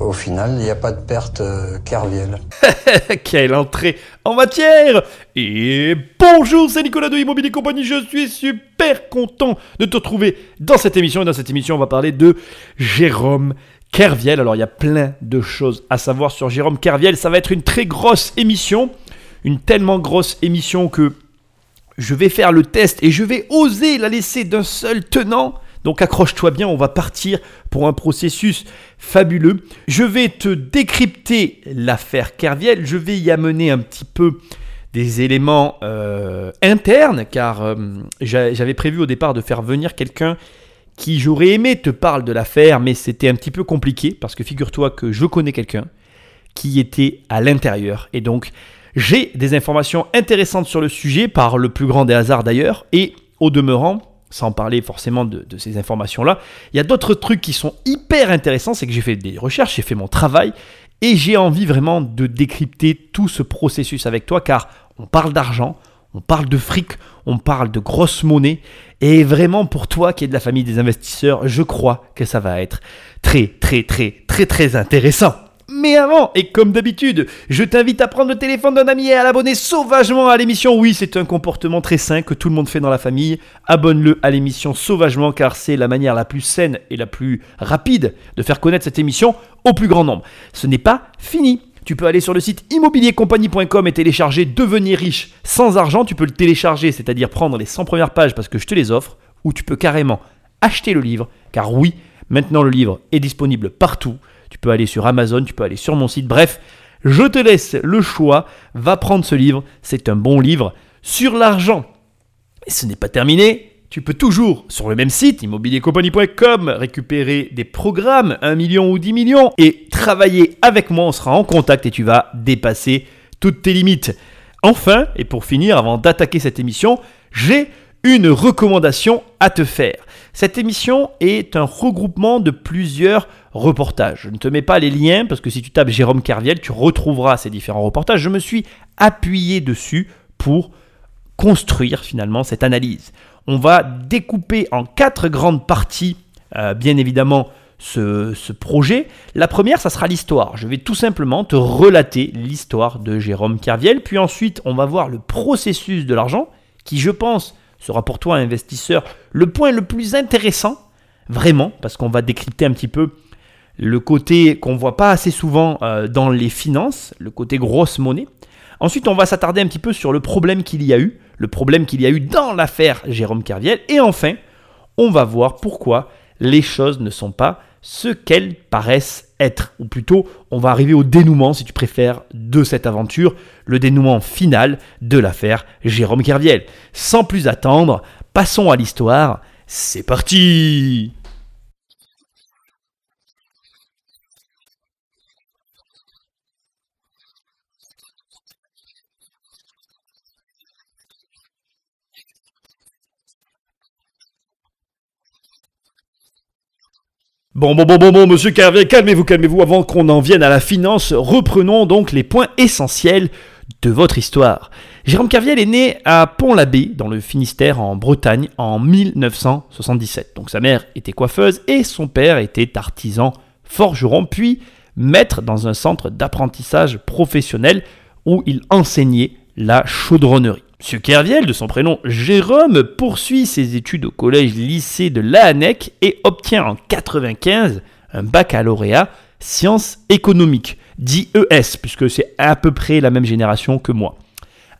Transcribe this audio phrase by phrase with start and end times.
[0.00, 2.38] Au final, il n'y a pas de perte euh, Kerviel.
[3.22, 5.02] Quelle entrée en matière
[5.36, 10.78] Et bonjour, c'est Nicolas de Immobilier Compagnie, je suis super content de te retrouver dans
[10.78, 11.20] cette émission.
[11.20, 12.36] Et dans cette émission, on va parler de
[12.78, 13.52] Jérôme
[13.92, 14.40] Kerviel.
[14.40, 17.18] Alors, il y a plein de choses à savoir sur Jérôme Kerviel.
[17.18, 18.88] Ça va être une très grosse émission,
[19.44, 21.12] une tellement grosse émission que
[21.98, 25.56] je vais faire le test et je vais oser la laisser d'un seul tenant.
[25.84, 27.38] Donc accroche-toi bien, on va partir
[27.70, 28.64] pour un processus
[28.98, 29.64] fabuleux.
[29.88, 34.38] Je vais te décrypter l'affaire Kerviel, je vais y amener un petit peu
[34.92, 37.76] des éléments euh, internes, car euh,
[38.20, 40.36] j'avais prévu au départ de faire venir quelqu'un
[40.96, 44.44] qui j'aurais aimé te parler de l'affaire, mais c'était un petit peu compliqué, parce que
[44.44, 45.86] figure-toi que je connais quelqu'un
[46.54, 48.08] qui était à l'intérieur.
[48.12, 48.50] Et donc
[48.96, 53.14] j'ai des informations intéressantes sur le sujet, par le plus grand des hasards d'ailleurs, et
[53.38, 56.38] au demeurant, sans parler forcément de, ces informations-là.
[56.72, 59.76] Il y a d'autres trucs qui sont hyper intéressants, c'est que j'ai fait des recherches,
[59.76, 60.52] j'ai fait mon travail,
[61.02, 65.76] et j'ai envie vraiment de décrypter tout ce processus avec toi, car on parle d'argent,
[66.14, 66.92] on parle de fric,
[67.26, 68.60] on parle de grosse monnaie,
[69.00, 72.40] et vraiment pour toi qui es de la famille des investisseurs, je crois que ça
[72.40, 72.80] va être
[73.22, 75.34] très très très très très intéressant.
[75.72, 79.22] Mais avant, et comme d'habitude, je t'invite à prendre le téléphone d'un ami et à
[79.22, 80.76] l'abonner sauvagement à l'émission.
[80.76, 83.38] Oui, c'est un comportement très sain que tout le monde fait dans la famille.
[83.66, 88.14] Abonne-le à l'émission sauvagement car c'est la manière la plus saine et la plus rapide
[88.36, 90.22] de faire connaître cette émission au plus grand nombre.
[90.52, 91.60] Ce n'est pas fini.
[91.84, 96.04] Tu peux aller sur le site immobiliercompagnie.com et télécharger Devenir riche sans argent.
[96.04, 98.90] Tu peux le télécharger, c'est-à-dire prendre les 100 premières pages parce que je te les
[98.90, 100.20] offre, ou tu peux carrément
[100.60, 101.94] acheter le livre, car oui,
[102.28, 104.16] maintenant le livre est disponible partout.
[104.50, 106.26] Tu peux aller sur Amazon, tu peux aller sur mon site.
[106.26, 106.60] Bref,
[107.04, 108.46] je te laisse le choix.
[108.74, 109.64] Va prendre ce livre.
[109.80, 111.86] C'est un bon livre sur l'argent.
[112.66, 113.70] Et ce n'est pas terminé.
[113.90, 119.12] Tu peux toujours, sur le même site, immobiliercompagnie.com, récupérer des programmes, 1 million ou 10
[119.12, 123.06] millions, et travailler avec moi, on sera en contact et tu vas dépasser
[123.40, 124.16] toutes tes limites.
[124.62, 127.00] Enfin, et pour finir, avant d'attaquer cette émission,
[127.32, 127.68] j'ai
[128.04, 129.96] une recommandation à te faire.
[130.32, 135.40] Cette émission est un regroupement de plusieurs Je ne te mets pas les liens parce
[135.40, 138.20] que si tu tapes Jérôme Carviel, tu retrouveras ces différents reportages.
[138.20, 138.64] Je me suis
[138.96, 140.70] appuyé dessus pour
[141.36, 143.12] construire finalement cette analyse.
[143.46, 146.16] On va découper en quatre grandes parties,
[146.54, 149.08] euh, bien évidemment, ce, ce, projet.
[149.34, 150.56] La première, ça sera l'histoire.
[150.56, 154.02] Je vais tout simplement te relater l'histoire de Jérôme Carviel.
[154.02, 156.50] Puis ensuite, on va voir le processus de l'argent,
[156.84, 160.78] qui, je pense, sera pour toi, investisseur, le point le plus intéressant,
[161.28, 163.14] vraiment, parce qu'on va décrypter un petit peu
[163.80, 168.28] le côté qu'on voit pas assez souvent euh, dans les finances, le côté grosse monnaie.
[168.78, 171.48] Ensuite, on va s'attarder un petit peu sur le problème qu'il y a eu, le
[171.48, 173.80] problème qu'il y a eu dans l'affaire Jérôme Carviel.
[173.88, 174.34] Et enfin,
[174.98, 179.72] on va voir pourquoi les choses ne sont pas ce qu'elles paraissent être.
[179.78, 184.20] Ou plutôt, on va arriver au dénouement, si tu préfères, de cette aventure, le dénouement
[184.20, 186.64] final de l'affaire Jérôme Kerviel.
[186.92, 188.02] Sans plus attendre,
[188.34, 189.40] passons à l'histoire.
[189.66, 191.12] C'est parti
[207.56, 209.60] Bon, bon, bon, bon, bon, monsieur Carvier, calmez-vous, calmez-vous.
[209.60, 213.28] Avant qu'on en vienne à la finance, reprenons donc les points essentiels
[213.82, 214.70] de votre histoire.
[215.04, 220.34] Jérôme Carviel est né à Pont-l'Abbé, dans le Finistère, en Bretagne, en 1977.
[220.36, 223.32] Donc sa mère était coiffeuse et son père était artisan
[223.64, 224.60] forgeron, puis
[224.94, 227.82] maître dans un centre d'apprentissage professionnel
[228.26, 230.62] où il enseignait la chaudronnerie.
[230.80, 231.00] M.
[231.00, 236.74] Kerviel, de son prénom Jérôme, poursuit ses études au collège-lycée de Lahanec et obtient en
[236.74, 237.82] 1995
[238.12, 243.92] un baccalauréat sciences économiques, dit ES, puisque c'est à peu près la même génération que
[243.92, 244.16] moi.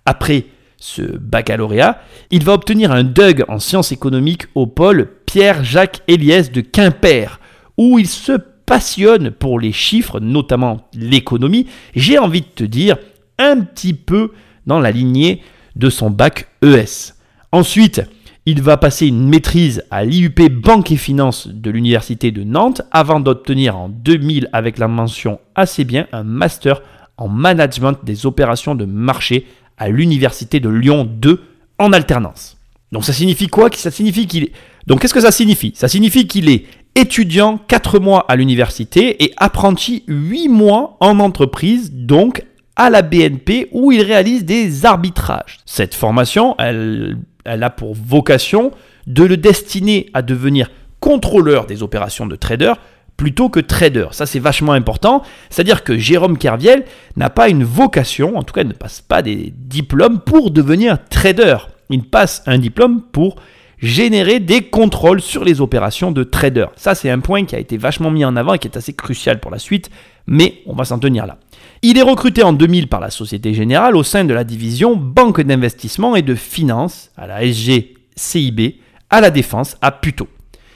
[0.07, 0.47] Après
[0.79, 2.01] ce baccalauréat,
[2.31, 7.41] il va obtenir un DUG en sciences économiques au pôle Pierre-Jacques Eliès de Quimper,
[7.77, 8.33] où il se
[8.65, 11.67] passionne pour les chiffres, notamment l'économie.
[11.95, 12.97] J'ai envie de te dire
[13.39, 14.33] un petit peu
[14.67, 15.43] dans la lignée
[15.77, 17.15] de son bac ES.
[17.53, 18.03] Ensuite,
[18.47, 23.21] il va passer une maîtrise à l'IUP Banque et Finance de l'Université de Nantes avant
[23.21, 26.83] d'obtenir en 2000 avec la mention assez bien un master
[27.17, 29.47] en management des opérations de marché
[29.77, 31.43] à l'Université de Lyon 2
[31.79, 32.57] en alternance.
[32.93, 33.69] Donc ça signifie quoi?
[33.73, 34.53] Ça signifie.
[34.87, 35.73] Donc qu'est-ce que ça signifie?
[35.77, 36.65] Ça signifie qu'il est
[36.97, 42.45] étudiant 4 mois à l'université et apprenti 8 mois en entreprise, donc
[42.81, 45.59] à la BNP où il réalise des arbitrages.
[45.67, 48.71] Cette formation, elle, elle a pour vocation
[49.07, 52.73] de le destiner à devenir contrôleur des opérations de trader,
[53.19, 54.07] plutôt que trader.
[54.13, 55.23] Ça, c'est vachement important.
[55.51, 56.87] C'est-à-dire que Jérôme Kerviel
[57.17, 60.97] n'a pas une vocation, en tout cas, il ne passe pas des diplômes pour devenir
[61.11, 61.59] trader.
[61.91, 63.37] Il passe un diplôme pour
[63.81, 66.67] générer des contrôles sur les opérations de trader.
[66.77, 68.93] Ça, c'est un point qui a été vachement mis en avant et qui est assez
[68.93, 69.91] crucial pour la suite,
[70.27, 71.39] mais on va s'en tenir là.
[71.83, 75.41] Il est recruté en 2000 par la Société Générale au sein de la division Banque
[75.41, 78.77] d'investissement et de finance à la SG CIB
[79.09, 80.29] à la Défense à Puteaux.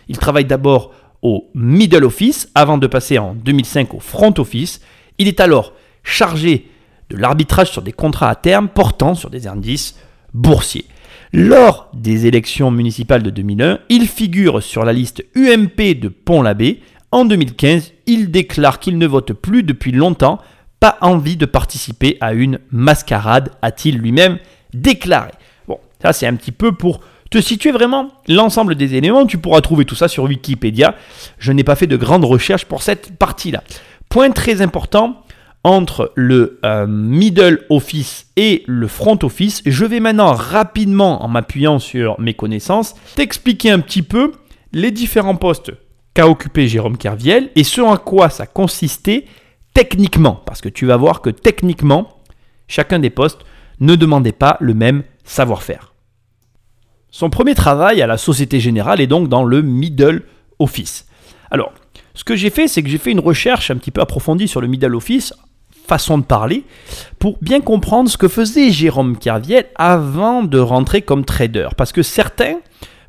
[0.09, 0.93] Il travaille d'abord
[1.23, 4.81] au middle office avant de passer en 2005 au front office.
[5.19, 5.73] Il est alors
[6.03, 6.69] chargé
[7.11, 9.97] de l'arbitrage sur des contrats à terme portant sur des indices
[10.33, 10.87] boursiers.
[11.33, 16.81] Lors des élections municipales de 2001, il figure sur la liste UMP de Pont-l'Abbé.
[17.11, 20.41] En 2015, il déclare qu'il ne vote plus depuis longtemps,
[20.81, 24.39] pas envie de participer à une mascarade, a-t-il lui-même
[24.73, 25.31] déclaré.
[25.67, 27.01] Bon, ça c'est un petit peu pour
[27.31, 29.27] te situer vraiment l'ensemble des éléments.
[29.27, 30.95] Tu pourras trouver tout ça sur Wikipédia.
[31.39, 33.63] Je n'ai pas fait de grandes recherches pour cette partie-là.
[34.09, 35.24] Point très important,
[35.65, 39.63] entre le euh, middle office et le front office.
[39.65, 44.33] Je vais maintenant rapidement, en m'appuyant sur mes connaissances, t'expliquer un petit peu
[44.73, 45.73] les différents postes
[46.13, 49.25] qu'a occupé Jérôme Kerviel et ce en quoi ça consistait
[49.73, 50.43] techniquement.
[50.47, 52.21] Parce que tu vas voir que techniquement,
[52.69, 53.41] chacun des postes
[53.81, 55.95] ne demandait pas le même savoir-faire.
[57.11, 60.25] Son premier travail à la Société Générale est donc dans le middle
[60.59, 61.07] office.
[61.51, 61.73] Alors,
[62.15, 64.61] ce que j'ai fait, c'est que j'ai fait une recherche un petit peu approfondie sur
[64.61, 65.33] le middle office
[65.87, 66.65] façon de parler
[67.19, 71.69] pour bien comprendre ce que faisait Jérôme Kerviel avant de rentrer comme trader.
[71.77, 72.57] Parce que certains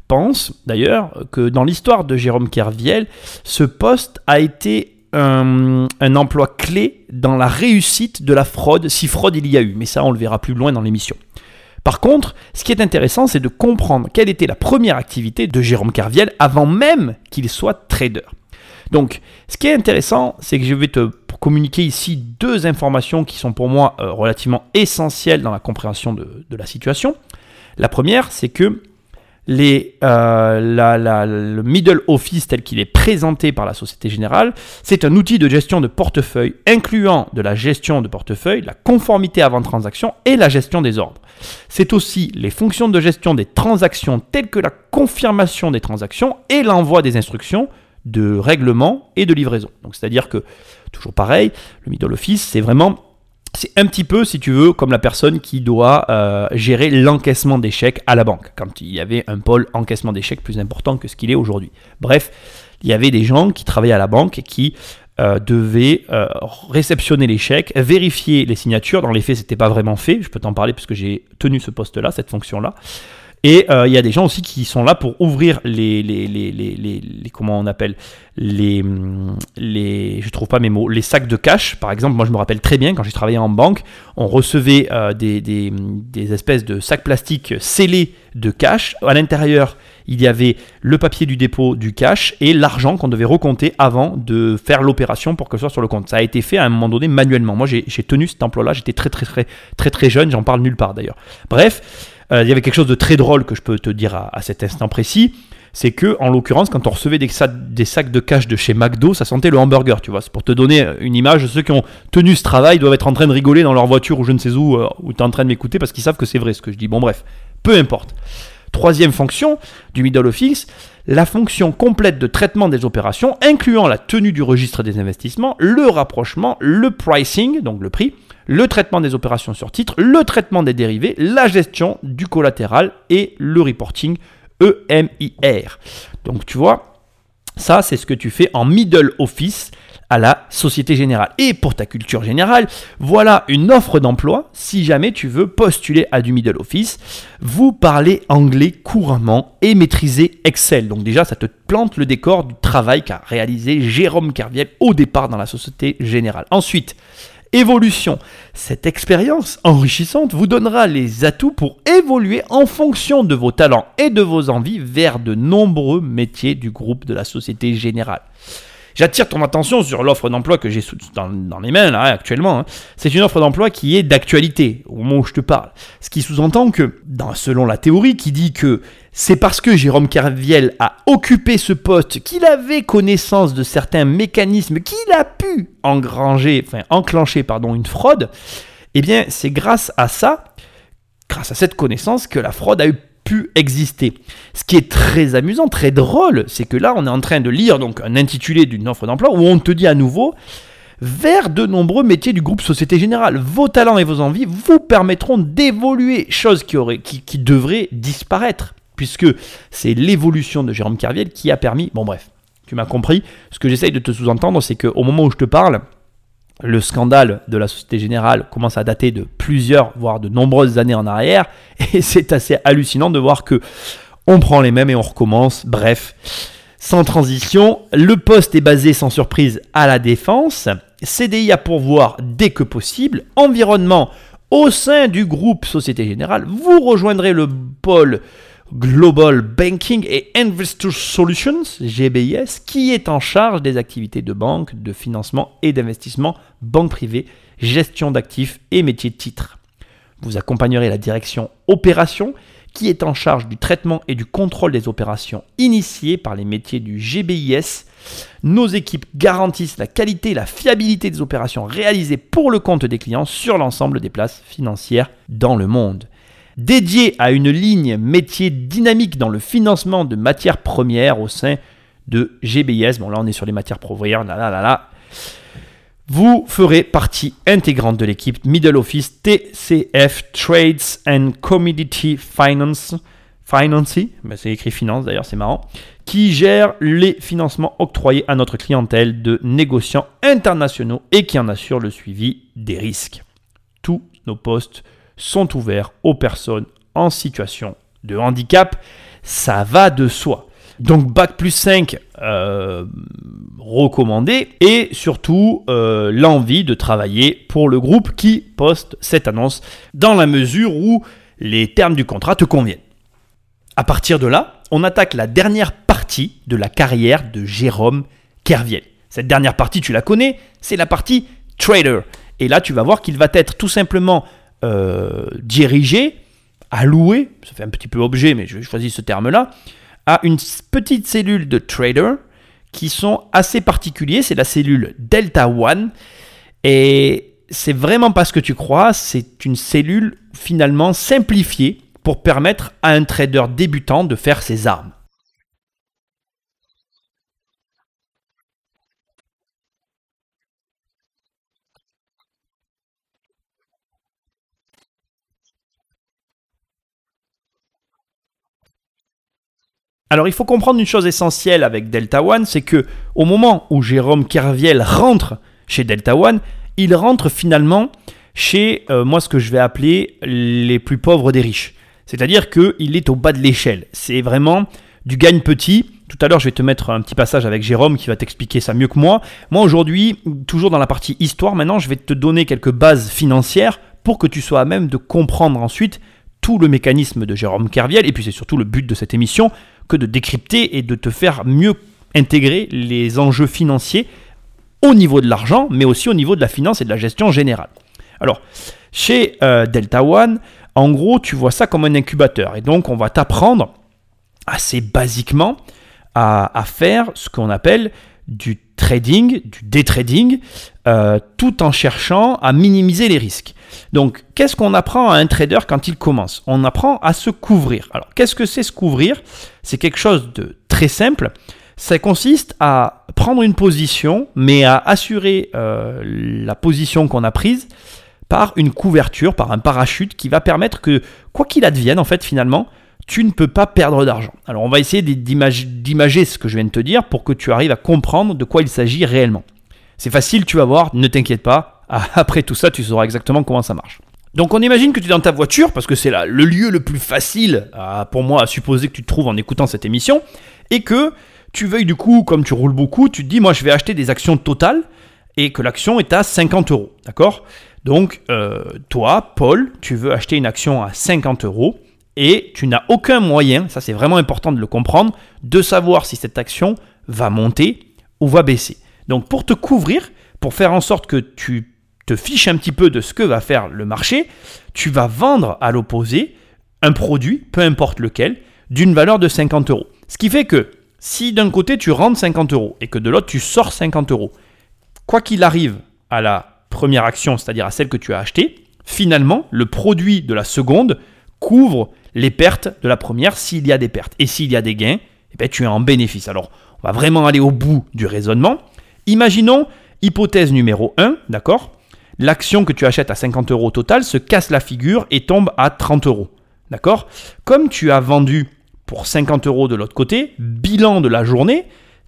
[0.08, 3.08] pensent d'ailleurs que dans l'histoire de Jérôme Kerviel,
[3.44, 9.36] ce poste a été un, emploi clé dans la réussite de la fraude, si fraude
[9.36, 9.74] il y a eu.
[9.76, 11.16] Mais ça, on le verra plus loin dans l'émission.
[11.84, 15.62] Par contre, ce qui est intéressant, c'est de comprendre quelle était la première activité de
[15.62, 18.24] Jérôme Kerviel avant même qu'il soit trader.
[18.92, 21.10] Donc, ce qui est intéressant, c'est que je vais te
[21.40, 26.46] communiquer ici deux informations qui sont pour moi euh, relativement essentielles dans la compréhension de,
[26.50, 27.16] la situation.
[27.78, 28.82] La première, c'est que
[29.48, 35.38] euh, le middle office tel qu'il est présenté par la Société Générale, c'est un outil
[35.38, 40.38] de gestion de portefeuille incluant de la gestion de portefeuille, la conformité avant transaction et
[40.38, 41.22] la gestion des ordres.
[41.70, 46.64] C'est aussi les fonctions de gestion des transactions telles que la confirmation des transactions et
[46.64, 47.70] l'envoi des instructions
[48.06, 49.70] de règlement et de livraison.
[49.84, 50.44] Donc c'est-à-dire que,
[50.92, 51.52] toujours pareil,
[51.86, 53.00] le middle office, c'est vraiment
[53.56, 57.58] c'est un petit peu, si tu veux, comme la personne qui doit euh, gérer l'encaissement
[57.58, 60.60] des chèques à la banque, quand il y avait un pôle encaissement des chèques plus
[60.60, 61.72] important que ce qu'il est aujourd'hui.
[62.02, 62.32] Bref,
[62.84, 64.76] il y avait des gens qui travaillaient à la banque et qui
[65.20, 66.28] euh, devaient euh,
[66.70, 69.02] réceptionner les chèques, vérifier les signatures.
[69.02, 70.22] Dans les faits, c'était pas vraiment fait.
[70.22, 72.76] Je peux t'en parler puisque j'ai tenu ce poste-là, cette fonction-là.
[73.48, 76.26] Et euh, il y a des gens aussi qui sont là pour ouvrir les, les,
[76.26, 77.94] les, les comment on appelle
[78.38, 78.84] les,
[79.56, 81.76] les, je trouve pas mes mots, les sacs de cash.
[81.76, 83.84] Par exemple, moi je me rappelle très bien quand j'ai travaillé en banque,
[84.18, 88.96] on recevait euh, des, des, des, espèces de sacs plastiques scellés de cash.
[89.06, 89.78] À l'intérieur,
[90.08, 94.18] il y avait le papier du dépôt du cash et l'argent qu'on devait recompter avant
[94.18, 96.10] de faire l'opération pour que ce soit sur le compte.
[96.10, 97.56] Ça a été fait à un moment donné manuellement.
[97.56, 99.46] Moi j'ai tenu cet emploi-là, j'étais très très très
[99.78, 101.18] très très jeune, j'en parle nulle part d'ailleurs.
[101.48, 102.12] Bref.
[102.32, 104.42] Euh, il y avait quelque chose de très drôle que je peux te dire à,
[104.42, 105.34] cet instant précis.
[105.74, 109.26] C'est que, en l'occurrence, quand on recevait des, sacs de cash de chez McDo, ça
[109.26, 110.22] sentait le hamburger, tu vois.
[110.22, 111.46] C'est pour te donner une image.
[111.48, 114.20] Ceux qui ont tenu ce travail doivent être en train de rigoler dans leur voiture
[114.20, 116.04] ou je ne sais où, euh, où tu es en train de m'écouter parce qu'ils
[116.04, 116.88] savent que c'est vrai ce que je dis.
[116.88, 117.26] Bon, bref,
[117.62, 118.16] peu importe.
[118.72, 119.58] Troisième fonction
[119.94, 120.68] du middle office,
[121.08, 125.88] la fonction complète de traitement des opérations, incluant la tenue du registre des investissements, le
[125.88, 128.14] rapprochement, le pricing, donc le prix,
[128.46, 133.36] le traitement des opérations sur titre, le traitement des dérivés, la gestion du collatéral et
[133.38, 134.18] le reporting
[134.62, 135.80] EMIR.
[136.24, 137.02] Donc tu vois,
[137.58, 139.72] ça c'est ce que tu fais en middle office
[140.10, 141.32] à la Société Générale.
[141.38, 142.68] Et pour ta culture générale,
[143.00, 147.00] voilà une offre d'emploi si jamais tu veux postuler à du middle office.
[147.42, 150.88] Vous parlez anglais couramment et maîtrisez Excel.
[150.88, 155.30] Donc déjà, ça te plante le décor du travail qu'a réalisé Jérôme Kerviel au départ
[155.30, 156.46] dans la Société Générale.
[156.52, 156.96] Ensuite,
[157.56, 158.20] évolution.
[158.54, 164.10] Cette expérience enrichissante vous donnera les atouts pour évoluer en fonction de vos talents et
[164.10, 168.22] de vos envies vers de nombreux métiers du groupe de la Société Générale.
[168.96, 170.82] J'attire ton attention sur l'offre d'emploi que j'ai
[171.14, 172.60] dans, les mains actuellement.
[172.60, 172.66] Hein.
[172.96, 175.72] C'est une offre d'emploi qui est d'actualité au moment où je te parle.
[176.00, 180.08] Ce qui sous-entend que, dans, selon la théorie qui dit que c'est parce que Jérôme
[180.08, 186.64] Kerviel a occupé ce poste qu'il avait connaissance de certains mécanismes qu'il a pu engranger,
[186.66, 188.30] enfin enclencher pardon, une fraude.
[188.94, 190.46] Eh bien, c'est grâce à ça,
[191.30, 192.96] grâce à cette connaissance, que la fraude a eu
[193.26, 194.14] pu exister.
[194.54, 197.50] Ce qui est très amusant, très drôle, c'est que là, on est en train de
[197.50, 200.34] lire donc un intitulé d'une offre d'emploi où on te dit à nouveau
[201.02, 203.38] vers de nombreux métiers du groupe Société Générale.
[203.38, 208.76] Vos talents et vos envies vous permettront d'évoluer, chose qui, aurait, qui, qui devrait disparaître,
[208.96, 209.28] puisque
[209.72, 211.92] c'est l'évolution de Jérôme Carviel qui a permis.
[211.94, 212.30] Bon, bref,
[212.66, 213.24] tu m'as compris.
[213.52, 215.82] Ce que j'essaye de te sous-entendre, c'est qu'au moment où je te parle,
[216.64, 220.96] le scandale de la Société Générale commence à dater de plusieurs, voire de nombreuses années
[220.96, 221.46] en arrière,
[221.94, 223.60] et c'est assez hallucinant de voir que
[224.28, 225.66] on prend les mêmes et on recommence.
[225.66, 226.16] Bref,
[226.80, 230.68] sans transition, le poste est basé sans surprise à la défense.
[231.04, 233.24] CDI à pourvoir dès que possible.
[233.36, 234.10] Environnement
[234.50, 236.46] au sein du groupe Société Générale.
[236.48, 237.48] Vous rejoindrez le
[237.82, 238.22] pôle
[238.74, 244.92] Global Banking et Investor Solutions, GBIS, qui est en charge des activités de banque, de
[244.92, 247.28] financement et d'investissement, banque privée,
[247.60, 249.60] gestion d'actifs et métier de titre.
[250.22, 252.34] Vous accompagnerez la direction opération
[252.74, 256.80] qui est en charge du traitement et du contrôle des opérations initiées par les métiers
[256.80, 257.86] du GBIS.
[258.44, 262.98] Nos équipes garantissent la qualité et la fiabilité des opérations réalisées pour le compte des
[262.98, 266.10] clients sur l'ensemble des places financières dans le monde.
[266.58, 271.56] Dédié à une ligne métier dynamique dans le financement de matières premières au sein
[272.08, 273.00] de GBIS.
[273.00, 274.90] Bon là on est sur les matières premières, là là là là.
[276.08, 282.96] Vous ferez partie intégrante de l'équipe Middle Office TCF Trades and Commodity Finance.
[283.44, 285.62] Finance, ben, c'est écrit finance d'ailleurs, c'est marrant,
[286.06, 291.80] qui gère les financements octroyés à notre clientèle de négociants internationaux et qui en assure
[291.80, 293.24] le suivi des risques.
[293.82, 294.84] Tous nos postes
[295.18, 298.82] sont ouverts aux personnes en situation de handicap.
[299.24, 300.48] Ça va de soi.
[300.80, 302.86] Donc Bac plus 5 euh,
[303.58, 309.62] recommandé et surtout euh, l'envie de travailler pour le groupe qui poste cette annonce
[309.94, 311.04] dans la mesure où
[311.40, 312.80] les termes du contrat te conviennent.
[313.78, 318.04] À partir de là, on attaque la dernière partie de la carrière de Jérôme
[318.44, 318.84] Kerviel.
[319.10, 322.02] Cette dernière partie, tu la connais, c'est la partie trader.
[322.40, 324.26] Et là, tu vas voir qu'il va être tout simplement
[324.66, 326.18] euh, dirigé,
[326.72, 329.52] alloué, ça fait un petit peu objet, mais je choisis ce terme-là,
[330.06, 330.38] à une
[330.72, 332.18] petite cellule de traders
[332.72, 334.22] qui sont assez particuliers.
[334.22, 335.92] C'est la cellule Delta One.
[336.64, 338.92] Et c'est vraiment pas ce que tu crois.
[338.94, 344.92] C'est une cellule finalement simplifiée pour permettre à un trader débutant de faire ses armes.
[360.12, 362.86] Alors il faut comprendre une chose essentielle avec Delta One, c'est que
[363.16, 366.42] au moment où Jérôme Kerviel rentre chez Delta One,
[366.78, 367.92] il rentre finalement
[368.36, 371.74] chez euh, moi ce que je vais appeler les plus pauvres des riches.
[372.06, 373.86] C'est-à-dire qu'il est au bas de l'échelle.
[373.94, 374.68] C'est vraiment
[375.08, 375.90] du gagne petit.
[376.08, 378.60] Tout à l'heure, je vais te mettre un petit passage avec Jérôme qui va t'expliquer
[378.60, 379.22] ça mieux que moi.
[379.50, 383.80] Moi, aujourd'hui, toujours dans la partie histoire, maintenant, je vais te donner quelques bases financières
[384.04, 386.00] pour que tu sois à même de comprendre ensuite
[386.60, 388.06] le mécanisme de Jérôme Kerviel.
[388.06, 389.52] Et puis, c'est surtout le but de cette émission,
[389.88, 391.74] que de décrypter et de te faire mieux
[392.16, 394.08] intégrer les enjeux financiers
[394.82, 397.32] au niveau de l'argent, mais aussi au niveau de la finance et de la gestion
[397.32, 397.70] générale.
[398.20, 398.42] Alors,
[398.92, 400.40] chez euh, Delta One,
[400.76, 402.56] en gros, tu vois ça comme un incubateur.
[402.56, 403.74] Et donc, on va t'apprendre
[404.46, 405.58] assez basiquement
[406.14, 407.92] à, faire ce qu'on appelle
[408.28, 410.40] du trading, du day trading,
[410.88, 413.55] euh, tout en cherchant à minimiser les risques.
[413.94, 416.44] Donc, qu'est-ce qu'on apprend à un trader quand il commence?
[416.48, 417.88] On apprend à se couvrir.
[417.92, 419.22] Alors, qu'est-ce que c'est se couvrir?
[419.64, 421.32] C'est quelque chose de très simple.
[421.78, 427.68] Ça consiste à prendre une position, mais à assurer euh, la position qu'on a prise
[428.30, 432.24] par une couverture, par un parachute qui va permettre que, quoi qu'il advienne, en fait,
[432.24, 432.68] finalement,
[433.08, 434.34] tu ne peux pas perdre d'argent.
[434.48, 437.52] Alors, on va essayer d'imager ce que je viens de te dire pour que tu
[437.52, 439.44] arrives à comprendre de quoi il s'agit réellement.
[439.98, 443.62] C'est facile, tu vas voir, ne t'inquiète pas, après tout ça, tu sauras exactement comment
[443.62, 444.00] ça marche.
[444.34, 446.70] Donc on imagine que tu es dans ta voiture, parce que c'est là le lieu
[446.70, 447.70] le plus facile
[448.12, 450.22] pour moi à supposer que tu te trouves en écoutant cette émission,
[450.72, 451.14] et que
[451.54, 453.94] tu veuilles du coup, comme tu roules beaucoup, tu te dis moi je vais acheter
[453.94, 454.84] des actions totales,
[455.38, 457.44] et que l'action est à 50 euros, d'accord?
[457.86, 461.80] Donc euh, toi, Paul, tu veux acheter une action à 50 euros,
[462.18, 465.14] et tu n'as aucun moyen, ça c'est vraiment important de le comprendre,
[465.44, 466.76] de savoir si cette action
[467.08, 467.80] va monter
[468.20, 468.78] ou va baisser.
[469.08, 471.75] Donc pour te couvrir, pour faire en sorte que tu
[472.06, 474.28] te fiches un petit peu de ce que va faire le marché,
[474.74, 476.36] tu vas vendre à l'opposé
[476.82, 478.38] un produit, peu importe lequel,
[478.70, 479.88] d'une valeur de 50 euros.
[480.08, 483.28] Ce qui fait que si d'un côté tu rentres 50 euros et que de l'autre
[483.28, 484.32] tu sors 50 euros,
[485.06, 485.78] quoi qu'il arrive
[486.10, 490.34] à la première action, c'est-à-dire à celle que tu as achetée, finalement le produit de
[490.34, 491.00] la seconde
[491.40, 494.14] couvre les pertes de la première s'il y a des pertes.
[494.20, 494.98] Et s'il y a des gains,
[495.34, 496.28] eh ben, tu es en bénéfice.
[496.28, 496.50] Alors,
[496.82, 498.58] on va vraiment aller au bout du raisonnement.
[499.06, 499.68] Imaginons,
[500.02, 501.75] hypothèse numéro 1, d'accord?
[502.18, 505.52] L'action que tu achètes à 50 euros au total se casse la figure et tombe
[505.58, 506.30] à 30 euros.
[506.72, 507.08] D'accord?
[507.44, 508.50] Comme tu as vendu
[508.86, 511.66] pour 50 euros de l'autre côté, bilan de la journée,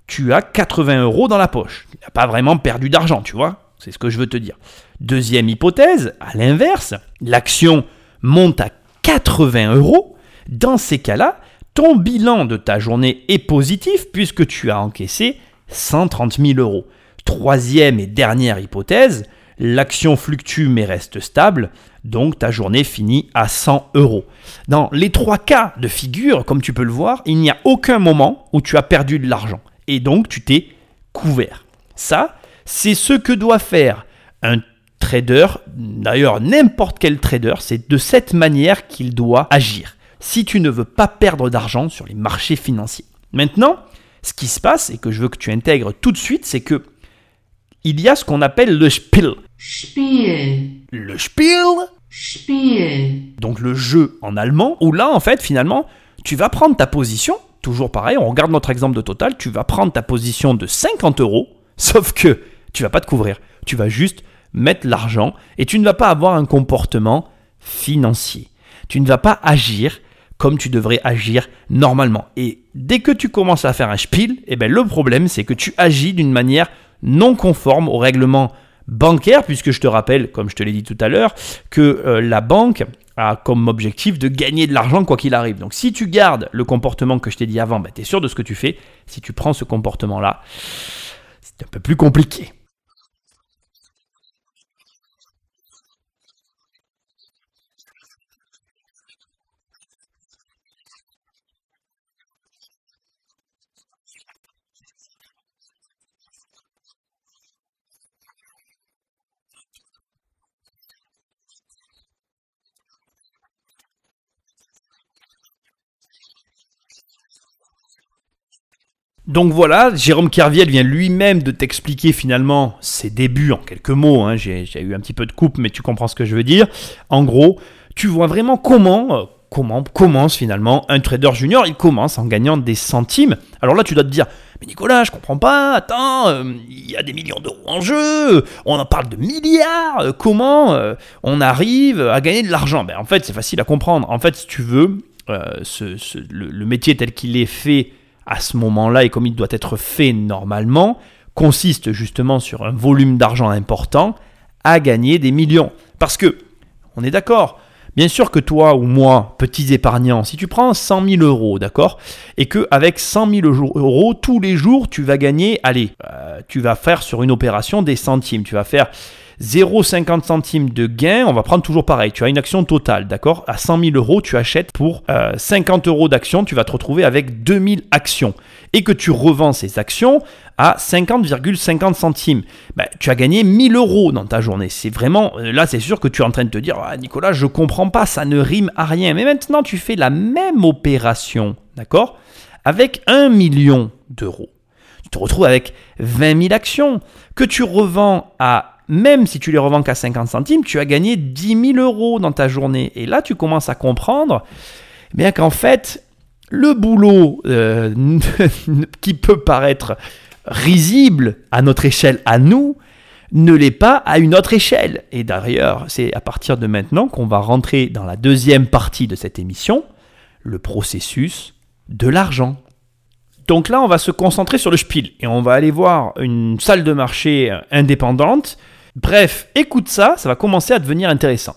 [0.07, 1.87] tu as 80 euros dans la poche.
[1.91, 3.71] Tu n'as pas vraiment perdu d'argent, tu vois?
[3.77, 4.57] C'est ce que je veux te dire.
[5.01, 7.85] Deuxième hypothèse, à l'inverse, l'action
[8.21, 8.69] monte à
[9.03, 10.15] 80 euros.
[10.47, 11.39] Dans ces cas-là,
[11.73, 15.37] ton bilan de ta journée est positif puisque tu as encaissé
[15.67, 16.87] 130 000 euros.
[17.25, 19.25] Troisième et dernière hypothèse,
[19.59, 21.71] l'action fluctue mais reste stable,
[22.03, 24.25] donc ta journée finit à 100 euros.
[24.67, 27.99] Dans les trois cas de figure, comme tu peux le voir, il n'y a aucun
[27.99, 29.61] moment où tu as perdu de l'argent.
[29.87, 30.67] Et donc tu t'es
[31.13, 31.65] couvert.
[31.95, 34.05] Ça, c'est ce que doit faire
[34.43, 34.57] un
[34.99, 39.95] trader, d'ailleurs n'importe quel trader, c'est de cette manière qu'il doit agir.
[40.19, 43.05] Si tu ne veux pas perdre d'argent sur les marchés financiers.
[43.33, 43.77] Maintenant,
[44.23, 46.61] ce qui se passe et que je veux que tu intègres tout de suite, c'est
[46.61, 46.83] que
[47.89, 49.33] il y a ce qu'on appelle le Spiel.
[49.57, 50.71] Spiel.
[50.91, 51.65] Le Spiel,
[52.09, 53.21] Spiel.
[53.39, 55.85] donc le jeu en allemand, où là, en fait, finalement,
[56.23, 59.63] tu vas prendre ta position, toujours pareil, on regarde notre exemple de total, tu vas
[59.63, 62.41] prendre ta position de 50 euros, sauf que
[62.73, 66.09] tu vas pas te couvrir, tu vas juste mettre l'argent et tu ne vas pas
[66.09, 67.29] avoir un comportement
[67.59, 68.49] financier.
[68.87, 69.99] Tu ne vas pas agir
[70.37, 72.25] comme tu devrais agir normalement.
[72.35, 75.53] Et dès que tu commences à faire un spiel, eh ben le problème c'est que
[75.53, 76.69] tu agis d'une manière
[77.03, 78.51] non conforme au règlement
[78.87, 81.35] bancaire, puisque je te rappelle, comme je te l'ai dit tout à l'heure,
[81.69, 82.85] que euh, la banque
[83.17, 85.57] a comme objectif de gagner de l'argent quoi qu'il arrive.
[85.57, 88.27] Donc si tu gardes le comportement que je t'ai dit avant, tu es sûr de
[88.27, 88.77] ce que tu fais.
[89.07, 90.41] Si tu prends ce comportement-là,
[91.41, 92.53] c'est un peu plus compliqué.
[119.27, 124.21] Donc voilà, Jérôme Kerviel vient lui-même de t'expliquer finalement ses débuts en quelques mots.
[124.21, 124.37] hein.
[124.37, 126.67] J'ai eu un petit peu de coupe, mais tu comprends ce que je veux dire.
[127.09, 127.59] En gros,
[127.93, 131.67] tu vois vraiment comment, euh, comment commence finalement un trader junior.
[131.67, 133.35] Il commence en gagnant des centimes.
[133.61, 134.27] Alors là, tu dois te dire,
[134.61, 135.73] mais Nicolas, je comprends pas.
[135.73, 138.45] Attends, euh, il y a des millions d'euros en jeu.
[138.65, 139.99] On en parle de milliards.
[139.99, 140.79] euh, comment
[141.23, 142.85] on arrive à gagner de l'argent?
[142.85, 144.09] Ben en fait, c'est facile à comprendre.
[144.09, 147.91] En fait, si tu veux, le métier tel qu'il est fait
[148.27, 150.99] à ce moment-là et comme il doit être fait normalement,
[151.33, 154.15] consiste justement sur un volume d'argent important
[154.63, 155.71] à gagner des millions.
[155.97, 156.37] Parce que,
[156.95, 157.59] on est d'accord,
[157.95, 161.99] bien sûr que toi ou moi, petits épargnants, si tu prends 100 000 euros, d'accord,
[162.37, 166.59] et que avec 100 000 euros, tous les jours, tu vas gagner, allez, euh, tu
[166.59, 168.89] vas faire sur une opération des centimes, tu vas faire
[169.41, 172.11] 0,50 centimes de gain, on va prendre toujours pareil.
[172.11, 173.43] Tu as une action totale, d'accord?
[173.47, 177.03] À 100 000 euros, tu achètes pour euh, 50 euros d'action, tu vas te retrouver
[177.03, 178.33] avec 2000 actions.
[178.73, 180.23] Et que tu revends ces actions
[180.57, 182.41] à 50,50 centimes.
[182.75, 184.69] Ben, tu as gagné 1000 euros dans ta journée.
[184.69, 186.97] C'est vraiment, euh, là c'est sûr que tu es en train de te dire, ah,
[186.97, 189.13] Nicolas, je comprends pas, ça ne rime à rien.
[189.13, 192.17] Mais maintenant, tu fais la même opération, d'accord?
[192.65, 194.49] Avec 1 million d'euros
[195.07, 196.99] tu te retrouves avec 20 000 actions
[197.33, 201.15] que tu revends à, même si tu les revends qu'à 50 centimes, tu as gagné
[201.15, 202.91] 10 000 euros dans ta journée.
[202.95, 204.43] Et là, tu commences à comprendre
[205.13, 206.03] eh bien qu'en fait,
[206.49, 207.93] le boulot euh,
[209.01, 209.97] qui peut paraître
[210.45, 212.77] risible à notre échelle, à nous,
[213.33, 215.03] ne l'est pas à une autre échelle.
[215.11, 219.15] Et d'ailleurs, c'est à partir de maintenant qu'on va rentrer dans la deuxième partie de
[219.15, 219.83] cette émission,
[220.43, 221.53] le processus
[221.89, 222.55] de l'argent.
[223.47, 226.59] Donc là, on va se concentrer sur le spiel et on va aller voir une
[226.59, 228.57] salle de marché indépendante.
[228.99, 231.55] Bref, écoute ça, ça va commencer à devenir intéressant.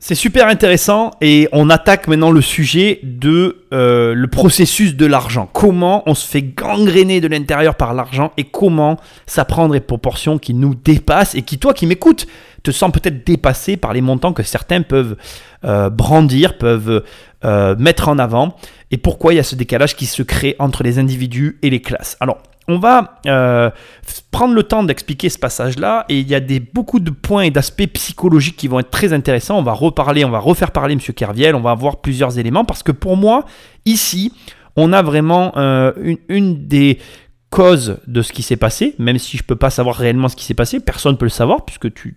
[0.00, 5.50] C'est super intéressant et on attaque maintenant le sujet de euh, le processus de l'argent.
[5.52, 10.38] Comment on se fait gangréner de l'intérieur par l'argent et comment ça prend des proportions
[10.38, 12.28] qui nous dépassent et qui, toi qui m'écoutes,
[12.62, 15.16] te sens peut-être dépassé par les montants que certains peuvent
[15.64, 17.02] euh, brandir, peuvent
[17.44, 18.54] euh, mettre en avant
[18.92, 21.82] et pourquoi il y a ce décalage qui se crée entre les individus et les
[21.82, 22.16] classes?
[22.20, 23.70] Alors, on va euh,
[24.30, 26.40] prendre le temps d'expliquer ce passage-là et il y a
[26.72, 29.58] beaucoup de points et d'aspects psychologiques qui vont être très intéressants.
[29.58, 31.00] On va reparler, on va refaire parler M.
[31.00, 33.46] Kerviel, on va avoir plusieurs éléments parce que pour moi,
[33.86, 34.32] ici,
[34.76, 35.92] on a vraiment euh,
[36.28, 36.98] une, des
[37.48, 40.36] causes de ce qui s'est passé, même si je ne peux pas savoir réellement ce
[40.36, 42.14] qui s'est passé, personne ne peut le savoir, puisque tu,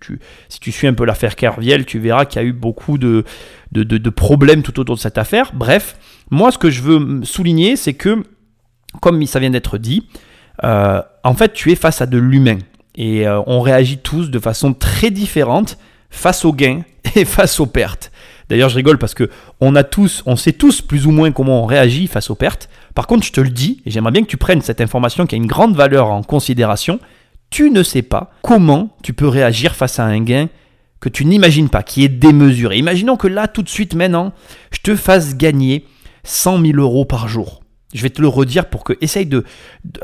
[0.49, 3.23] si tu suis un peu l'affaire Kerviel, tu verras qu'il y a eu beaucoup de
[4.09, 5.51] problèmes tout autour de cette affaire.
[5.53, 5.95] Bref,
[6.29, 8.23] moi ce que je veux souligner, c'est que,
[9.01, 10.03] comme ça vient d'être dit,
[10.63, 12.59] euh, en fait, tu es face à de l'humain.
[12.95, 15.77] Et euh, on réagit tous de façon très différente
[16.09, 16.81] face aux gains
[17.15, 18.11] et face aux pertes.
[18.49, 19.29] D'ailleurs, je rigole parce que
[19.61, 22.69] on a tous, on sait tous plus ou moins comment on réagit face aux pertes.
[22.93, 25.35] Par contre, je te le dis, et j'aimerais bien que tu prennes cette information qui
[25.35, 26.99] a une grande valeur en considération.
[27.49, 30.49] Tu ne sais pas comment tu peux réagir face à un gain
[30.99, 32.77] que tu n'imagines pas, qui est démesuré.
[32.77, 34.33] Imaginons que là, tout de suite, maintenant,
[34.71, 35.85] je te fasse gagner
[36.23, 37.60] 100 000 euros par jour.
[37.93, 39.43] Je vais te le redire pour que essaye de,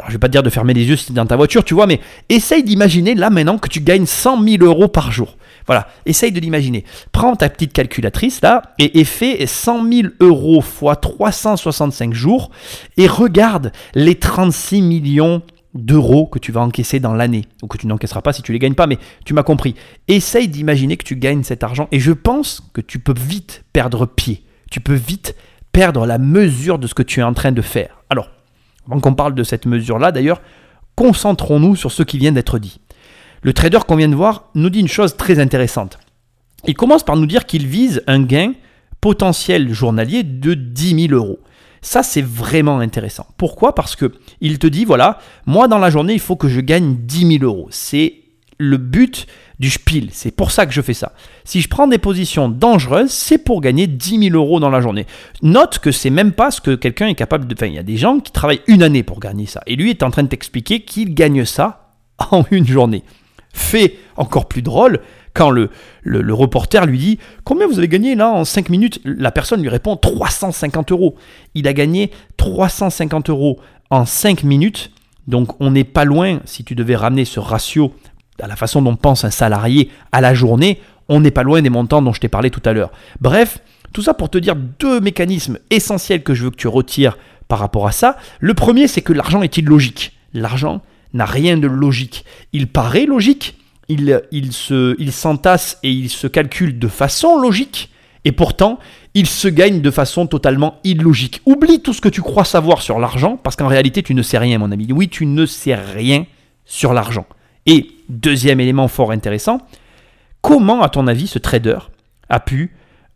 [0.07, 1.63] je vais pas te dire de fermer les yeux si tu es dans ta voiture,
[1.63, 5.37] tu vois, mais essaye d'imaginer là maintenant que tu gagnes 100 000 euros par jour.
[5.65, 6.83] Voilà, essaye de l'imaginer.
[7.11, 12.51] Prends ta petite calculatrice là et, et fais 100 000 euros fois 365 jours
[12.97, 15.41] et regarde les 36 millions
[15.77, 18.59] d'euros que tu vas encaisser dans l'année, ou que tu n'encaisseras pas si tu les
[18.59, 19.75] gagnes pas, mais tu m'as compris.
[20.07, 24.05] Essaye d'imaginer que tu gagnes cet argent et je pense que tu peux vite perdre
[24.05, 24.43] pied.
[24.71, 25.35] Tu peux vite
[25.77, 27.99] perdre la mesure de ce que tu es en train de faire.
[28.09, 28.31] Alors,
[28.87, 30.41] avant qu'on parle de cette mesure-là, d'ailleurs,
[30.95, 32.79] concentrons-nous sur ce qui vient d'être dit.
[33.43, 35.99] Le trader qu'on vient de voir nous dit une chose très intéressante.
[36.65, 38.53] Il commence par nous dire qu'il vise un gain
[39.01, 41.37] potentiel journalier de 10 000 euros.
[41.83, 43.27] Ça, c'est vraiment intéressant.
[43.37, 43.75] Pourquoi?
[43.75, 46.95] Parce que il te dit, voilà, moi dans la journée, il faut que je gagne
[46.95, 47.67] 10 000 euros.
[47.69, 48.15] C'est
[48.57, 49.27] le but
[49.59, 50.09] du spiel.
[50.11, 51.13] C'est pour ça que je fais ça.
[51.43, 55.05] Si je prends des positions dangereuses, c'est pour gagner 10 000 euros dans la journée.
[55.41, 57.53] Note que c'est même pas ce que quelqu'un est capable de.
[57.53, 59.61] Enfin, il y a des gens qui travaillent une année pour gagner ça.
[59.67, 61.93] Et lui est en train de t'expliquer qu'il gagne ça
[62.31, 63.03] en une journée.
[63.53, 64.99] Fait encore plus drôle,
[65.33, 65.69] quand le,
[66.03, 68.99] le, reporter lui dit Combien vous avez gagné là en 5 minutes?
[69.03, 71.15] La personne lui répond 350 euros.
[71.55, 74.91] Il a gagné 350 euros en 5 minutes.
[75.27, 77.93] Donc on n'est pas loin, si tu devais ramener ce ratio
[78.41, 81.69] à la façon dont pense un salarié à la journée, on n'est pas loin des
[81.69, 82.91] montants dont je t'ai parlé tout à l'heure.
[83.21, 83.59] Bref,
[83.93, 87.59] tout ça pour te dire deux mécanismes essentiels que je veux que tu retires par
[87.59, 88.17] rapport à ça.
[88.39, 90.13] Le premier, c'est que l'argent est illogique.
[90.33, 90.81] L'argent
[91.13, 92.25] n'a rien de logique.
[92.53, 93.57] Il paraît logique,
[93.89, 97.89] il, il, se, il s'entasse et il se calcule de façon logique,
[98.25, 98.77] et pourtant,
[99.13, 101.41] il se gagne de façon totalement illogique.
[101.45, 104.37] Oublie tout ce que tu crois savoir sur l'argent, parce qu'en réalité, tu ne sais
[104.37, 104.87] rien, mon ami.
[104.91, 106.25] Oui, tu ne sais rien
[106.65, 107.25] sur l'argent.
[107.67, 109.59] Et deuxième élément fort intéressant,
[110.41, 111.77] comment, à ton avis, ce trader
[112.29, 112.71] a pu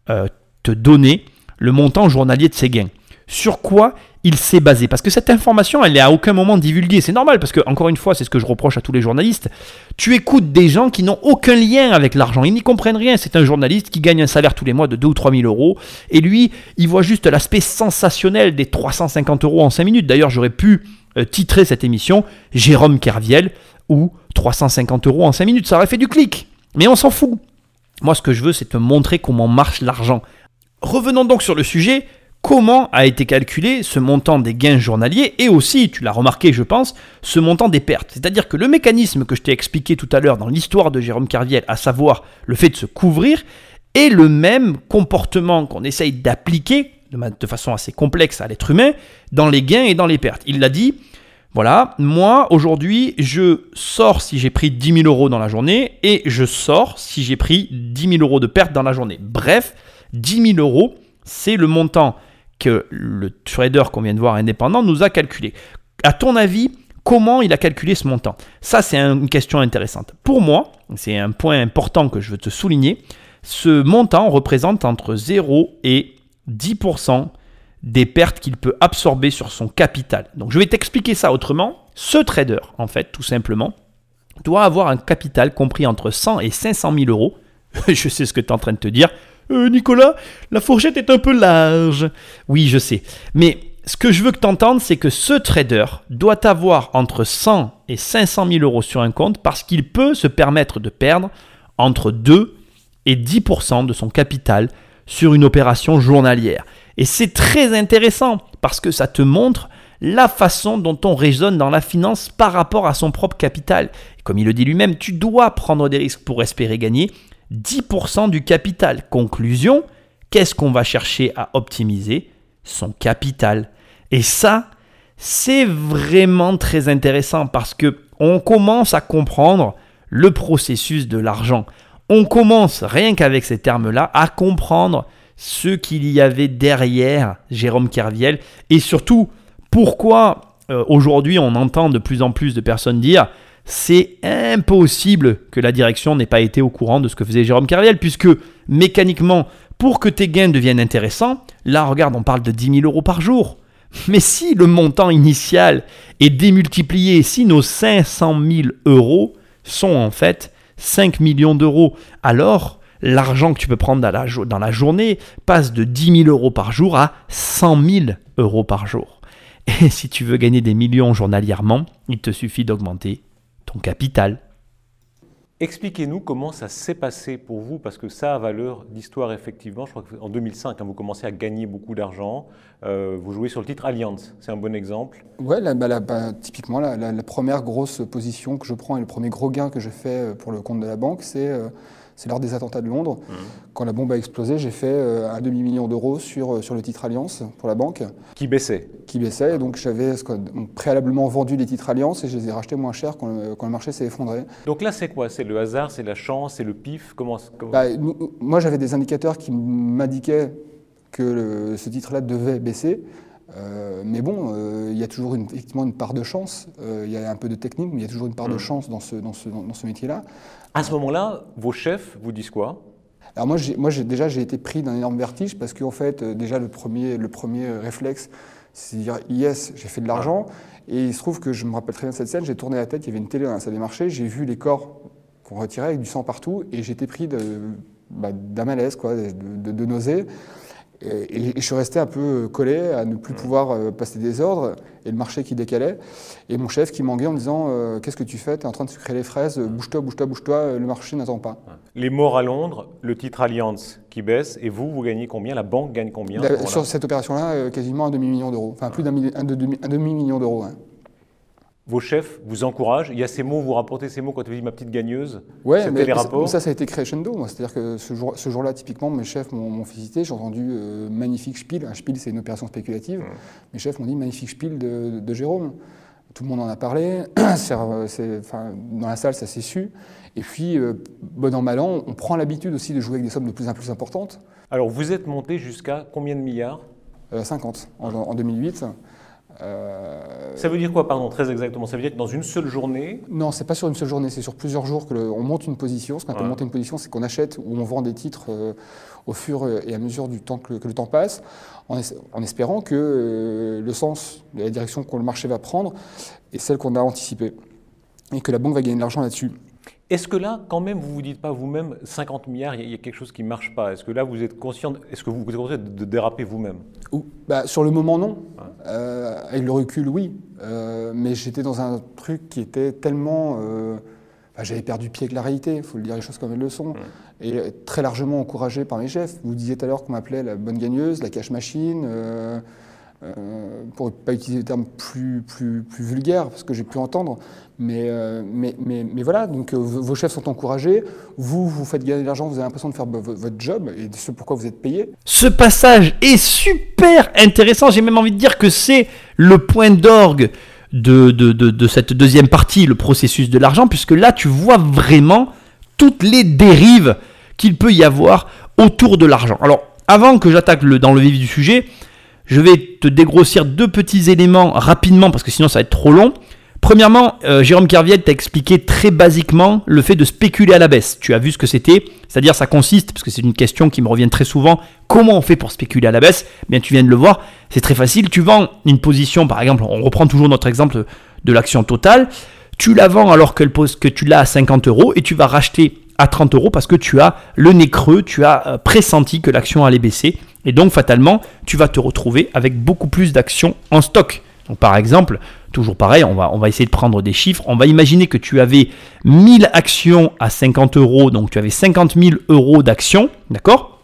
[0.10, 0.28] euh,
[0.62, 1.26] te donner
[1.58, 2.90] le montant journalier de ses gains?
[3.28, 4.90] Sur quoi il s'est basé?
[4.90, 7.00] Parce que cette information, elle n'est à aucun moment divulguée.
[7.00, 9.02] C'est normal, parce que, encore une fois, c'est ce que je reproche à tous les
[9.02, 9.50] journalistes.
[9.96, 12.44] Tu écoutes des gens qui n'ont aucun lien avec l'argent.
[12.44, 13.16] Ils n'y comprennent rien.
[13.16, 15.44] C'est un journaliste qui gagne un salaire tous les mois de 2 ou 3 000
[15.44, 15.78] euros.
[16.10, 20.08] Et lui, il voit juste l'aspect sensationnel des 350 euros en 5 minutes.
[20.08, 20.84] D'ailleurs, j'aurais pu
[21.18, 23.52] euh, titrer cette émission Jérôme Kerviel
[23.92, 25.68] ou 350 euros en 5 minutes.
[25.68, 26.48] Ça aurait fait du clic.
[26.76, 27.40] Mais on s'en fout.
[28.02, 30.22] Moi, ce que je veux, c'est te montrer comment marche l'argent.
[30.82, 32.08] Revenons donc sur le sujet.
[32.42, 36.64] Comment a été calculé ce montant des gains journaliers et aussi, tu l'as remarqué je
[36.64, 40.20] pense, ce montant des pertes C'est-à-dire que le mécanisme que je t'ai expliqué tout à
[40.20, 43.44] l'heure dans l'histoire de Jérôme Carviel, à savoir le fait de se couvrir,
[43.94, 48.94] est le même comportement qu'on essaye d'appliquer de façon assez complexe à l'être humain
[49.32, 50.42] dans les gains et dans les pertes.
[50.48, 50.96] Il l'a dit,
[51.54, 56.22] voilà, moi aujourd'hui, je sors si j'ai pris 10 000 euros dans la journée et
[56.26, 59.18] je sors si j'ai pris 10 000 euros de perte dans la journée.
[59.20, 59.76] Bref,
[60.14, 62.16] 10 000 euros, c'est le montant
[62.58, 65.54] que le trader qu'on vient de voir indépendant nous a calculé.
[66.04, 66.72] À ton avis,
[67.04, 68.38] comment il a calculé ce montant?
[68.62, 70.14] Ça, c'est une question intéressante.
[70.24, 73.00] Pour moi, c'est un point important que je veux te souligner.
[73.44, 76.16] Ce montant représente entre 0 et
[76.50, 77.28] 10%
[77.84, 80.28] des pertes qu'il peut absorber sur son capital.
[80.36, 81.86] Donc je vais t'expliquer ça autrement.
[81.96, 83.74] Ce trader, en fait, tout simplement,
[84.44, 87.38] doit avoir un capital compris entre 100 et 500 000 euros.
[87.88, 89.10] je sais ce que tu es en train de te dire.
[89.52, 90.16] Euh, Nicolas,
[90.52, 92.10] la fourchette est un peu large.
[92.48, 93.04] Oui, je sais.
[93.34, 97.24] Mais ce que je veux que tu entendes, c'est que ce trader doit avoir entre
[97.24, 101.30] 100 et 500 000 euros sur un compte parce qu'il peut se permettre de perdre
[101.78, 102.56] entre 2
[103.06, 104.70] et 10% de son capital
[105.08, 106.64] sur une opération journalière.
[106.98, 109.70] Et c'est très intéressant parce que ça te montre
[110.02, 113.92] la façon dont on raisonne dans la finance par rapport à son propre capital.
[114.24, 117.12] comme il le dit lui-même, tu dois prendre des risques pour espérer gagner
[117.54, 119.08] 10% du capital.
[119.10, 119.84] Conclusion,
[120.30, 122.32] qu'est-ce qu'on va chercher à optimiser?
[122.64, 123.70] Son capital.
[124.12, 124.70] Et ça,
[125.18, 129.76] c'est vraiment très intéressant parce que on commence à comprendre
[130.10, 131.66] le processus de l'argent.
[132.10, 138.40] On commence, rien qu'avec ces termes-là, à comprendre ce qu'il y avait derrière Jérôme Kerviel
[138.70, 139.30] et surtout
[139.72, 143.28] pourquoi euh, aujourd'hui on entend de plus en plus de personnes dire
[143.66, 147.68] c'est impossible que la direction n'ait pas été au courant de ce que faisait Jérôme
[147.68, 148.28] Kerviel puisque
[148.68, 153.02] mécaniquement pour que tes gains deviennent intéressants, là regarde on parle de 10 000 euros
[153.02, 153.58] par jour.
[154.08, 155.84] Mais si le montant initial
[156.20, 163.54] est démultiplié, si nos 500 000 euros sont en fait 5 millions d'euros, alors l'argent
[163.54, 166.72] que tu peux prendre dans la, dans la journée passe de 10 000 euros par
[166.72, 168.06] jour à 100 000
[168.38, 169.22] euros par jour.
[169.68, 173.24] Et si tu veux gagner des millions journalièrement, il te suffit d'augmenter
[173.66, 174.40] ton capital.
[175.62, 179.86] Expliquez-nous comment ça s'est passé pour vous, parce que ça a valeur d'histoire effectivement.
[179.86, 182.48] Je crois qu'en 2005, hein, vous commencez à gagner beaucoup d'argent.
[182.84, 185.24] Euh, vous jouez sur le titre Allianz, c'est un bon exemple.
[185.38, 189.30] Ouais, bah, bah, typiquement, la, la, première grosse position que je prends et le premier
[189.30, 191.70] gros gain que je fais euh, pour le compte de la banque, c'est euh,
[192.16, 193.20] c'est lors des attentats de Londres.
[193.28, 193.34] Mmh.
[193.74, 196.82] Quand la bombe a explosé, j'ai fait euh, un demi-million d'euros sur, euh, sur le
[196.82, 198.04] titre Alliance pour la banque.
[198.36, 199.56] Qui baissait Qui baissait.
[199.56, 200.14] Et donc j'avais
[200.76, 203.66] préalablement vendu les titres Alliance et je les ai rachetés moins cher quand le, quand
[203.66, 204.46] le marché s'est effondré.
[204.66, 205.30] Donc là, c'est quoi?
[205.30, 207.14] C'est le hasard, c'est la chance, c'est le pif?
[207.16, 207.38] Comment,
[207.72, 207.86] bah,
[208.40, 210.54] Moi, j'avais des indicateurs qui m'indiquaient
[211.12, 213.02] que ce titre-là devait baisser.
[213.58, 216.68] Euh, mais bon, il y a toujours une, effectivement une part de chance.
[216.82, 218.56] il y a un peu de technique, mais il y a toujours une part de
[218.56, 218.60] mmh.
[218.60, 220.24] chance dans ce, dans ce, dans ce métier-là.
[220.74, 222.82] À ce moment-là, vos chefs vous disent quoi?
[223.36, 226.60] Alors moi, moi déjà, j'ai été pris d'un énorme vertige parce qu'en fait, euh, déjà,
[226.60, 228.30] le premier, le premier réflexe,
[228.74, 230.46] c'est de dire yes, j'ai fait de l'argent.
[230.88, 232.86] Et il se trouve que je me rappelle très bien cette scène, j'ai tourné la
[232.86, 235.00] tête, il y avait une télé dans la salle des marchés, j'ai vu les corps
[235.44, 237.30] qu'on retirait avec du sang partout et j'étais pris
[238.10, 240.26] bah, d'un malaise, quoi, de, de, de nausée.
[241.04, 244.76] Et, je suis resté un peu collé à ne plus pouvoir euh, passer des ordres
[245.06, 245.98] et le marché qui décalait.
[246.50, 248.58] Et mon chef qui m'engueulait en me disant euh, Qu'est-ce que tu fais?
[248.58, 251.58] Tu es en train de sucrer les fraises, bouge-toi, bouge-toi, bouge-toi, le marché n'attend pas.
[251.96, 255.56] Les morts à Londres, le titre Allianz qui baisse, et vous, vous gagnez combien?
[255.56, 258.74] La banque gagne combien Sur cette opération-là, euh, quasiment un demi-million d'euros.
[258.74, 260.64] Enfin, plus d'un demi-million d'euros.
[260.64, 260.76] Hein
[261.88, 264.54] vos chefs vous encouragent Il y a ces mots, vous rapportez ces mots quand vous
[264.54, 266.48] dites ma petite gagneuse Ouais, mais les rapports.
[266.48, 267.46] Ça, ça a été crescendo.
[267.48, 270.24] C'est-à-dire que ce, jour, ce jour-là, typiquement, mes chefs m'ont félicité.
[270.24, 271.86] J'ai entendu euh, magnifique spiel.
[271.86, 273.20] Un spiel, c'est une opération spéculative.
[273.20, 273.26] Mmh.
[273.74, 275.74] Mes chefs m'ont dit magnifique spiel de, Jérôme.
[276.34, 277.24] Tout le monde en a parlé.
[277.36, 279.92] dans la salle, ça s'est su.
[280.36, 283.30] Et puis, euh, bon an, mal an, on prend l'habitude aussi de jouer avec des
[283.30, 284.40] sommes de plus en plus importantes.
[284.70, 286.82] Alors, vous êtes monté jusqu'à combien de milliards?
[287.44, 288.86] 50 euh, en, en 2008.
[289.62, 291.86] Euh, ça veut dire quoi, pardon, très exactement?
[291.86, 293.22] Ça veut dire que dans une seule journée?
[293.30, 296.20] Non, c'est pas sur une seule journée, c'est sur plusieurs jours qu'on monte une position.
[296.20, 298.74] Ce qu'on appelle monter une position, c'est qu'on achète ou on vend des titres euh,
[299.28, 301.44] au fur et à mesure du temps que, le temps passe,
[301.90, 305.94] en, espérant que euh, le sens, la direction que le marché va prendre
[306.54, 307.54] est celle qu'on a anticipée
[308.34, 309.52] et que la banque va gagner de l'argent là-dessus.
[310.12, 312.94] Est-ce que là, quand même, vous ne vous dites pas vous-même 50 milliards, il y,
[312.94, 313.94] a quelque chose qui ne marche pas?
[313.94, 316.80] Est-ce que là, vous êtes conscient, est-ce que vous, êtes conscient de, déraper vous-même?
[317.48, 318.40] Bah, Sur le moment, non.
[318.86, 320.34] Euh, avec le recul, oui.
[320.62, 323.60] Euh, mais j'étais dans un truc qui était tellement.
[323.62, 323.96] Euh,
[324.58, 326.60] bah, j'avais perdu pied avec la réalité, il faut le dire les choses comme elles
[326.60, 326.94] le sont.
[327.40, 329.36] Et très largement encouragé par mes chefs.
[329.46, 332.06] Vous disiez tout à l'heure qu'on m'appelait la bonne gagneuse, la cash machine.
[333.24, 336.98] Euh, pour ne pas utiliser des termes plus, plus, plus vulgaires, parce que j'ai pu
[336.98, 337.38] entendre.
[337.78, 341.04] Mais, euh, mais, mais, mais, voilà, donc euh, vos chefs sont encouragés,
[341.38, 344.32] vous, vous faites gagner de l'argent, vous avez l'impression de faire votre job, et ce
[344.32, 345.12] pourquoi vous êtes payé.
[345.24, 349.08] Ce passage est super intéressant, j'ai même envie de dire que c'est
[349.38, 350.50] le point d'orgue
[350.92, 354.78] de, de, de, de, cette deuxième partie, le processus de l'argent, puisque là, tu vois
[354.78, 355.50] vraiment
[355.96, 357.18] toutes les dérives
[357.56, 358.48] qu'il peut y avoir
[358.80, 359.60] autour de l'argent.
[359.62, 361.86] Alors, avant que j'attaque dans le vif du sujet,
[362.52, 366.12] je vais te dégrossir deux petits éléments rapidement parce que sinon ça va être trop
[366.12, 366.34] long.
[366.82, 371.18] Premièrement, euh, Jérôme Kerviel t'a expliqué très basiquement le fait de spéculer à la baisse.
[371.22, 374.02] Tu as vu ce que c'était, c'est-à-dire ça consiste, parce que c'est une question qui
[374.02, 376.46] me revient très souvent, comment on fait pour spéculer à la baisse?
[376.68, 378.30] Bien, tu viens de le voir, c'est très facile.
[378.30, 381.06] Tu vends une position, par exemple, on reprend toujours notre exemple
[381.46, 382.28] de l'action totale,
[382.78, 386.28] tu la vends alors que tu l'as à 50 euros et tu vas racheter à
[386.28, 389.86] 30 euros parce que tu as le nez creux, tu as euh, pressenti que l'action
[389.86, 390.38] allait baisser.
[390.66, 394.44] Et donc, fatalement, tu vas te retrouver avec beaucoup plus d'actions en stock.
[394.70, 395.40] Donc, par exemple,
[395.72, 397.64] toujours pareil, on va, on va essayer de prendre des chiffres.
[397.66, 398.90] On va imaginer que tu avais
[399.26, 404.00] 1000 actions à 50 euros, donc tu avais 50 000 euros d'actions, d'accord?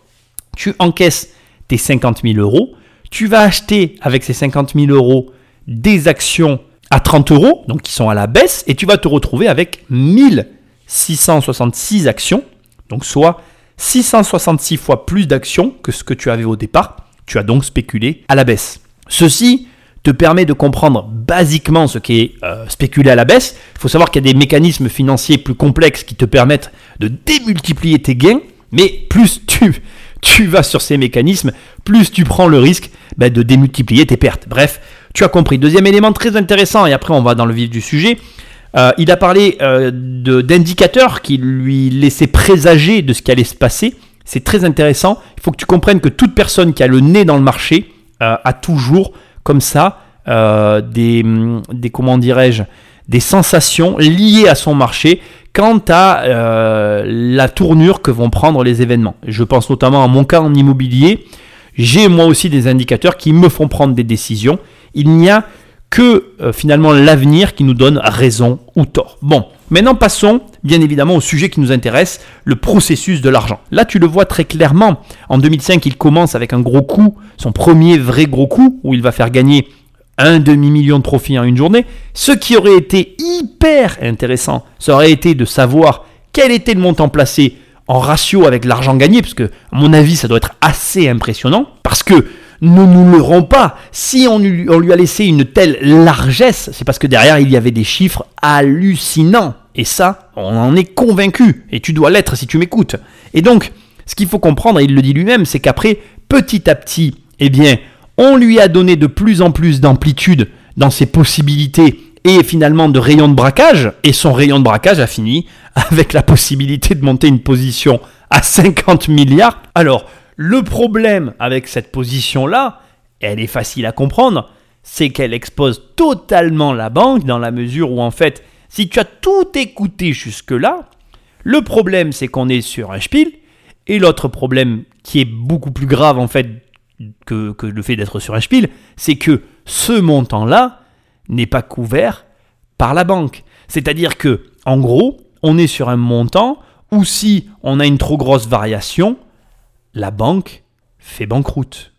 [0.55, 1.33] Tu encaisses
[1.67, 2.73] tes 50 000 euros,
[3.11, 5.31] tu vas acheter avec ces 50 000 euros
[5.67, 9.07] des actions à 30 euros, donc qui sont à la baisse, et tu vas te
[9.07, 9.83] retrouver avec
[10.87, 12.43] 1666 actions,
[12.89, 13.41] donc soit
[13.77, 16.97] 666 fois plus d'actions que ce que tu avais au départ.
[17.25, 18.79] Tu as donc spéculé à la baisse.
[19.09, 19.67] Ceci
[20.03, 23.57] te permet de comprendre basiquement ce qui est euh, spéculé à la baisse.
[23.75, 27.09] Il faut savoir qu'il y a des mécanismes financiers plus complexes qui te permettent de
[27.09, 28.39] démultiplier tes gains,
[28.71, 29.41] mais plus
[30.21, 31.51] tu, vas sur ces mécanismes,
[31.83, 34.47] plus tu prends le risque ben, de démultiplier tes pertes.
[34.47, 34.79] Bref,
[35.13, 35.57] tu as compris.
[35.57, 38.17] Deuxième élément très intéressant, et après on va dans le vif du sujet.
[38.75, 43.55] Euh, il a parlé euh, d'indicateurs qui lui laissaient présager de ce qui allait se
[43.55, 43.95] passer.
[44.25, 45.19] C'est très intéressant.
[45.37, 47.91] Il faut que tu comprennes que toute personne qui a le nez dans le marché
[48.21, 51.23] euh, a toujours, comme ça, euh, des,
[51.93, 52.63] comment dirais-je,
[53.07, 55.21] des sensations liées à son marché
[55.53, 56.23] quant à
[57.05, 59.15] la tournure que vont prendre les événements.
[59.25, 61.25] Je pense notamment à mon cas en immobilier.
[61.77, 64.59] J'ai moi aussi des indicateurs qui me font prendre des décisions.
[64.93, 65.45] Il n'y a
[65.89, 69.17] que euh, finalement l'avenir qui nous donne raison ou tort.
[69.21, 73.59] Bon, maintenant passons bien évidemment au sujet qui nous intéresse, le processus de l'argent.
[73.71, 75.01] Là, tu le vois très clairement.
[75.29, 79.01] En 2005, il commence avec un gros coup, son premier vrai gros coup, où il
[79.01, 79.67] va faire gagner
[80.17, 81.85] un demi-million de profits en une journée.
[82.13, 87.09] Ce qui aurait été hyper intéressant, ça aurait été de savoir quel était le montant
[87.09, 87.55] placé
[87.87, 91.67] en ratio avec l'argent gagné, parce que, à mon avis, ça doit être assez impressionnant,
[91.83, 92.27] parce que
[92.61, 96.85] ne nous leurrons pas, si on lui, on lui a laissé une telle largesse, c'est
[96.85, 99.55] parce que derrière, il y avait des chiffres hallucinants.
[99.75, 102.95] Et ça, on en est convaincu, et tu dois l'être si tu m'écoutes.
[103.33, 103.71] Et donc,
[104.07, 107.49] ce qu'il faut comprendre, et il le dit lui-même, c'est qu'après, petit à petit, eh
[107.49, 107.77] bien,
[108.17, 112.99] on lui a donné de plus en plus d'amplitude dans ses possibilités et finalement de
[112.99, 117.27] rayon de braquage, et son rayon de braquage a fini avec la possibilité de monter
[117.27, 119.61] une position à 50 milliards.
[119.75, 120.05] Alors,
[120.37, 122.81] le problème avec cette position-là,
[123.19, 124.49] elle est facile à comprendre,
[124.83, 129.03] c'est qu'elle expose totalement la banque dans la mesure où en fait, si tu as
[129.03, 130.89] tout écouté jusque-là,
[131.43, 133.31] le problème c'est qu'on est sur un spiel,
[133.87, 136.47] et l'autre problème qui est beaucoup plus grave en fait
[137.25, 140.81] que, le fait d'être sur un spiel, c'est que ce montant-là
[141.29, 142.25] n'est pas couvert
[142.77, 143.43] par la banque.
[143.67, 146.59] C'est-à-dire que, en gros, on est sur un montant
[146.91, 149.17] où si on a une trop grosse variation,
[149.97, 150.63] la banque
[150.99, 151.91] fait banqueroute.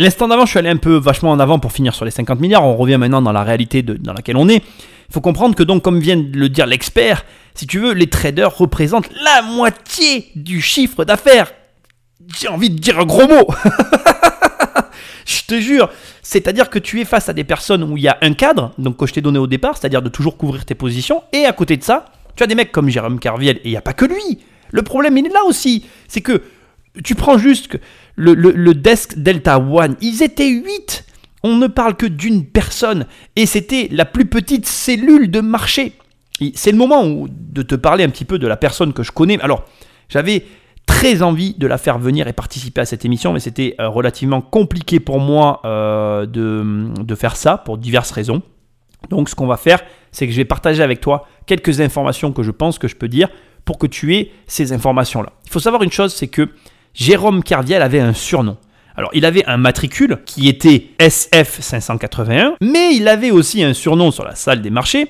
[0.00, 2.38] L'instant d'avant, je suis allé un peu vachement en avant pour finir sur les 50
[2.38, 2.64] milliards.
[2.64, 4.62] On revient maintenant dans la réalité dans laquelle on est.
[5.08, 7.24] Il faut comprendre que donc, comme vient de le dire l'expert,
[7.56, 11.52] si tu veux, les traders représentent la moitié du chiffre d'affaires.
[12.38, 13.48] J'ai envie de dire un gros mot.
[15.26, 15.90] je te jure.
[16.22, 18.98] C'est-à-dire que tu es face à des personnes où il y a un cadre, donc
[18.98, 21.76] que je t'ai donné au départ, c'est-à-dire de toujours couvrir tes positions, et à côté
[21.76, 22.04] de ça,
[22.36, 24.38] tu as des mecs comme Jérôme Carviel, et il n'y a pas que lui.
[24.70, 25.86] Le problème, il est là aussi.
[26.06, 26.42] C'est que
[27.04, 27.78] tu prends juste
[28.16, 31.04] le, le- desk Delta One, ils étaient 8.
[31.44, 33.06] On ne parle que d'une personne.
[33.36, 35.92] Et c'était la plus petite cellule de marché.
[36.54, 39.12] C'est le moment où, de te parler un petit peu de la personne que je
[39.12, 39.40] connais.
[39.40, 39.64] Alors,
[40.08, 40.44] j'avais
[40.86, 44.40] très envie de la faire venir et participer à cette émission, mais c'était euh, relativement
[44.40, 48.42] compliqué pour moi euh, de, de faire ça pour diverses raisons.
[49.10, 49.80] Donc ce qu'on va faire,
[50.10, 53.06] c'est que je vais partager avec toi quelques informations que je pense que je peux
[53.08, 53.28] dire
[53.64, 55.32] pour que tu aies ces informations-là.
[55.44, 56.48] Il faut savoir une chose, c'est que
[56.98, 58.56] Jérôme Carviel avait un surnom.
[58.96, 64.24] Alors il avait un matricule qui était SF581, mais il avait aussi un surnom sur
[64.24, 65.06] la salle des marchés,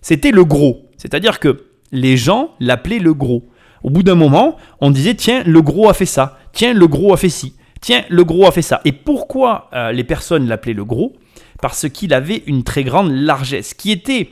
[0.00, 0.88] c'était le gros.
[0.96, 3.50] C'est-à-dire que les gens l'appelaient le gros.
[3.82, 7.12] Au bout d'un moment, on disait tiens, le gros a fait ça, tiens, le gros
[7.12, 8.80] a fait ci, tiens, le gros a fait ça.
[8.84, 11.16] Et pourquoi euh, les personnes l'appelaient le gros?
[11.60, 14.28] Parce qu'il avait une très grande largesse, qui était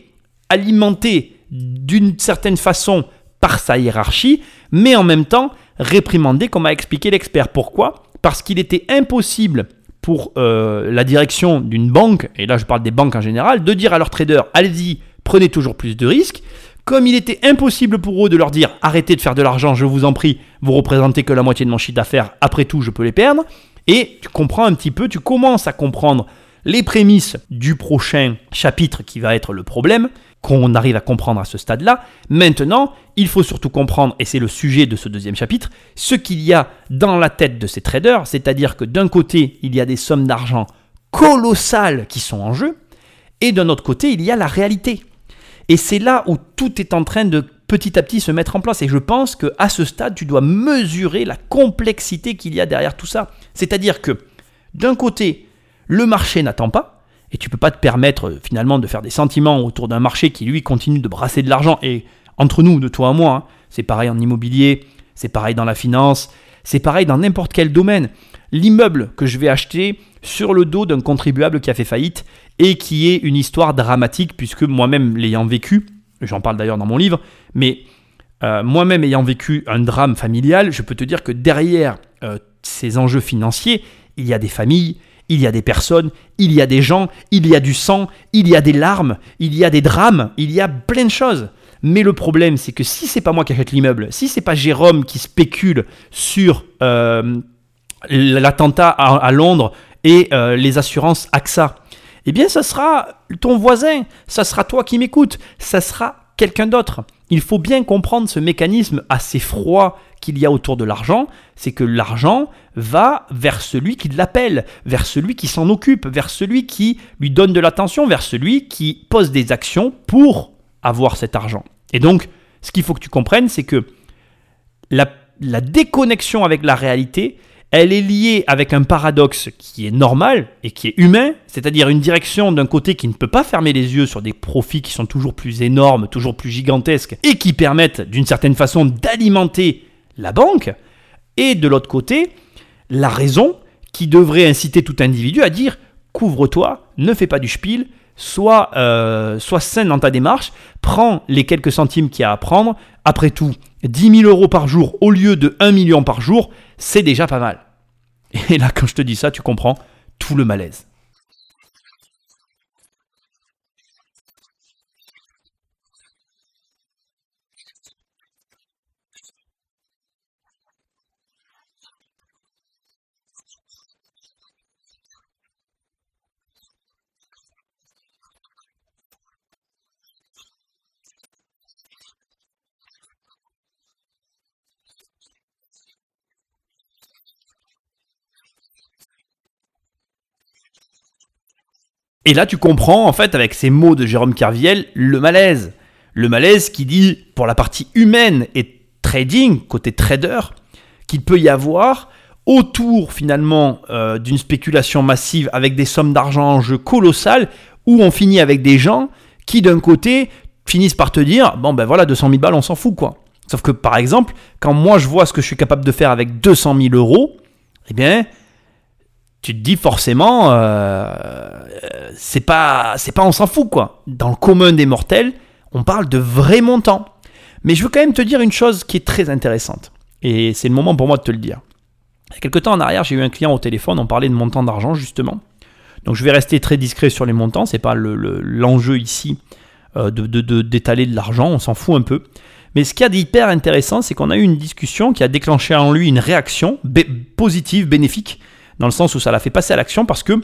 [0.48, 3.06] alimentée d'une certaine façon
[3.40, 4.40] par sa hiérarchie,
[4.70, 5.50] mais en même temps
[5.82, 7.48] réprimandée, comme a expliqué l'expert.
[7.48, 8.04] Pourquoi?
[8.22, 9.68] Parce qu'il était impossible
[10.00, 13.72] pour euh, la direction d'une banque, et là je parle des banques en général, de
[13.72, 16.42] dire à leurs traders, allez-y, prenez toujours plus de risques.
[16.84, 19.84] Comme il était impossible pour eux de leur dire arrêtez de faire de l'argent, je
[19.84, 22.90] vous en prie, vous représentez que la moitié de mon chiffre d'affaires, après tout je
[22.90, 23.44] peux les perdre.
[23.86, 26.26] Et tu comprends un petit peu, tu commences à comprendre
[26.64, 30.08] les prémices du prochain chapitre qui va être le problème.
[30.42, 32.04] Qu'on arrive à comprendre à ce stade-là.
[32.28, 36.40] Maintenant, il faut surtout comprendre, et c'est le sujet de ce deuxième chapitre, ce qu'il
[36.40, 39.86] y a dans la tête de ces traders, c'est-à-dire que d'un côté, il y a
[39.86, 40.66] des sommes d'argent
[41.12, 42.76] colossales qui sont en jeu,
[43.40, 45.02] et d'un autre côté, il y a la réalité.
[45.68, 48.60] Et c'est là où tout est en train de petit à petit se mettre en
[48.60, 48.82] place.
[48.82, 52.96] Et je pense qu'à ce stade, tu dois mesurer la complexité qu'il y a derrière
[52.96, 53.30] tout ça.
[53.54, 54.18] C'est-à-dire que
[54.74, 55.48] d'un côté,
[55.86, 57.01] le marché n'attend pas,
[57.32, 60.30] et tu peux pas te permettre euh, finalement de faire des sentiments autour d'un marché
[60.30, 61.78] qui lui continue de brasser de l'argent.
[61.82, 62.04] Et
[62.36, 65.74] entre nous, de toi à moi, hein, c'est pareil en immobilier, c'est pareil dans la
[65.74, 66.30] finance,
[66.64, 68.10] c'est pareil dans n'importe quel domaine.
[68.52, 72.24] L'immeuble que je vais acheter sur le dos d'un contribuable qui a fait faillite
[72.58, 75.86] et qui est une histoire dramatique puisque moi-même l'ayant vécu,
[76.20, 77.20] j'en parle d'ailleurs dans mon livre,
[77.54, 77.80] mais
[78.42, 82.98] euh, moi-même ayant vécu un drame familial, je peux te dire que derrière euh, ces
[82.98, 83.82] enjeux financiers,
[84.16, 84.98] il y a des familles,
[85.28, 88.08] il y a des personnes, il y a des gens, il y a du sang,
[88.32, 91.10] il y a des larmes, il y a des drames, il y a plein de
[91.10, 91.48] choses.
[91.82, 94.54] Mais le problème, c'est que si c'est pas moi qui achète l'immeuble, si c'est pas
[94.54, 97.40] Jérôme qui spécule sur euh,
[98.08, 99.72] l'attentat à, Londres
[100.04, 101.76] et euh, les assurances AXA,
[102.24, 103.08] eh bien, ça sera
[103.40, 107.04] ton voisin, ça sera toi qui m'écoutes, ça sera quelqu'un d'autre.
[107.30, 111.72] Il faut bien comprendre ce mécanisme assez froid qu'il y a autour de l'argent, c'est
[111.72, 116.98] que l'argent va vers celui qui l'appelle, vers celui qui s'en occupe, vers celui qui
[117.20, 120.52] lui donne de l'attention, vers celui qui pose des actions pour
[120.82, 121.64] avoir cet argent.
[121.92, 122.28] Et donc,
[122.62, 123.84] ce qu'il faut que tu comprennes, c'est que
[124.90, 125.10] la,
[125.40, 127.36] la déconnexion avec la réalité,
[127.72, 132.00] elle est liée avec un paradoxe qui est normal et qui est humain, c'est-à-dire une
[132.00, 135.06] direction d'un côté qui ne peut pas fermer les yeux sur des profits qui sont
[135.06, 139.84] toujours plus énormes, toujours plus gigantesques, et qui permettent d'une certaine façon d'alimenter
[140.16, 140.74] la banque,
[141.36, 142.30] et de l'autre côté,
[142.90, 143.56] la raison
[143.92, 145.78] qui devrait inciter tout individu à dire
[146.12, 147.86] couvre-toi, ne fais pas du spiel,
[148.16, 152.36] sois, euh, sois sain dans ta démarche, prends les quelques centimes qu'il y a à
[152.36, 152.76] prendre.
[153.04, 157.02] Après tout, 10 000 euros par jour au lieu de 1 million par jour, c'est
[157.02, 157.60] déjà pas mal.
[158.50, 159.78] Et là, quand je te dis ça, tu comprends
[160.18, 160.86] tout le malaise.
[192.24, 195.72] Et là, tu comprends, en fait, avec ces mots de Jérôme Carviel, le malaise.
[196.14, 200.40] Le malaise qui dit, pour la partie humaine et trading, côté trader,
[201.06, 202.10] qu'il peut y avoir
[202.46, 207.48] autour finalement euh, d'une spéculation massive avec des sommes d'argent en jeu colossales,
[207.86, 209.10] où on finit avec des gens
[209.46, 210.30] qui d'un côté
[210.66, 213.18] finissent par te dire, bon ben voilà, 200 000 balles, on s'en fout quoi.
[213.48, 216.10] Sauf que par exemple, quand moi je vois ce que je suis capable de faire
[216.10, 217.36] avec 200 000 euros,
[217.90, 218.24] eh bien,
[219.42, 221.12] tu te dis forcément, euh,
[222.16, 224.02] c'est pas, c'est pas on s'en fout quoi.
[224.06, 225.32] Dans le commun des mortels,
[225.72, 227.06] on parle de vrais montants.
[227.64, 229.92] Mais je veux quand même te dire une chose qui est très intéressante.
[230.22, 231.60] Et c'est le moment pour moi de te le dire.
[232.42, 234.62] Il y temps en arrière, j'ai eu un client au téléphone, on parlait de montant
[234.62, 235.40] d'argent justement.
[236.04, 239.38] Donc je vais rester très discret sur les montants, c'est pas l'enjeu ici
[239.96, 242.22] euh, de, d'étaler de l'argent, on s'en fout un peu.
[242.74, 245.74] Mais ce qui a d'hyper intéressant, c'est qu'on a eu une discussion qui a déclenché
[245.74, 246.78] en lui une réaction
[247.36, 248.40] positive, bénéfique,
[248.82, 250.40] dans le sens où ça l'a fait passer à l'action parce que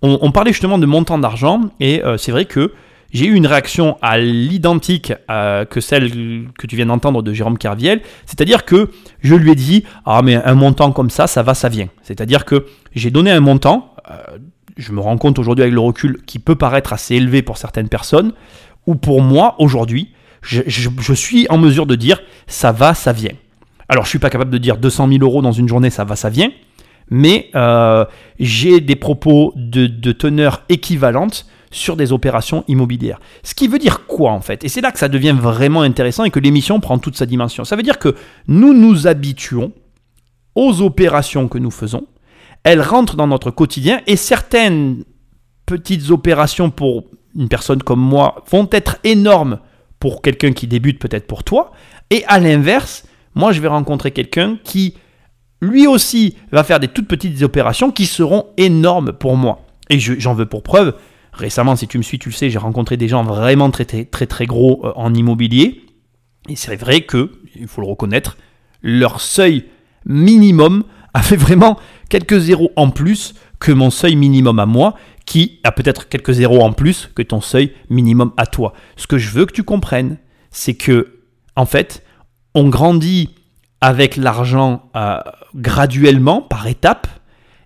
[0.00, 2.72] on, parlait justement de montant d'argent et euh, c'est vrai que
[3.12, 7.58] j'ai eu une réaction à l'identique euh, que celle que tu viens d'entendre de Jérôme
[7.58, 11.54] Carviel, c'est-à-dire que je lui ai dit ah mais un montant comme ça, ça va,
[11.54, 11.88] ça vient.
[12.02, 14.38] C'est-à-dire que j'ai donné un montant, euh,
[14.76, 17.88] je me rends compte aujourd'hui avec le recul qui peut paraître assez élevé pour certaines
[17.88, 18.32] personnes,
[18.86, 20.12] ou pour moi aujourd'hui,
[20.42, 23.34] je, je, suis en mesure de dire ça va, ça vient.
[23.88, 26.14] Alors je suis pas capable de dire 200 000 euros dans une journée, ça va,
[26.14, 26.50] ça vient
[27.10, 28.04] mais euh,
[28.38, 33.20] j'ai des propos de, teneur équivalente sur des opérations immobilières.
[33.42, 34.64] Ce qui veut dire quoi en fait?
[34.64, 37.64] Et c'est là que ça devient vraiment intéressant et que l'émission prend toute sa dimension.
[37.64, 38.14] Ça veut dire que
[38.48, 39.72] nous nous habituons
[40.54, 42.06] aux opérations que nous faisons,
[42.64, 45.04] elles rentrent dans notre quotidien et certaines
[45.66, 47.04] petites opérations pour
[47.36, 49.60] une personne comme moi vont être énormes
[50.00, 51.72] pour quelqu'un qui débute peut-être pour toi,
[52.08, 53.04] et à l'inverse,
[53.34, 54.94] moi je vais rencontrer quelqu'un qui
[55.60, 59.66] lui aussi va faire des toutes petites opérations qui seront énormes pour moi.
[59.90, 60.94] Et j'en veux pour preuve,
[61.32, 64.04] récemment, si tu me suis, tu le sais, j'ai rencontré des gens vraiment très très
[64.04, 65.82] très, très gros euh, en immobilier.
[66.48, 68.38] Et c'est vrai que, il faut le reconnaître,
[68.82, 69.66] leur seuil
[70.06, 70.84] minimum
[71.14, 71.76] avait vraiment
[72.08, 74.94] quelques zéros en plus que mon seuil minimum à moi,
[75.26, 78.72] qui a peut-être quelques zéros en plus que ton seuil minimum à toi.
[78.96, 80.18] Ce que je veux que tu comprennes,
[80.50, 81.20] c'est que,
[81.56, 82.04] en fait,
[82.54, 83.30] on grandit
[83.80, 85.18] avec l'argent euh,
[85.54, 87.06] graduellement, par étapes.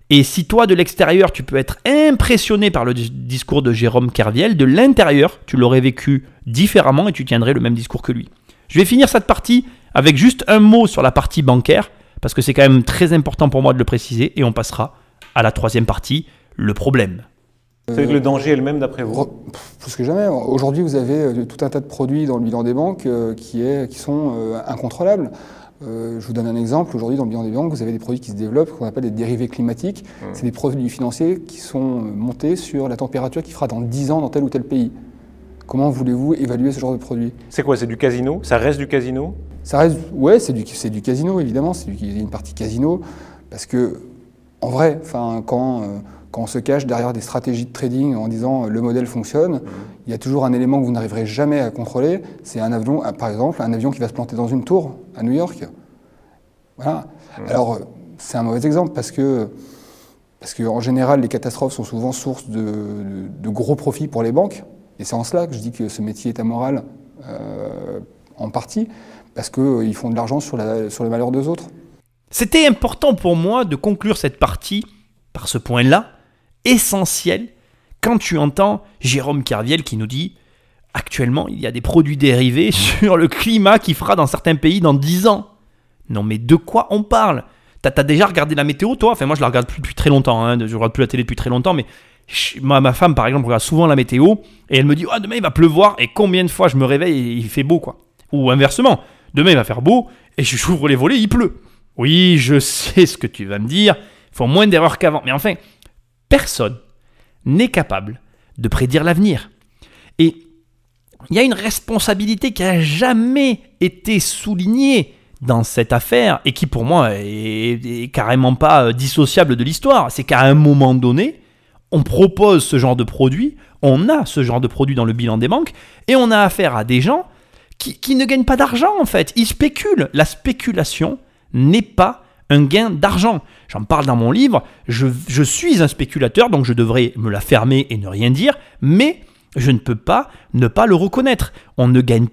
[0.09, 4.11] Et si toi, de l'extérieur, tu peux être impressionné par le dis- discours de Jérôme
[4.11, 8.29] Kerviel, de l'intérieur, tu l'aurais vécu différemment et tu tiendrais le même discours que lui.
[8.67, 11.89] Je vais finir cette partie avec juste un mot sur la partie bancaire,
[12.21, 14.95] parce que c'est quand même très important pour moi de le préciser, et on passera
[15.33, 17.23] à la troisième partie, le problème.
[17.87, 19.43] C'est que le danger est le même d'après vous
[19.79, 20.27] Plus que jamais.
[20.27, 23.35] Aujourd'hui, vous avez euh, tout un tas de produits dans le bilan des banques euh,
[23.35, 24.33] qui, est, qui sont
[24.65, 25.31] incontrôlables.
[25.87, 26.95] Euh, je vous donne un exemple.
[26.95, 29.03] Aujourd'hui, dans le bilan des banques, vous avez des produits qui se développent, qu'on appelle
[29.03, 30.03] des dérivés climatiques.
[30.33, 34.11] C'est des produits financiers qui sont euh, montés sur la température qui fera dans 10
[34.11, 34.91] ans dans tel ou tel pays.
[35.67, 37.33] Comment voulez-vous évaluer ce genre de produit?
[37.49, 37.75] C'est quoi?
[37.77, 38.39] C'est du casino?
[38.43, 39.33] Ça reste du casino?
[39.63, 42.29] Ça reste, ouais, c'est du, c'est du casino évidemment, c'est du- il y a une
[42.29, 43.01] partie casino,
[43.49, 43.99] parce que
[44.61, 45.85] en vrai, enfin, quand, euh,
[46.35, 49.61] quand on se cache derrière des stratégies de trading en disant euh, le modèle fonctionne,
[50.05, 53.05] il y a toujours un élément que vous n'arriverez jamais à contrôler, c'est un avion,
[53.05, 55.63] euh, par exemple, un avion qui va se planter dans une tour à New York.
[56.77, 57.05] Voilà.
[57.47, 57.79] Alors euh,
[58.17, 59.47] c'est un mauvais exemple parce que
[60.41, 64.33] parce qu'en général, les catastrophes sont souvent source de, de- de gros profits pour les
[64.33, 64.63] banques.
[64.99, 66.83] Et c'est en cela que je dis que ce métier est amoral,
[67.27, 67.99] euh,
[68.37, 68.87] en partie,
[69.35, 71.63] parce qu'ils font de l'argent sur, la- sur le malheur des autres.
[72.29, 74.83] C'était important pour moi de conclure cette partie
[75.33, 76.07] par ce point-là,
[76.65, 77.47] essentiel,
[78.01, 80.35] quand tu entends Jérôme Carviel qui nous dit
[80.93, 84.81] actuellement il y a des produits dérivés sur le climat qui fera dans certains pays
[84.81, 85.49] dans 10 ans.
[86.09, 87.43] Non mais de quoi on parle?
[87.81, 89.11] T'as as déjà regardé la météo toi?
[89.11, 91.35] Enfin moi je la regarde depuis très longtemps, hein, je regarde plus la télé depuis
[91.35, 91.85] très longtemps, mais
[92.61, 94.35] ma femme par exemple regarde souvent la météo
[94.69, 96.85] et elle me dit ah demain il va pleuvoir et combien de fois je me
[96.85, 97.97] réveille et il fait beau quoi.
[98.31, 99.01] Ou inversement,
[99.33, 100.07] demain il va faire beau
[100.37, 101.61] et je j'ouvre les volets il pleut.
[101.97, 103.95] Oui, je sais ce que tu vas me dire.
[104.31, 105.21] Ils font moins d'erreurs qu'avant.
[105.25, 105.53] Mais enfin,
[106.29, 106.77] personne
[107.45, 108.21] n'est capable
[108.57, 109.49] de prédire l'avenir.
[110.19, 110.35] Et
[111.29, 116.65] il y a une responsabilité qui n'a jamais été soulignée dans cette affaire et qui
[116.65, 120.11] pour moi est, carrément pas euh, dissociable de l'histoire.
[120.11, 121.41] C'est qu'à un moment donné,
[121.91, 125.37] on propose ce genre de produit, on a ce genre de produit dans le bilan
[125.37, 125.73] des banques
[126.07, 127.25] et on a affaire à des gens
[127.77, 129.31] qui ne gagnent pas d'argent en fait.
[129.35, 130.09] Ils spéculent.
[130.13, 131.19] La spéculation
[131.53, 133.43] n'est pas un gain d'argent.
[133.67, 134.63] J'en parle dans mon livre.
[134.87, 139.21] Je, suis un spéculateur, donc je devrais me la fermer et ne rien dire, mais
[139.55, 141.53] je ne peux pas ne pas le reconnaître.
[141.77, 142.27] On ne gagne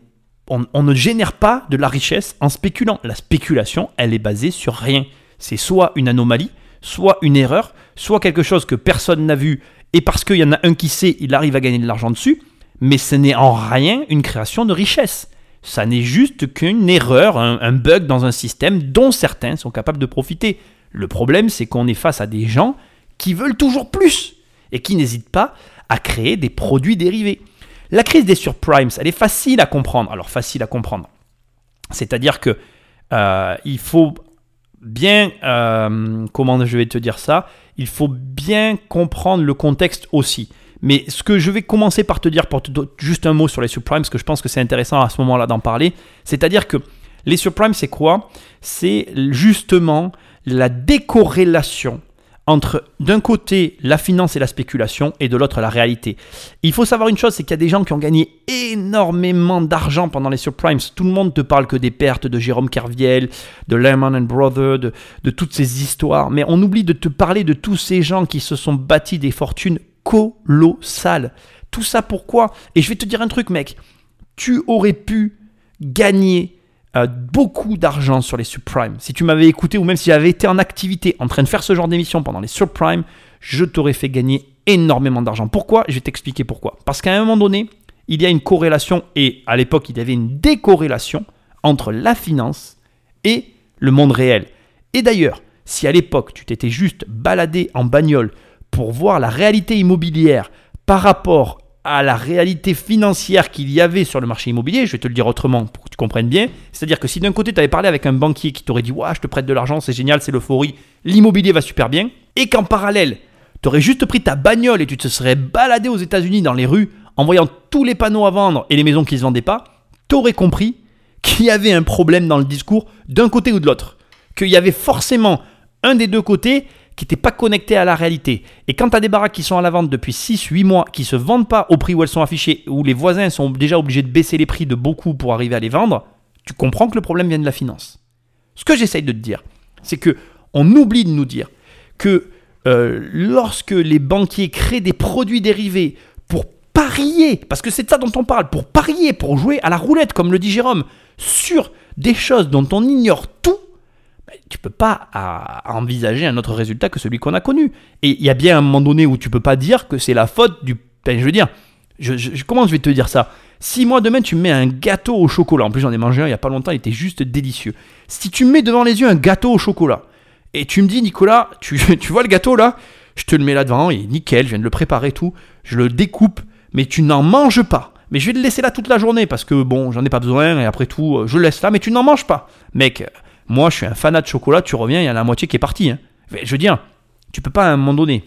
[0.49, 3.01] on ne génère pas de la richesse en spéculant.
[3.05, 5.07] La spéculation, elle est basée sur rien.
[5.39, 6.51] C'est soit une anomalie,
[6.83, 10.53] soit une erreur, soit quelque chose que personne n'a vu et parce qu'il y en
[10.53, 12.43] a un qui sait, il arrive à gagner de l'argent dessus,
[12.81, 15.29] mais ce n'est en rien une création de richesse.
[15.63, 20.07] Ça n'est juste qu'une erreur, un, bug dans un système dont certains sont capables de
[20.07, 20.59] profiter.
[20.91, 22.77] Le problème, c'est qu'on est face à des gens
[23.17, 24.35] qui veulent toujours plus
[24.73, 25.55] et qui n'hésitent pas
[25.89, 27.41] à créer des produits dérivés.
[27.93, 30.11] La crise des surprimes, elle est facile à comprendre.
[30.11, 31.09] Alors facile à comprendre.
[31.91, 32.59] C'est-à-dire que
[33.13, 34.15] euh, il faut
[34.81, 37.47] bien, euh, comment je vais te dire ça,
[37.77, 40.49] il faut bien comprendre le contexte aussi.
[40.83, 43.63] Mais ce que je vais commencer par te dire, pour te juste un mot sur
[43.63, 45.93] les subprimes, parce que je pense que c'est intéressant à ce moment-là d'en parler,
[46.25, 46.77] c'est-à-dire que
[47.25, 48.29] les subprimes, c'est quoi?
[48.61, 50.13] C'est justement
[50.45, 52.01] la décorrélation
[52.49, 56.17] entre d'un côté la finance et la spéculation et de l'autre la réalité.
[56.65, 59.61] Il faut savoir une chose, c'est qu'il y a des gens qui ont gagné énormément
[59.63, 60.79] d'argent pendant les subprimes.
[60.97, 63.29] Tout le monde te parle que des pertes de Jérôme Carviel,
[63.69, 67.53] de Lehman Brothers, de, de toutes ces histoires, mais on oublie de te parler de
[67.53, 71.33] tous ces gens qui se sont bâtis des fortunes colossales.
[71.71, 72.53] Tout ça pourquoi?
[72.75, 73.77] Et je vais te dire un truc mec,
[74.37, 75.39] tu aurais pu
[75.81, 76.59] gagner
[76.97, 78.97] euh, beaucoup d'argent sur les subprimes.
[78.99, 81.63] Si tu m'avais écouté ou même si j'avais été en activité en train de faire
[81.63, 83.05] ce genre d'émission pendant les subprimes,
[83.41, 85.49] je t'aurais fait gagner énormément d'argent.
[85.49, 85.85] Pourquoi?
[85.89, 86.79] Je vais t'expliquer pourquoi.
[86.85, 87.71] Parce qu'à un moment donné,
[88.09, 91.25] il y a une corrélation et à l'époque, il y avait une décorrélation
[91.63, 92.77] entre la finance
[93.25, 93.47] et
[93.79, 94.47] le monde réel.
[94.93, 98.33] Et d'ailleurs, si à l'époque, tu t'étais juste baladé en bagnole
[98.73, 100.51] pour voir la réalité immobilière
[100.87, 104.99] par rapport à la réalité financière qu'il y avait sur le marché immobilier, je vais
[104.99, 106.49] te le dire autrement pour que tu comprennes bien.
[106.73, 109.15] C'est-à-dire que si d'un côté tu avais parlé avec un banquier qui t'aurait dit Ouah,
[109.15, 112.65] je te prête de l'argent, c'est génial, c'est l'euphorie, l'immobilier va super bien, et qu'en
[112.65, 113.19] parallèle,
[113.63, 116.67] tu aurais juste pris ta bagnole et tu te serais baladé aux États-Unis dans les
[116.67, 119.43] rues en voyant tous les panneaux à vendre et les maisons qui ne se vendaient
[119.43, 119.65] pas,
[120.09, 120.77] tu aurais compris
[121.21, 123.99] qu'il y avait un problème dans le discours d'un côté ou de l'autre.
[124.37, 125.41] Qu'il y avait forcément
[125.83, 126.67] un des deux côtés
[126.97, 128.43] qui n'était pas connecté à la réalité.
[128.69, 131.05] Et quand tu as des baraques qui sont à la vente depuis 6-8 mois, qui
[131.05, 134.03] se vendent pas au prix où elles sont affichées, où les voisins sont déjà obligés
[134.03, 136.07] de baisser les prix de beaucoup pour arriver à les vendre,
[136.47, 138.01] tu comprends que le problème vient de la finance.
[138.55, 139.43] Ce que j'essaye de te dire,
[139.83, 140.17] c'est que
[140.55, 141.49] on oublie de nous dire
[141.99, 142.31] que
[142.67, 145.97] euh, lorsque les banquiers créent des produits dérivés
[146.29, 149.71] pour parier, parce que c'est de ça dont on parle, pour parier, pour jouer à
[149.71, 150.85] la roulette, comme le dit Jérôme,
[151.17, 153.59] sur des choses dont on ignore tout,
[154.49, 157.73] tu peux pas à envisager un autre résultat que celui qu'on a connu.
[158.03, 160.15] Et il y a bien un moment donné où tu peux pas dire que c'est
[160.15, 160.77] la faute du...
[161.05, 161.49] ben, je veux dire,
[161.99, 163.31] je, comment je vais te dire ça?
[163.61, 166.23] Si moi demain tu me mets un gâteau au chocolat, en plus j'en ai mangé
[166.23, 167.75] un il y a pas longtemps, il était juste délicieux.
[168.09, 170.03] Si tu me mets devant les yeux un gâteau au chocolat,
[170.55, 172.77] et tu me dis Nicolas, tu, tu vois le gâteau là?
[173.15, 175.35] Je te le mets là devant, il est nickel, je viens de le préparer tout,
[175.65, 176.41] je le découpe,
[176.73, 177.93] mais tu n'en manges pas.
[178.11, 180.21] Mais je vais le laisser là toute la journée parce que bon, j'en ai pas
[180.21, 182.49] besoin et après tout, euh, je le laisse là, mais tu n'en manges pas.
[182.75, 183.07] Mec, euh,
[183.53, 185.47] moi je suis un fanat de chocolat, tu reviens, il y en a la moitié
[185.47, 185.91] qui est partie.
[185.91, 185.99] hein.
[186.43, 186.79] Je veux dire,
[187.33, 188.25] tu peux pas à un moment donné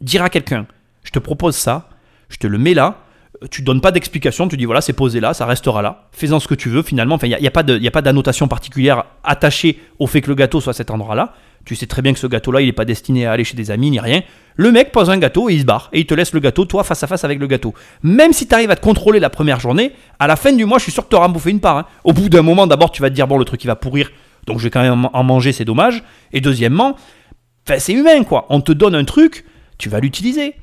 [0.00, 0.66] dire à quelqu'un,
[1.04, 1.88] je te propose ça,
[2.28, 2.98] je te le mets là,
[3.42, 6.40] euh, tu donnes pas d'explication, tu dis voilà, c'est posé là, ça restera là, fais-en
[6.40, 7.16] ce que tu veux finalement.
[7.16, 10.60] Enfin, il n'y a, y a pas d'annotation particulière attachée au fait que le gâteau
[10.60, 11.34] soit à cet endroit-là.
[11.66, 13.72] Tu sais très bien que ce gâteau-là, il n'est pas destiné à aller chez des
[13.72, 14.22] amis ni rien.
[14.54, 15.88] Le mec pose un gâteau et il se barre.
[15.92, 17.74] Et il te laisse le gâteau, toi, face à face avec le gâteau.
[18.04, 19.90] Même si tu arrives à te contrôler la première journée,
[20.20, 21.76] à la fin du mois, je suis sûr que tu auras bouffé une part.
[21.78, 21.86] hein.
[22.04, 24.10] Au bout d'un moment, d'abord, tu vas te dire bon, le truc, il va pourrir.
[24.46, 26.02] Donc je vais quand même en manger, c'est dommage.
[26.32, 26.96] Et deuxièmement,
[27.78, 28.46] c'est humain, quoi.
[28.48, 29.44] On te donne un truc,
[29.78, 30.54] tu vas l'utiliser.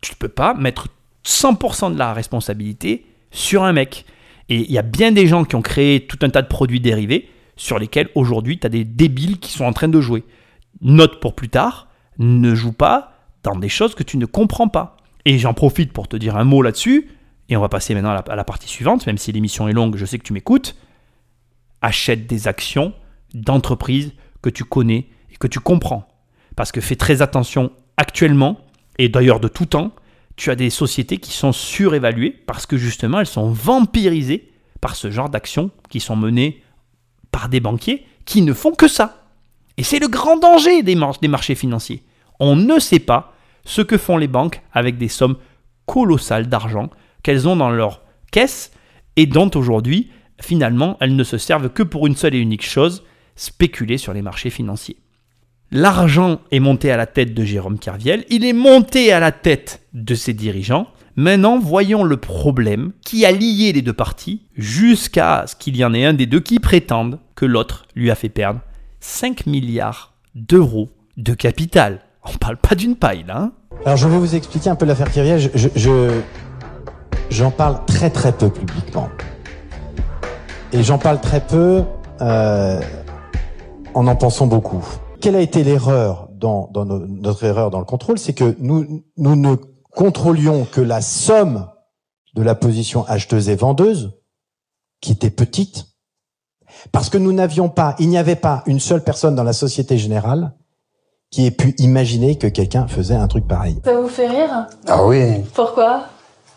[0.00, 0.88] Tu ne peux pas mettre
[1.24, 4.04] 100% de la responsabilité sur un mec.
[4.48, 6.80] Et il y a bien des gens qui ont créé tout un tas de produits
[6.80, 10.24] dérivés sur lesquels aujourd'hui tu as des débiles qui sont en train de jouer.
[10.80, 11.88] Note pour plus tard,
[12.18, 14.96] ne joue pas dans des choses que tu ne comprends pas.
[15.24, 17.10] Et j'en profite pour te dire un mot là-dessus,
[17.48, 20.06] et on va passer maintenant à la partie suivante, même si l'émission est longue, je
[20.06, 20.76] sais que tu m'écoutes.
[21.82, 22.94] Achète des actions
[23.34, 24.12] d'entreprises
[24.42, 26.08] que tu connais et que tu comprends.
[26.56, 28.60] Parce que fais très attention actuellement,
[28.98, 29.92] et d'ailleurs de tout temps,
[30.36, 34.50] tu as des sociétés qui sont surévaluées parce que justement elles sont vampirisées
[34.80, 36.62] par ce genre d'actions qui sont menées
[37.30, 39.26] par des banquiers qui ne font que ça.
[39.76, 42.02] Et c'est le grand danger des marchés financiers.
[42.38, 45.36] On ne sait pas ce que font les banques avec des sommes
[45.86, 46.90] colossales d'argent
[47.22, 48.02] qu'elles ont dans leur
[48.32, 48.72] caisse
[49.16, 50.10] et dont aujourd'hui,
[50.40, 53.04] finalement, elles ne se servent que pour une seule et unique chose,
[53.40, 54.96] spéculer sur les marchés financiers.
[55.72, 59.80] L'argent est monté à la tête de Jérôme Carviel, il est monté à la tête
[59.94, 60.88] de ses dirigeants.
[61.16, 65.94] Maintenant, voyons le problème qui a lié les deux parties jusqu'à ce qu'il y en
[65.94, 68.60] ait un des deux qui prétende que l'autre lui a fait perdre
[69.00, 72.00] 5 milliards d'euros de capital.
[72.24, 73.38] On parle pas d'une paille là.
[73.38, 73.52] hein.
[73.86, 75.08] Alors je vais vous expliquer un peu l'affaire
[75.54, 76.20] je-
[77.30, 79.08] j'en parle très très peu publiquement.
[80.72, 81.82] Et j'en parle très peu
[82.20, 82.80] euh,
[83.94, 84.84] en en pensant beaucoup.
[85.20, 88.18] Quelle a été l'erreur dans, dans no- notre erreur dans le contrôle?
[88.18, 89.56] C'est que nous, nous ne
[89.92, 91.68] contrôlions que la somme
[92.34, 94.12] de la position acheteuse et vendeuse,
[95.00, 95.86] qui était petite,
[96.92, 99.98] parce que nous n'avions pas, il n'y avait pas une seule personne dans la Société
[99.98, 100.52] Générale
[101.30, 103.80] qui ait pu imaginer que quelqu'un faisait un truc pareil.
[103.84, 104.66] Ça vous fait rire?
[104.88, 105.42] Ah oui.
[105.54, 106.04] Pourquoi?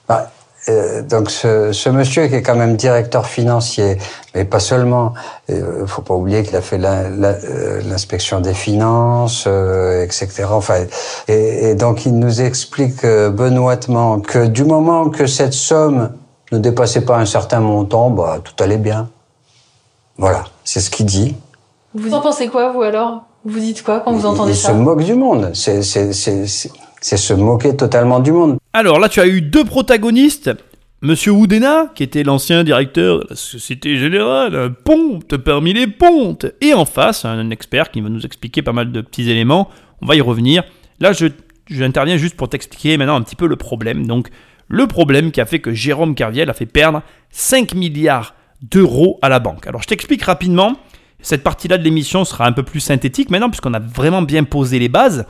[0.07, 0.31] Bah,
[0.69, 3.97] euh, donc ce, ce monsieur qui est quand même directeur financier,
[4.33, 5.13] mais pas seulement.
[5.49, 10.45] Il faut pas oublier qu'il a fait euh, l'inspection des finances, euh, etc.
[10.51, 10.85] Enfin,
[11.27, 16.11] et, et donc il nous explique euh, benoîtement que du moment que cette somme
[16.51, 19.09] ne dépassait pas un certain montant, bah tout allait bien.
[20.17, 21.35] Voilà, c'est ce qu'il dit.
[21.95, 23.23] Vous en pensez quoi, vous alors?
[23.45, 24.69] Vous dites quoi quand vous il, entendez il ça?
[24.69, 25.51] se moque du monde.
[25.53, 25.81] C'est
[27.03, 28.57] c'est- se moquer totalement du monde.
[28.73, 30.51] Alors là, tu as eu deux protagonistes.
[31.01, 36.45] Monsieur Oudena, qui était l'ancien directeur de la Société Générale, un ponte parmi les pontes.
[36.61, 39.69] Et en face, un expert qui va nous expliquer pas mal de petits éléments.
[40.01, 40.63] On va y revenir.
[41.01, 41.11] Là,
[41.69, 44.07] j'interviens juste pour t'expliquer maintenant un petit peu le problème.
[44.07, 44.29] Donc,
[44.69, 47.01] le problème qui a fait que Jérôme Carviel a fait perdre
[47.31, 49.67] 5 milliards d'euros à la banque.
[49.67, 50.77] Alors, je t'explique rapidement.
[51.21, 54.79] Cette partie-là de l'émission sera un peu plus synthétique maintenant, puisqu'on a vraiment bien posé
[54.79, 55.25] les bases.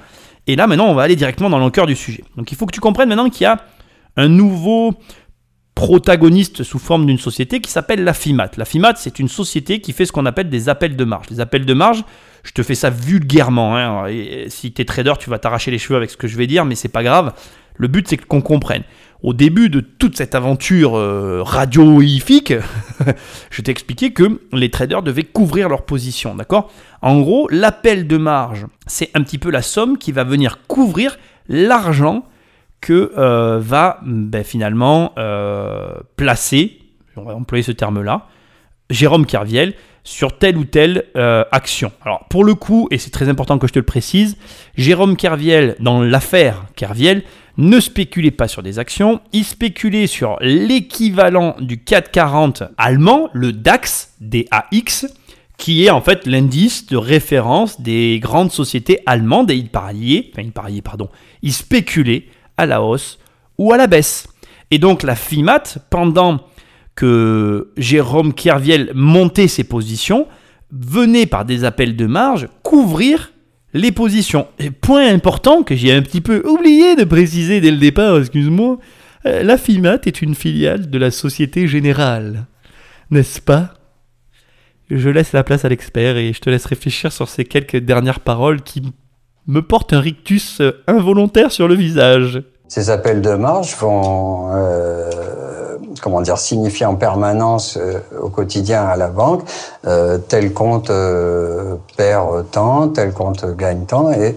[0.48, 2.24] Et là, maintenant, on va aller directement dans le cœur du sujet.
[2.38, 3.64] Donc, il faut que tu comprennes maintenant qu'il y a
[4.18, 4.94] un nouveau
[5.76, 8.52] protagoniste sous forme d'une société qui s'appelle la FIMAT.
[8.58, 11.30] La FIMAT, c'est une société qui fait ce qu'on appelle des appels de marge.
[11.32, 12.04] Les appels de marge,
[12.44, 13.76] je te fais ça vulgairement.
[13.78, 14.06] hein.
[14.50, 16.66] Si tu es trader, tu vas t'arracher les cheveux avec ce que je vais dire,
[16.66, 17.34] mais c'est pas grave.
[17.76, 18.84] Le but, c'est qu'on comprenne.
[19.24, 22.54] Au début de toute cette aventure euh, radioifique,
[23.50, 26.70] je t'ai expliqué que les traders devaient couvrir leur position, d'accord?
[27.02, 31.18] En gros, l'appel de marge, c'est un petit peu la somme qui va venir couvrir
[31.48, 32.26] l'argent
[32.82, 36.80] que euh, va ben, finalement euh, placer,
[37.16, 38.28] on va employer ce terme-là,
[38.90, 41.94] Jérôme Kerviel sur telle ou telle euh, action.
[42.04, 44.38] Alors pour le coup, et c'est très important que je te le précise,
[44.76, 47.24] Jérôme Kerviel, dans l'affaire Kerviel,
[47.58, 54.14] ne spéculait pas sur des actions, il spéculait sur l'équivalent du 440 allemand, le DAX,
[54.22, 55.06] DAX,
[55.58, 60.42] qui est en fait l'indice de référence des grandes sociétés allemandes et il pariait, enfin
[60.42, 61.10] il pariait, pardon,
[61.42, 62.26] il spéculait
[62.58, 63.20] à la hausse
[63.58, 64.28] ou à la baisse.
[64.72, 66.40] Et donc la FIMAT, pendant
[66.96, 70.28] que Jérôme Kerviel montait ses positions,
[70.72, 73.33] venait par des appels de marge couvrir
[73.74, 74.48] les positions.
[74.82, 78.78] Point important que j'ai un petit peu oublié de préciser dès le départ, excuse-moi,
[79.26, 82.46] euh, la FIMAT est une filiale de la Société Générale.
[83.10, 83.74] N'est-ce pas?
[84.90, 88.20] Je laisse la place à l'expert et je te laisse réfléchir sur ces quelques dernières
[88.20, 88.84] paroles qui
[89.48, 92.44] me portent un rictus euh, involontaire sur le visage.
[92.68, 95.10] Ces appels de marge vont, euh,
[96.02, 99.42] comment dire, signifier en permanence euh, au quotidien à la banque
[99.86, 104.36] euh, tel compte euh, perd tant, tel compte gagne tant, et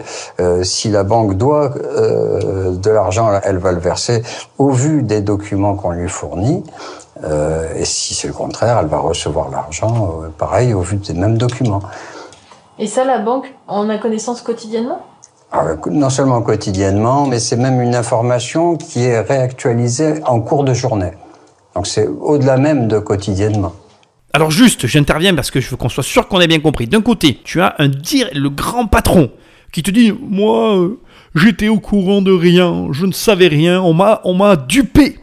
[0.63, 4.23] si la banque doit de l'argent, elle va le verser
[4.59, 6.63] au vu des documents qu'on lui fournit.
[7.77, 11.83] Et si c'est le contraire, elle va recevoir l'argent, pareil, au vu des mêmes documents.
[12.79, 15.01] Et ça, la banque en a connaissance quotidiennement?
[15.53, 20.75] Alors, non seulement quotidiennement, mais c'est même une information qui est réactualisée en cours de
[20.75, 21.13] journée.
[21.77, 23.75] Donc c'est au-delà même de quotidiennement.
[24.33, 26.87] Alors juste, j'interviens parce que je veux qu'on soit sûr qu'on ait bien compris.
[26.87, 29.31] D'un côté, tu as un dire le grand patron
[29.73, 30.99] qui te dit moi euh,
[31.35, 35.19] j'étais au courant de rien, je ne savais rien, on m'a on m'a dupé.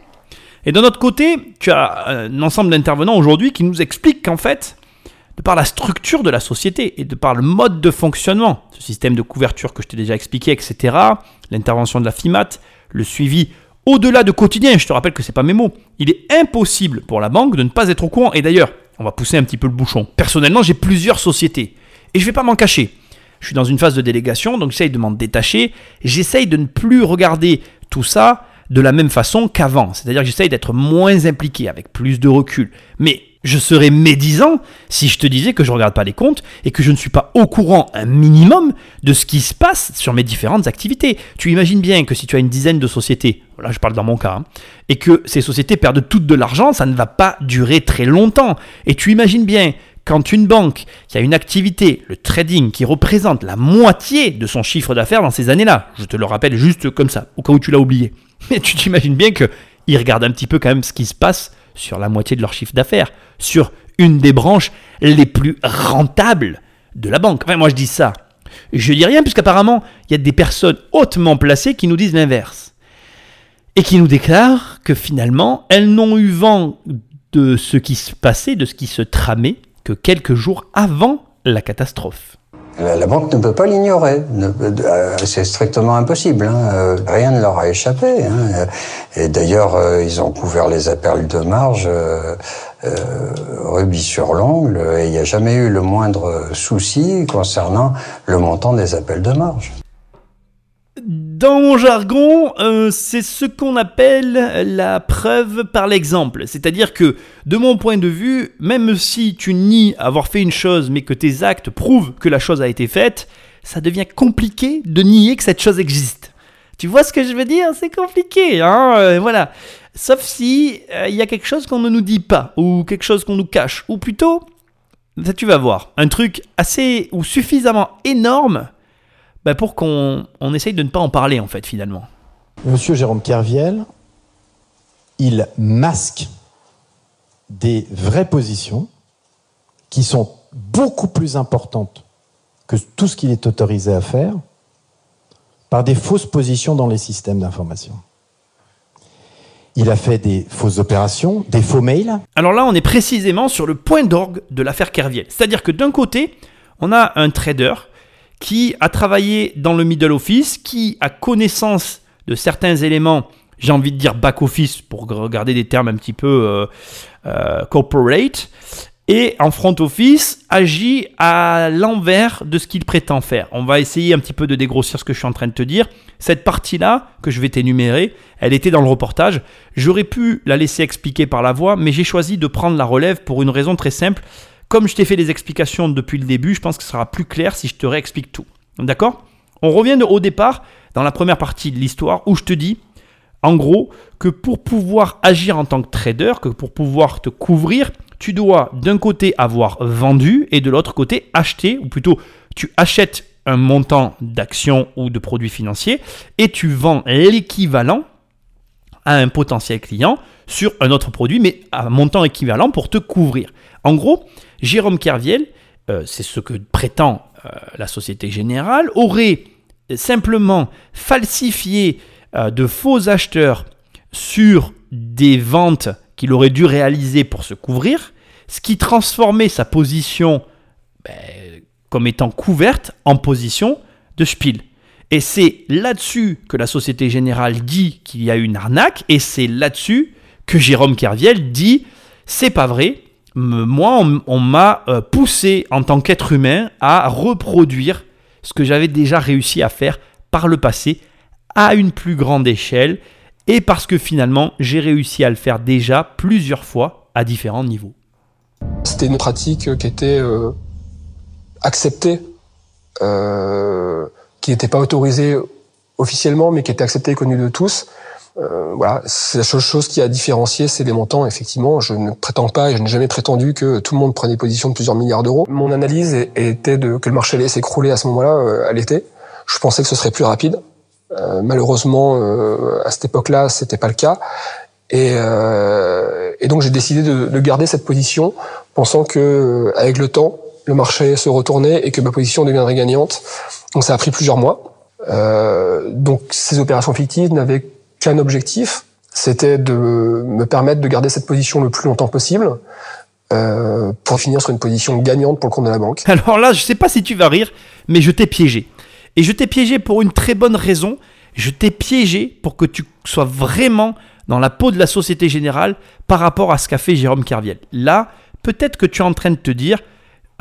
[0.64, 4.76] Et d'un autre côté, tu as un ensemble d'intervenants aujourd'hui qui nous expliquent qu'en fait,
[5.36, 8.80] de par la structure de la société et de par le mode de fonctionnement, ce
[8.80, 10.96] système de couverture que je t'ai déjà expliqué, etc.,
[11.50, 12.50] l'intervention de la FIMAT,
[12.90, 13.48] le suivi
[13.86, 17.20] au-delà de quotidien, je te rappelle que c'est pas mes mots, il est impossible pour
[17.20, 18.32] la banque de ne pas être au courant.
[18.32, 20.06] Et d'ailleurs, on va pousser un petit peu le bouchon.
[20.16, 21.74] Personnellement, j'ai plusieurs sociétés
[22.14, 22.90] et je vais pas m'en cacher.
[23.40, 25.72] Je suis dans une phase de délégation, donc j'essaye de m'en détacher.
[26.02, 27.60] J'essaye de ne plus regarder
[27.90, 29.92] tout ça de la même façon qu'avant.
[29.92, 32.70] C'est-à-dire que j'essaye d'être moins impliqué, avec plus de recul.
[32.98, 36.42] Mais je serais médisant si je te disais que je ne regarde pas les comptes
[36.64, 38.72] et que je ne suis pas au courant un minimum
[39.02, 41.18] de ce qui se passe sur mes différentes activités.
[41.38, 44.04] Tu imagines bien que si tu as une dizaine de sociétés, là je parle dans
[44.04, 44.44] mon cas, hein,
[44.88, 48.56] et que ces sociétés perdent toutes de l'argent, ça ne va pas durer très longtemps.
[48.86, 49.72] Et tu imagines bien
[50.04, 54.62] quand une banque qui a une activité, le trading, qui représente la moitié de son
[54.62, 57.58] chiffre d'affaires dans ces années-là, je te le rappelle juste comme ça, au cas où
[57.58, 58.12] tu l'as oublié,
[58.50, 61.52] mais tu t'imagines bien qu'ils regardent un petit peu quand même ce qui se passe
[61.74, 66.60] sur la moitié de leur chiffre d'affaires, sur une des branches les plus rentables
[66.94, 67.46] de la banque.
[67.46, 68.12] Moi je dis ça.
[68.72, 72.73] Je dis rien puisqu'apparemment, il y a des personnes hautement placées qui nous disent l'inverse.
[73.76, 76.76] Et qui nous déclarent que finalement, elles n'ont eu vent
[77.32, 81.60] de ce qui se passait, de ce qui se tramait, que quelques jours avant la
[81.60, 82.36] catastrophe.
[82.78, 84.22] La, banque ne peut pas l'ignorer.
[84.40, 86.46] Euh, C'est strictement impossible.
[86.46, 86.70] hein.
[86.72, 88.24] Euh, Rien ne leur a échappé.
[88.24, 88.66] hein.
[89.16, 92.34] Et d'ailleurs, euh, ils ont couvert les appels de marge euh,
[92.84, 92.90] euh,
[93.64, 97.92] rubis sur l'ongle et il n'y a jamais eu le moindre souci concernant
[98.26, 99.72] le montant des appels de marge.
[101.02, 104.32] Dans mon jargon, euh, c'est ce qu'on appelle
[104.76, 106.46] la preuve par l'exemple.
[106.46, 107.16] C'est-à-dire que,
[107.46, 111.12] de mon point de vue, même si tu nies avoir fait une chose, mais que
[111.12, 113.26] tes actes prouvent que la chose a été faite,
[113.64, 116.32] ça devient compliqué de nier que cette chose existe.
[116.78, 117.70] Tu vois ce que je veux dire?
[117.74, 119.50] C'est compliqué, hein euh, Voilà.
[119.96, 123.04] Sauf si euh, il y a quelque chose qu'on ne nous dit pas, ou quelque
[123.04, 124.42] chose qu'on nous cache, ou plutôt,
[125.24, 128.68] ça tu vas voir, un truc assez ou suffisamment énorme
[129.44, 132.04] bah, pour qu'on on essaye de ne pas en parler en fait finalement.
[132.64, 133.84] Monsieur Jérôme Kerviel,
[135.18, 136.28] il masque
[137.50, 138.88] des vraies positions
[139.90, 142.04] qui sont beaucoup plus importantes
[142.66, 144.34] que tout ce qu'il est autorisé à faire
[145.68, 147.94] par des fausses positions dans les systèmes d'information.
[149.76, 152.20] Il a fait des fausses opérations, des faux mails.
[152.36, 155.26] Alors là, on est précisément sur le point d'orgue de l'affaire Kerviel.
[155.28, 156.38] C'est-à-dire que d'un côté,
[156.80, 157.74] on a un trader
[158.44, 163.26] qui a travaillé dans le middle office, qui a connaissance de certains éléments,
[163.56, 166.66] j'ai envie de dire back office pour regarder des termes un petit peu euh,
[167.24, 168.50] euh, corporate,
[169.08, 173.48] et en front office agit à l'envers de ce qu'il prétend faire.
[173.50, 175.52] On va essayer un petit peu de dégrossir ce que je suis en train de
[175.52, 175.86] te dire.
[176.18, 179.40] Cette partie-là, que je vais t'énumérer, elle était dans le reportage.
[179.74, 183.24] J'aurais pu la laisser expliquer par la voix, mais j'ai choisi de prendre la relève
[183.24, 184.22] pour une raison très simple.
[184.74, 187.24] Comme je t'ai fait les explications depuis le début, je pense que ce sera plus
[187.24, 188.44] clair si je te réexplique tout.
[188.76, 189.24] D'accord?
[189.62, 190.64] On revient au départ,
[190.94, 192.78] dans la première partie de l'histoire, où je te dis,
[193.44, 197.92] en gros, que pour pouvoir agir en tant que trader, que pour pouvoir te couvrir,
[198.18, 202.18] tu dois d'un côté avoir vendu et de l'autre côté acheter, ou plutôt
[202.56, 206.00] tu achètes un montant d'actions ou de produits financiers
[206.36, 208.02] et tu vends l'équivalent
[209.04, 210.18] à un potentiel client
[210.48, 213.50] sur un autre produit, mais à un montant équivalent pour te couvrir.
[213.84, 214.24] En gros,
[214.60, 215.46] Jérôme Kerviel
[215.90, 219.44] euh, c'est ce que prétend euh, la Société Générale, aurait
[219.94, 222.00] simplement falsifié
[222.34, 223.66] euh, de faux acheteurs
[224.10, 228.14] sur des ventes qu'il aurait dû réaliser pour se couvrir,
[228.48, 230.42] ce qui transformait sa position
[231.04, 231.60] ben,
[231.90, 233.78] comme étant couverte en position
[234.16, 234.62] de spiel.
[235.10, 239.48] Et c'est là-dessus que la Société Générale dit qu'il y a une arnaque, et c'est
[239.48, 240.14] là-dessus
[240.46, 241.84] que Jérôme Kerviel dit
[242.24, 243.02] c'est pas vrai.
[243.34, 248.04] Moi, on, on m'a euh, poussé en tant qu'être humain à reproduire
[248.42, 249.98] ce que j'avais déjà réussi à faire
[250.30, 251.00] par le passé
[251.54, 252.98] à une plus grande échelle
[253.46, 257.92] et parce que finalement j'ai réussi à le faire déjà plusieurs fois à différents niveaux.
[258.84, 260.50] C'était une pratique qui était euh,
[261.60, 262.20] acceptée,
[263.02, 264.06] euh,
[264.40, 265.36] qui n'était pas autorisée
[265.98, 267.86] officiellement, mais qui était acceptée et connue de tous.
[268.36, 271.24] Euh, voilà, c'est la seule chose qui a différencié, c'est les montants.
[271.24, 274.36] Effectivement, je ne prétends pas et je n'ai jamais prétendu que tout le monde prenait
[274.36, 275.46] position de plusieurs milliards d'euros.
[275.48, 279.04] Mon analyse était de, que le marché allait s'écrouler à ce moment-là, euh, à l'été.
[279.46, 280.60] Je pensais que ce serait plus rapide.
[281.12, 284.18] Euh, malheureusement, euh, à cette époque-là, c'était pas le cas.
[284.90, 288.34] Et, euh, et donc j'ai décidé de, de garder cette position,
[288.74, 292.74] pensant que euh, avec le temps, le marché se retournait et que ma position deviendrait
[292.74, 293.22] gagnante.
[293.74, 294.72] Donc ça a pris plusieurs mois.
[295.90, 297.66] Donc ces opérations fictives n'avaient
[298.04, 302.58] qu'un objectif, c'était de me permettre de garder cette position le plus longtemps possible
[303.32, 306.02] euh, pour finir sur une position gagnante pour le compte de la banque.
[306.06, 307.50] Alors là, je sais pas si tu vas rire,
[307.88, 308.68] mais je t'ai piégé.
[309.16, 310.98] Et je t'ai piégé pour une très bonne raison.
[311.34, 313.94] Je t'ai piégé pour que tu sois vraiment
[314.28, 315.76] dans la peau de la Société Générale
[316.06, 317.58] par rapport à ce qu'a fait Jérôme Kerviel.
[317.72, 318.10] Là,
[318.42, 319.78] peut-être que tu es en train de te dire,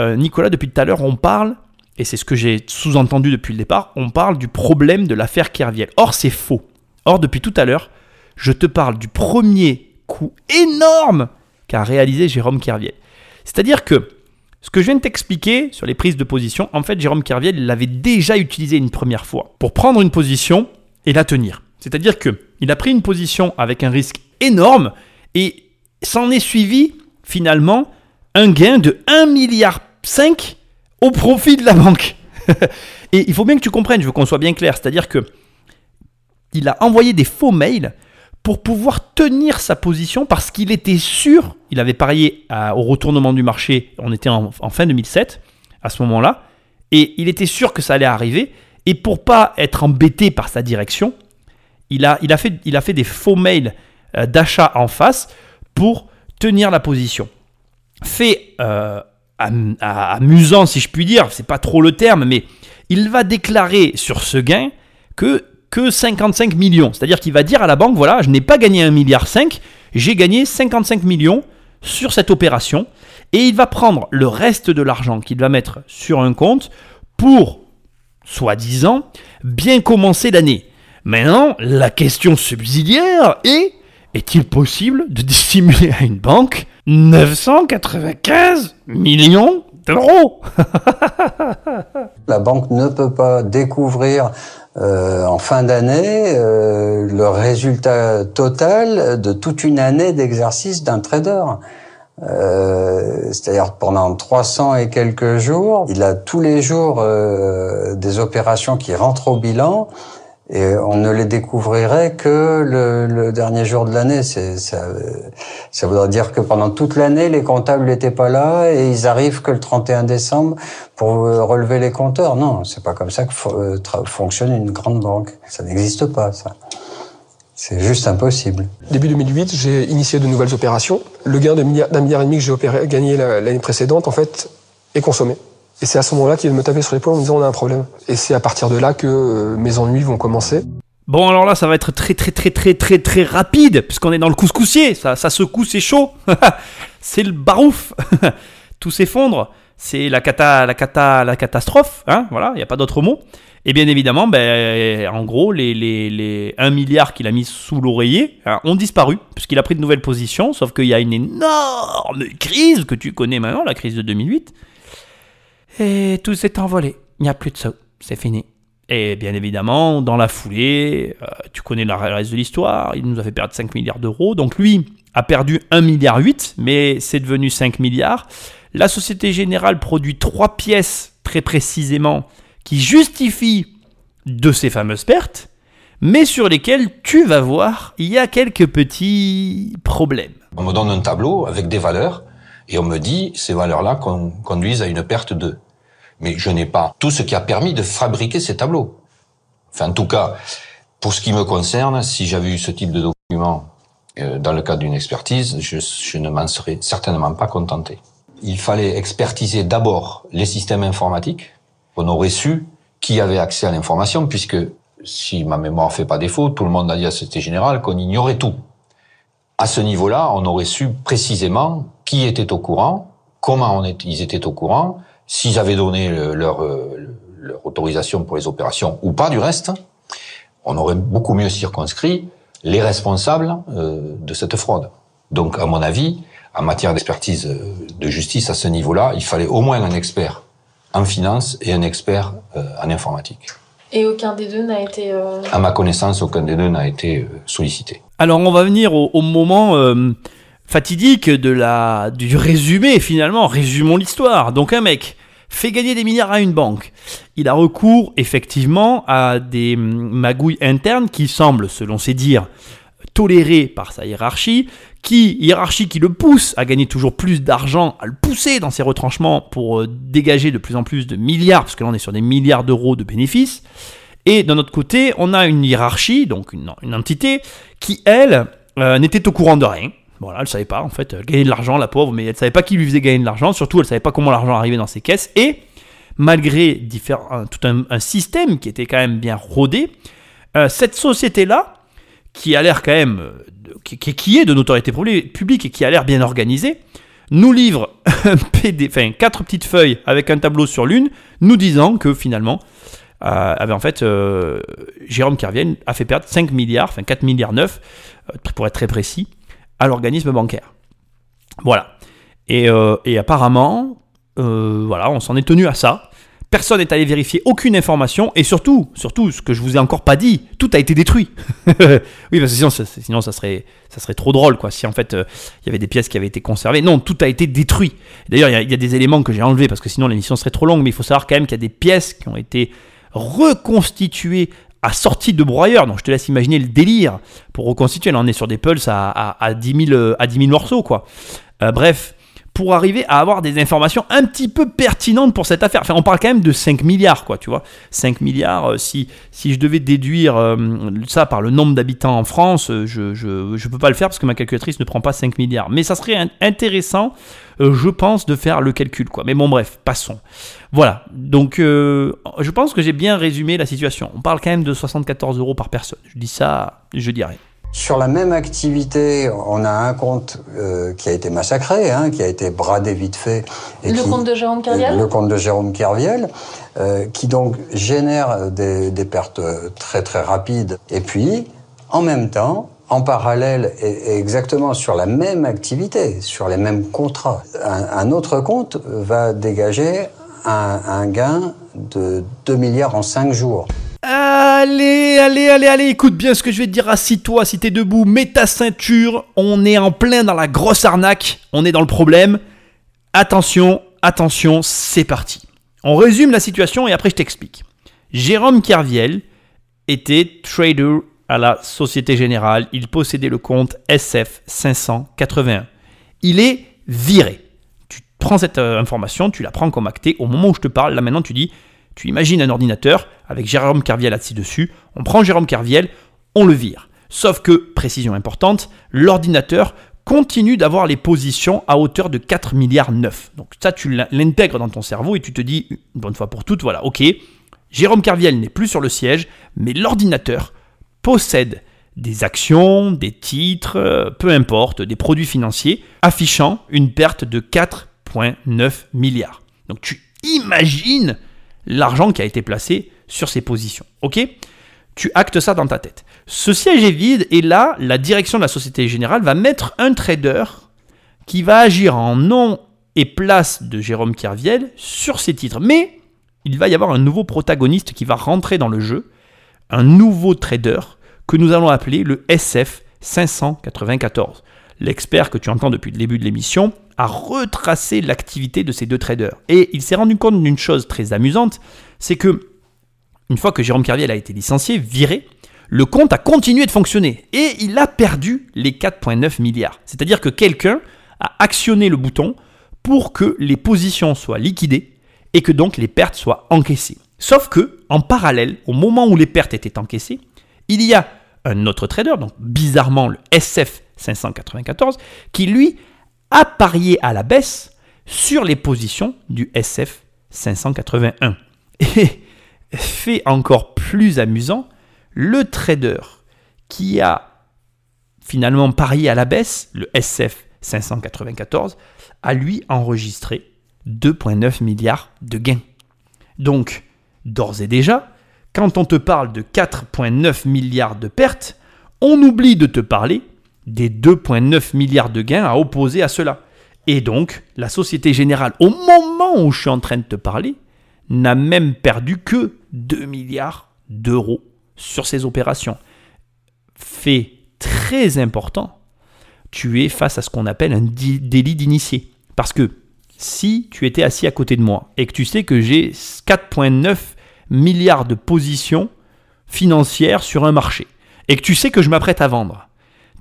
[0.01, 1.55] euh, Nicolas, depuis tout à l'heure, on parle,
[1.97, 5.51] et c'est ce que j'ai sous-entendu depuis le départ, on parle du problème de l'affaire
[5.51, 5.89] Kerviel.
[5.97, 6.61] Or, c'est faux.
[7.05, 7.89] Or, depuis tout à l'heure,
[8.35, 11.29] je te parle du premier coup énorme
[11.67, 12.93] qu'a réalisé Jérôme Kerviel.
[13.43, 14.09] C'est-à-dire que
[14.61, 17.65] ce que je viens de t'expliquer sur les prises de position, en fait, Jérôme Kerviel
[17.65, 20.69] l'avait déjà utilisé une première fois pour prendre une position
[21.05, 21.61] et la tenir.
[21.79, 24.93] C'est-à-dire que il a pris une position avec un risque énorme
[25.35, 25.65] et
[26.01, 27.91] s'en est suivi finalement
[28.35, 29.81] un gain de 1,5 milliard
[31.01, 32.15] au profit de la banque.
[33.11, 35.25] et il faut bien que tu comprennes, je veux qu'on soit bien clair, c'est-à-dire que
[36.53, 37.93] il a envoyé des faux mails
[38.41, 43.43] pour pouvoir tenir sa position parce qu'il était sûr, il avait parié au retournement du
[43.43, 45.41] marché, on était en, fin 2007
[45.81, 46.43] à ce moment-là,
[46.91, 48.51] et il était sûr que ça allait arriver,
[48.85, 51.13] et pour pas être embêté par sa direction,
[51.89, 53.73] il a, fait, il a fait des faux mails
[54.17, 55.27] euh, d'achat en face
[55.75, 57.29] pour tenir la position.
[58.03, 58.99] Fait euh,
[59.37, 62.43] amusant si je puis dire, c'est pas trop le terme, mais
[62.89, 64.69] il va déclarer sur ce gain
[65.15, 66.93] que, que 55 millions.
[66.93, 69.25] C'est-à-dire qu'il va dire à la banque, voilà, je n'ai pas gagné 1,5 milliard,
[69.95, 71.41] j'ai gagné 55 millions
[71.81, 72.85] sur cette opération.
[73.31, 76.69] Et il va prendre le reste de l'argent qu'il va mettre sur un compte
[77.17, 77.61] pour,
[78.23, 79.01] soi-disant,
[79.43, 80.67] bien commencer l'année.
[81.05, 83.73] Maintenant, la question subsidiaire est,
[84.13, 90.41] est-il possible de dissimuler à une banque 995 millions d'euros?
[92.27, 94.29] La banque ne peut pas découvrir
[94.77, 101.43] euh, en fin d'année euh, le résultat total de toute une année d'exercice d'un trader.
[102.21, 108.77] Euh, C'est-à-dire pendant 300 et quelques jours, il a tous les jours euh, des opérations
[108.77, 109.89] qui rentrent au bilan
[110.49, 114.23] et on ne les découvrirait que le, le dernier jour de l'année.
[114.23, 114.41] Ça,
[115.71, 119.41] ça voudrait dire que pendant toute l'année, les comptables n'étaient pas là et ils arrivent
[119.41, 120.57] que le 31 décembre
[120.95, 122.35] pour euh, relever les compteurs.
[122.35, 125.31] Non, c'est pas comme ça que euh, fonctionne une grande banque.
[125.47, 126.51] Ça n'existe pas, ça.
[127.55, 128.67] C'est juste impossible.
[128.91, 130.99] Début 2008, j'ai initié de nouvelles opérations.
[131.23, 134.11] Le gain de milliard- d'un milliard et demi que j'ai gagné la- l'année précédente, en
[134.11, 134.49] fait,
[134.95, 135.37] est consommé.
[135.81, 137.47] Et c'est à ce moment-là qu'il me tapait sur l'épaule en me disant on a
[137.47, 137.85] un problème.
[138.07, 140.63] Et c'est à partir de là que euh, mes ennuis vont commencer.
[141.07, 144.19] Bon, alors là, ça va être très, très, très, très, très, très rapide, puisqu'on est
[144.19, 144.95] dans le couscoussier.
[144.95, 146.11] Ça, ça secoue, c'est chaud.
[147.01, 147.93] c'est le barouf.
[148.79, 149.51] Tout s'effondre.
[149.75, 152.03] C'est la, cata, la, cata, la catastrophe.
[152.07, 153.19] Hein voilà, il n'y a pas d'autre mot.
[153.65, 157.79] Et bien évidemment, ben, en gros, les, les, les 1 milliard qu'il a mis sous
[157.79, 161.13] l'oreiller hein, ont disparu, puisqu'il a pris de nouvelles positions, sauf qu'il y a une
[161.13, 164.53] énorme crise que tu connais maintenant, la crise de 2008.
[165.79, 166.95] Et tout s'est envolé.
[167.19, 167.73] Il n'y a plus de ça.
[167.99, 168.45] C'est fini.
[168.89, 173.19] Et bien évidemment, dans la foulée, euh, tu connais le reste de l'histoire, il nous
[173.19, 174.35] a fait perdre 5 milliards d'euros.
[174.35, 178.27] Donc lui a perdu 1 milliard 8, mais c'est devenu 5 milliards.
[178.73, 182.27] La Société Générale produit trois pièces très précisément
[182.63, 183.67] qui justifient
[184.25, 185.49] de ces fameuses pertes,
[186.01, 190.33] mais sur lesquelles tu vas voir, il y a quelques petits problèmes.
[190.57, 192.23] On me donne un tableau avec des valeurs
[192.67, 195.57] et on me dit ces valeurs-là con- conduisent à une perte de.
[196.23, 198.97] Mais je n'ai pas tout ce qui a permis de fabriquer ces tableaux.
[199.73, 200.35] Enfin, en tout cas,
[201.01, 203.65] pour ce qui me concerne, si j'avais eu ce type de document
[204.19, 207.99] euh, dans le cadre d'une expertise, je, ne m'en serais certainement pas contenté.
[208.41, 211.51] Il fallait expertiser d'abord les systèmes informatiques.
[211.97, 212.65] On aurait su
[213.01, 214.55] qui avait accès à l'information, puisque
[215.03, 217.97] si ma mémoire fait pas défaut, tout le monde a dit à Société Générale qu'on
[217.97, 218.53] ignorait tout.
[219.57, 223.11] À ce niveau-là, on aurait su précisément qui était au courant,
[223.41, 224.99] comment ils étaient au courant,
[225.35, 227.09] s'ils avaient donné le- leur, euh,
[227.49, 229.71] leur autorisation pour les opérations ou pas du reste.
[230.63, 232.17] On aurait beaucoup mieux circonscrit
[232.63, 234.89] les responsables euh, de cette fraude.
[235.31, 236.09] Donc, à mon avis,
[236.55, 237.57] en matière d'expertise euh,
[238.03, 240.43] de justice à ce niveau-là, il fallait au moins un expert
[240.93, 243.45] en finance et un expert euh, en informatique.
[243.91, 245.11] Et aucun des deux n'a été.
[245.11, 247.95] euh, À ma connaissance, aucun des deux n'a été sollicité.
[248.19, 250.13] Alors on va venir au, au moment euh,
[250.67, 253.47] fatidique de la, du résumé finalement.
[253.47, 254.51] Résumons l'histoire.
[254.53, 255.17] Donc un mec
[255.53, 256.91] fait gagner des milliards à une banque.
[257.35, 262.47] Il a recours effectivement à des hum, magouilles internes qui semblent, selon ses dires,
[263.13, 264.67] tolérées par sa hiérarchie,
[265.03, 268.83] qui hiérarchie qui le pousse à gagner toujours plus d'argent, à le pousser dans ses
[268.83, 271.99] retranchements pour euh, dégager de plus en plus de milliards, parce que là on est
[271.99, 273.63] sur des milliards d'euros de bénéfices.
[274.25, 277.41] Et d'un autre côté, on a une hiérarchie, donc une, une entité,
[277.79, 278.47] qui, elle,
[278.79, 279.91] euh, n'était au courant de rien.
[280.23, 282.51] Voilà, elle savait pas, en fait, elle gagnait de l'argent, la pauvre, mais elle savait
[282.51, 284.87] pas qui lui faisait gagner de l'argent, surtout elle savait pas comment l'argent arrivait dans
[284.87, 285.59] ses caisses, et
[286.17, 286.79] malgré
[287.51, 289.91] tout un, système qui était quand même bien rodé,
[290.55, 291.75] euh, cette société-là,
[292.33, 293.31] qui a l'air quand même, euh,
[293.83, 296.79] qui, est de notoriété publi- publique et qui a l'air bien organisée,
[297.31, 297.89] nous livre
[298.25, 301.09] un quatre petites feuilles avec un tableau sur l'une,
[301.41, 302.59] nous disant que finalement,
[303.23, 304.61] euh, avait en fait, euh,
[305.07, 307.79] Jérôme Kerviel a fait perdre 5 milliards, enfin 4 milliards 9,
[308.29, 309.27] euh, pour être très précis,
[309.83, 310.73] à l'organisme bancaire.
[311.63, 311.97] Voilà.
[312.47, 314.01] Et, euh, apparemment,
[314.39, 316.09] euh, voilà, on s'en est tenu à ça.
[316.49, 320.01] Personne n'est allé vérifier aucune information et surtout, surtout, ce que je vous ai encore
[320.01, 321.31] pas dit, tout a été détruit.
[321.67, 321.73] oui,
[322.39, 324.69] parce que sinon, ça, sinon ça, serait, ça serait trop drôle, quoi.
[324.69, 325.23] Si en fait, euh,
[325.63, 326.83] il y avait des pièces qui avaient été conservées.
[326.83, 327.93] Non, tout a été détruit.
[328.29, 330.67] D'ailleurs, il y, a des éléments que j'ai enlevés parce que sinon l'émission serait trop
[330.67, 332.71] longue, mais il faut savoir quand même qu'il y a des pièces qui ont été
[333.13, 334.51] reconstituées
[334.83, 335.87] à sortie de broyeur.
[335.87, 337.19] Donc je te laisse imaginer le délire
[337.53, 338.11] pour reconstituer.
[338.11, 340.49] Là, on est sur des pulses à, à, à 10, 000, euh, à 10 000
[340.49, 341.05] morceaux, quoi.
[341.63, 342.13] Euh, bref,
[342.53, 345.81] pour arriver à avoir des informations un petit peu pertinentes pour cette affaire.
[345.81, 347.63] Enfin, on parle quand même de 5 milliards, quoi, tu vois.
[347.89, 350.55] 5 milliards, euh, si, si je devais déduire euh,
[351.07, 354.19] ça par le nombre d'habitants en France, euh, je ne peux pas le faire parce
[354.19, 355.71] que ma calculatrice ne prend pas 5 milliards.
[355.71, 357.13] Mais ça serait in- intéressant,
[357.59, 359.23] je pense, de faire le calcul, quoi.
[359.25, 360.19] Mais bon, bref, passons.
[360.71, 364.11] Voilà, donc je pense que j'ai bien résumé la situation.
[364.15, 365.99] On parle quand même de 74 euros par personne.
[366.13, 367.23] Je dis ça, je dis.
[367.75, 372.21] Sur la même activité, on a un compte euh, qui a été massacré, hein, qui
[372.21, 373.43] a été bradé vite fait.
[373.83, 376.29] et Le qui- compte de Jérôme Kerviel Le compte de Jérôme Kerviel,
[376.79, 380.77] euh, qui donc génère des, des pertes euh, très très rapides.
[380.91, 381.47] Et puis,
[381.89, 386.85] en même temps, en parallèle, et, et exactement sur la même activité, sur les mêmes
[386.89, 390.09] contrats, un, un autre compte va dégager
[390.45, 393.67] un, un gain de 2 milliards en 5 jours.
[394.05, 396.89] Allez, allez, allez, allez, écoute bien ce que je vais te dire.
[396.89, 399.23] Assis-toi, si t'es debout, mets ta ceinture.
[399.37, 401.39] On est en plein dans la grosse arnaque.
[401.53, 402.39] On est dans le problème.
[403.13, 405.43] Attention, attention, c'est parti.
[405.85, 407.63] On résume la situation et après je t'explique.
[408.11, 409.21] Jérôme Kerviel
[409.87, 410.97] était trader
[411.29, 412.67] à la Société Générale.
[412.73, 415.65] Il possédait le compte SF 581.
[416.23, 417.39] Il est viré.
[417.87, 420.17] Tu prends cette euh, information, tu la prends comme actée.
[420.19, 421.53] Au moment où je te parle, là maintenant, tu dis,
[421.95, 424.71] tu imagines un ordinateur avec Jérôme Kerviel là-dessus dessus.
[424.95, 425.89] On prend Jérôme Kerviel,
[426.35, 426.89] on le vire.
[427.09, 433.31] Sauf que, précision importante, l'ordinateur continue d'avoir les positions à hauteur de 4 milliards 9.
[433.37, 436.43] Donc ça, tu l'intègres dans ton cerveau et tu te dis, une bonne fois pour
[436.43, 437.03] toutes, voilà, ok,
[437.69, 440.53] Jérôme Kerviel n'est plus sur le siège, mais l'ordinateur
[441.01, 441.61] possède
[441.95, 448.85] des actions, des titres, euh, peu importe, des produits financiers, affichant une perte de 4,9
[448.93, 449.41] milliards.
[449.69, 451.17] Donc tu imagines
[451.65, 453.85] l'argent qui a été placé sur ces positions.
[454.01, 454.19] Ok?
[454.95, 456.05] Tu actes ça dans ta tête.
[456.27, 459.93] Ce siège est vide et là, la direction de la Société Générale va mettre un
[459.93, 460.43] trader
[461.25, 462.59] qui va agir en nom
[462.95, 465.59] et place de Jérôme Kerviel sur ces titres.
[465.59, 465.99] Mais
[466.45, 469.11] il va y avoir un nouveau protagoniste qui va rentrer dans le jeu,
[469.69, 470.79] un nouveau trader
[471.27, 474.43] que nous allons appeler le SF 594.
[474.79, 478.97] L'expert que tu entends depuis le début de l'émission a retracé l'activité de ces deux
[478.97, 479.35] traders.
[479.49, 481.59] Et il s'est rendu compte d'une chose très amusante,
[481.99, 482.49] c'est que
[483.29, 485.27] une fois que Jérôme Kerviel a été licencié, viré,
[485.69, 489.79] le compte a continué de fonctionner et il a perdu les 4,9 milliards.
[489.85, 490.81] C'est-à-dire que quelqu'un
[491.19, 492.35] a actionné le bouton
[492.83, 494.93] pour que les positions soient liquidées
[495.33, 496.97] et que donc les pertes soient encaissées.
[497.17, 500.19] Sauf que, en parallèle, au moment où les pertes étaient encaissées,
[500.67, 501.07] il y a
[501.45, 504.97] un autre trader, donc bizarrement le SF 594,
[505.31, 505.77] qui lui
[506.33, 507.71] a parié à la baisse
[508.05, 511.37] sur les positions du SF 581.
[511.79, 512.23] Et
[512.73, 514.67] fait encore plus amusant,
[515.11, 515.99] le trader
[516.67, 517.29] qui a
[518.19, 521.77] finalement parié à la baisse, le SF 594,
[522.23, 523.51] a lui enregistré
[523.87, 525.61] 2,9 milliards de gains.
[526.39, 526.83] Donc,
[527.25, 528.11] d'ores et déjà,
[528.53, 531.59] quand on te parle de 4,9 milliards de pertes,
[532.01, 533.21] on oublie de te parler
[533.67, 536.41] des 2,9 milliards de gains à opposer à cela.
[536.87, 540.55] Et donc, la Société Générale, au moment où je suis en train de te parler,
[541.09, 544.41] n'a même perdu que 2 milliards d'euros
[544.75, 545.77] sur ces opérations.
[546.75, 548.79] Fait très important,
[549.51, 552.11] tu es face à ce qu'on appelle un délit d'initié.
[552.35, 552.71] Parce que
[553.17, 556.97] si tu étais assis à côté de moi et que tu sais que j'ai 4,9
[557.49, 558.89] milliards de positions
[559.47, 560.87] financières sur un marché
[561.27, 562.67] et que tu sais que je m'apprête à vendre,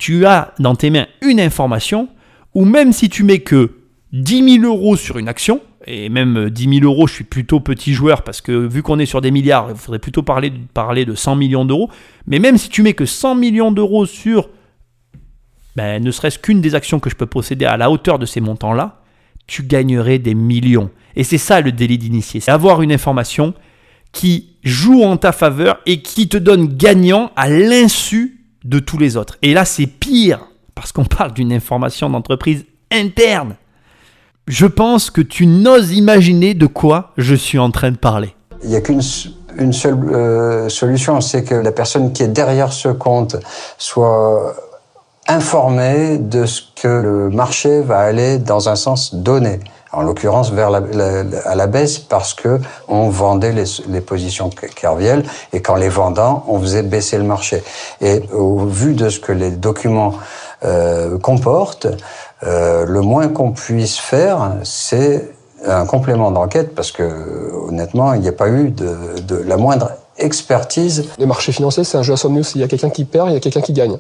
[0.03, 2.09] tu as dans tes mains une information
[2.57, 3.71] où même si tu mets que
[4.13, 7.93] 10 000 euros sur une action, et même 10 000 euros, je suis plutôt petit
[7.93, 11.15] joueur parce que vu qu'on est sur des milliards, il faudrait plutôt parler, parler de
[11.15, 11.89] 100 millions d'euros.
[12.27, 14.51] Mais même si tu mets que 100 millions d'euros sur
[15.77, 18.41] ben, ne serait-ce qu'une des actions que je peux posséder à la hauteur de ces
[18.41, 19.03] montants-là,
[19.47, 20.91] tu gagnerais des millions.
[21.15, 23.55] Et c'est ça le délit d'initié, c'est avoir une information
[24.11, 29.17] qui joue en ta faveur et qui te donne gagnant à l'insu de tous les
[29.17, 29.37] autres.
[29.43, 30.41] Et là, c'est pire,
[30.75, 33.57] parce qu'on parle d'une information d'entreprise interne.
[34.49, 38.35] Je pense que tu n'oses imaginer de quoi je suis en train de parler.
[38.65, 39.01] Il n'y a qu'une
[39.59, 43.37] une seule euh, solution, c'est que la personne qui est derrière ce compte
[43.79, 44.55] soit
[45.29, 49.61] informée de ce que le marché va aller dans un sens donné
[49.93, 50.81] en l'occurrence vers la,
[51.45, 56.45] à la baisse parce que on vendait les, les positions Kerviel et qu'en les vendant,
[56.49, 57.63] on faisait baisser le marché.
[58.01, 60.15] Et au vu de ce que les documents
[60.65, 61.89] euh, comportent,
[62.45, 65.31] euh, le moins qu'on puisse faire, c'est
[65.67, 69.93] un complément d'enquête parce que honnêtement, il n'y a pas eu de, de, la moindre
[70.19, 71.05] expertise.
[71.19, 73.35] Les marchés financiers, c'est un jeu à somme Il y a quelqu'un qui perd, il
[73.35, 73.99] y a quelqu'un qui gagne.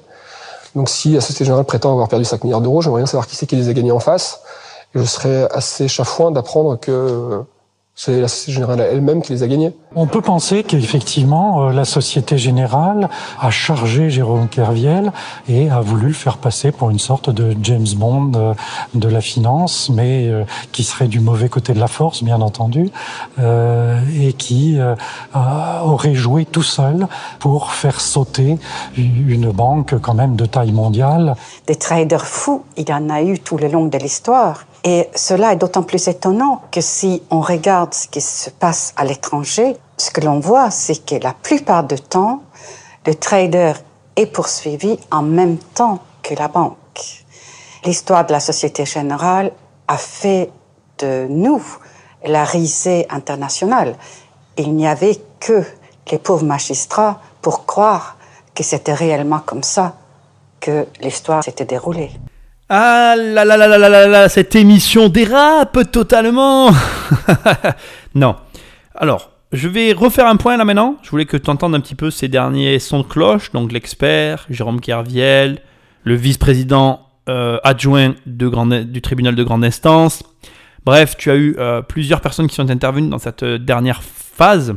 [0.74, 3.36] Donc si la Société Générale prétend avoir perdu 5 milliards d'euros, j'aimerais bien savoir qui
[3.36, 4.40] c'est qui les a gagnés en face
[4.94, 7.44] je serais assez chafouin d'apprendre que
[7.94, 9.72] c'est la Société Générale elle-même qui les a gagnés.
[9.94, 15.12] On peut penser qu'effectivement, euh, la Société Générale a chargé Jérôme Kerviel
[15.46, 18.54] et a voulu le faire passer pour une sorte de James Bond euh,
[18.94, 22.90] de la finance, mais euh, qui serait du mauvais côté de la force, bien entendu,
[23.38, 24.78] et qui
[25.34, 27.06] aurait joué tout seul
[27.38, 28.58] pour faire sauter
[28.96, 31.34] une banque quand même de taille mondiale.
[31.66, 34.64] Des traders fous, il y en a eu tout le long de l'histoire.
[34.84, 39.04] Et cela est d'autant plus étonnant que si on regarde ce qui se passe à
[39.04, 42.42] l'étranger, ce que l'on voit, c'est que la plupart du temps,
[43.06, 43.74] le trader
[44.16, 46.76] est poursuivi en même temps que la banque.
[47.84, 49.52] L'histoire de la Société Générale
[49.86, 50.50] a fait
[50.98, 51.62] de nous
[52.24, 53.96] la risée internationale.
[54.56, 55.64] Il n'y avait que
[56.10, 58.16] les pauvres magistrats pour croire
[58.54, 59.94] que c'était réellement comme ça
[60.60, 62.10] que l'histoire s'était déroulée.
[62.74, 66.70] Ah là là là là là là cette émission dérape totalement
[68.14, 68.36] Non.
[68.94, 70.96] Alors, je vais refaire un point là maintenant.
[71.02, 73.52] Je voulais que tu entendes un petit peu ces derniers sons de cloche.
[73.52, 75.58] Donc l'expert, Jérôme Kerviel,
[76.04, 80.22] le vice-président euh, adjoint du tribunal de grande instance.
[80.86, 84.74] Bref, tu as eu euh, plusieurs personnes qui sont intervenues dans cette euh, dernière phase.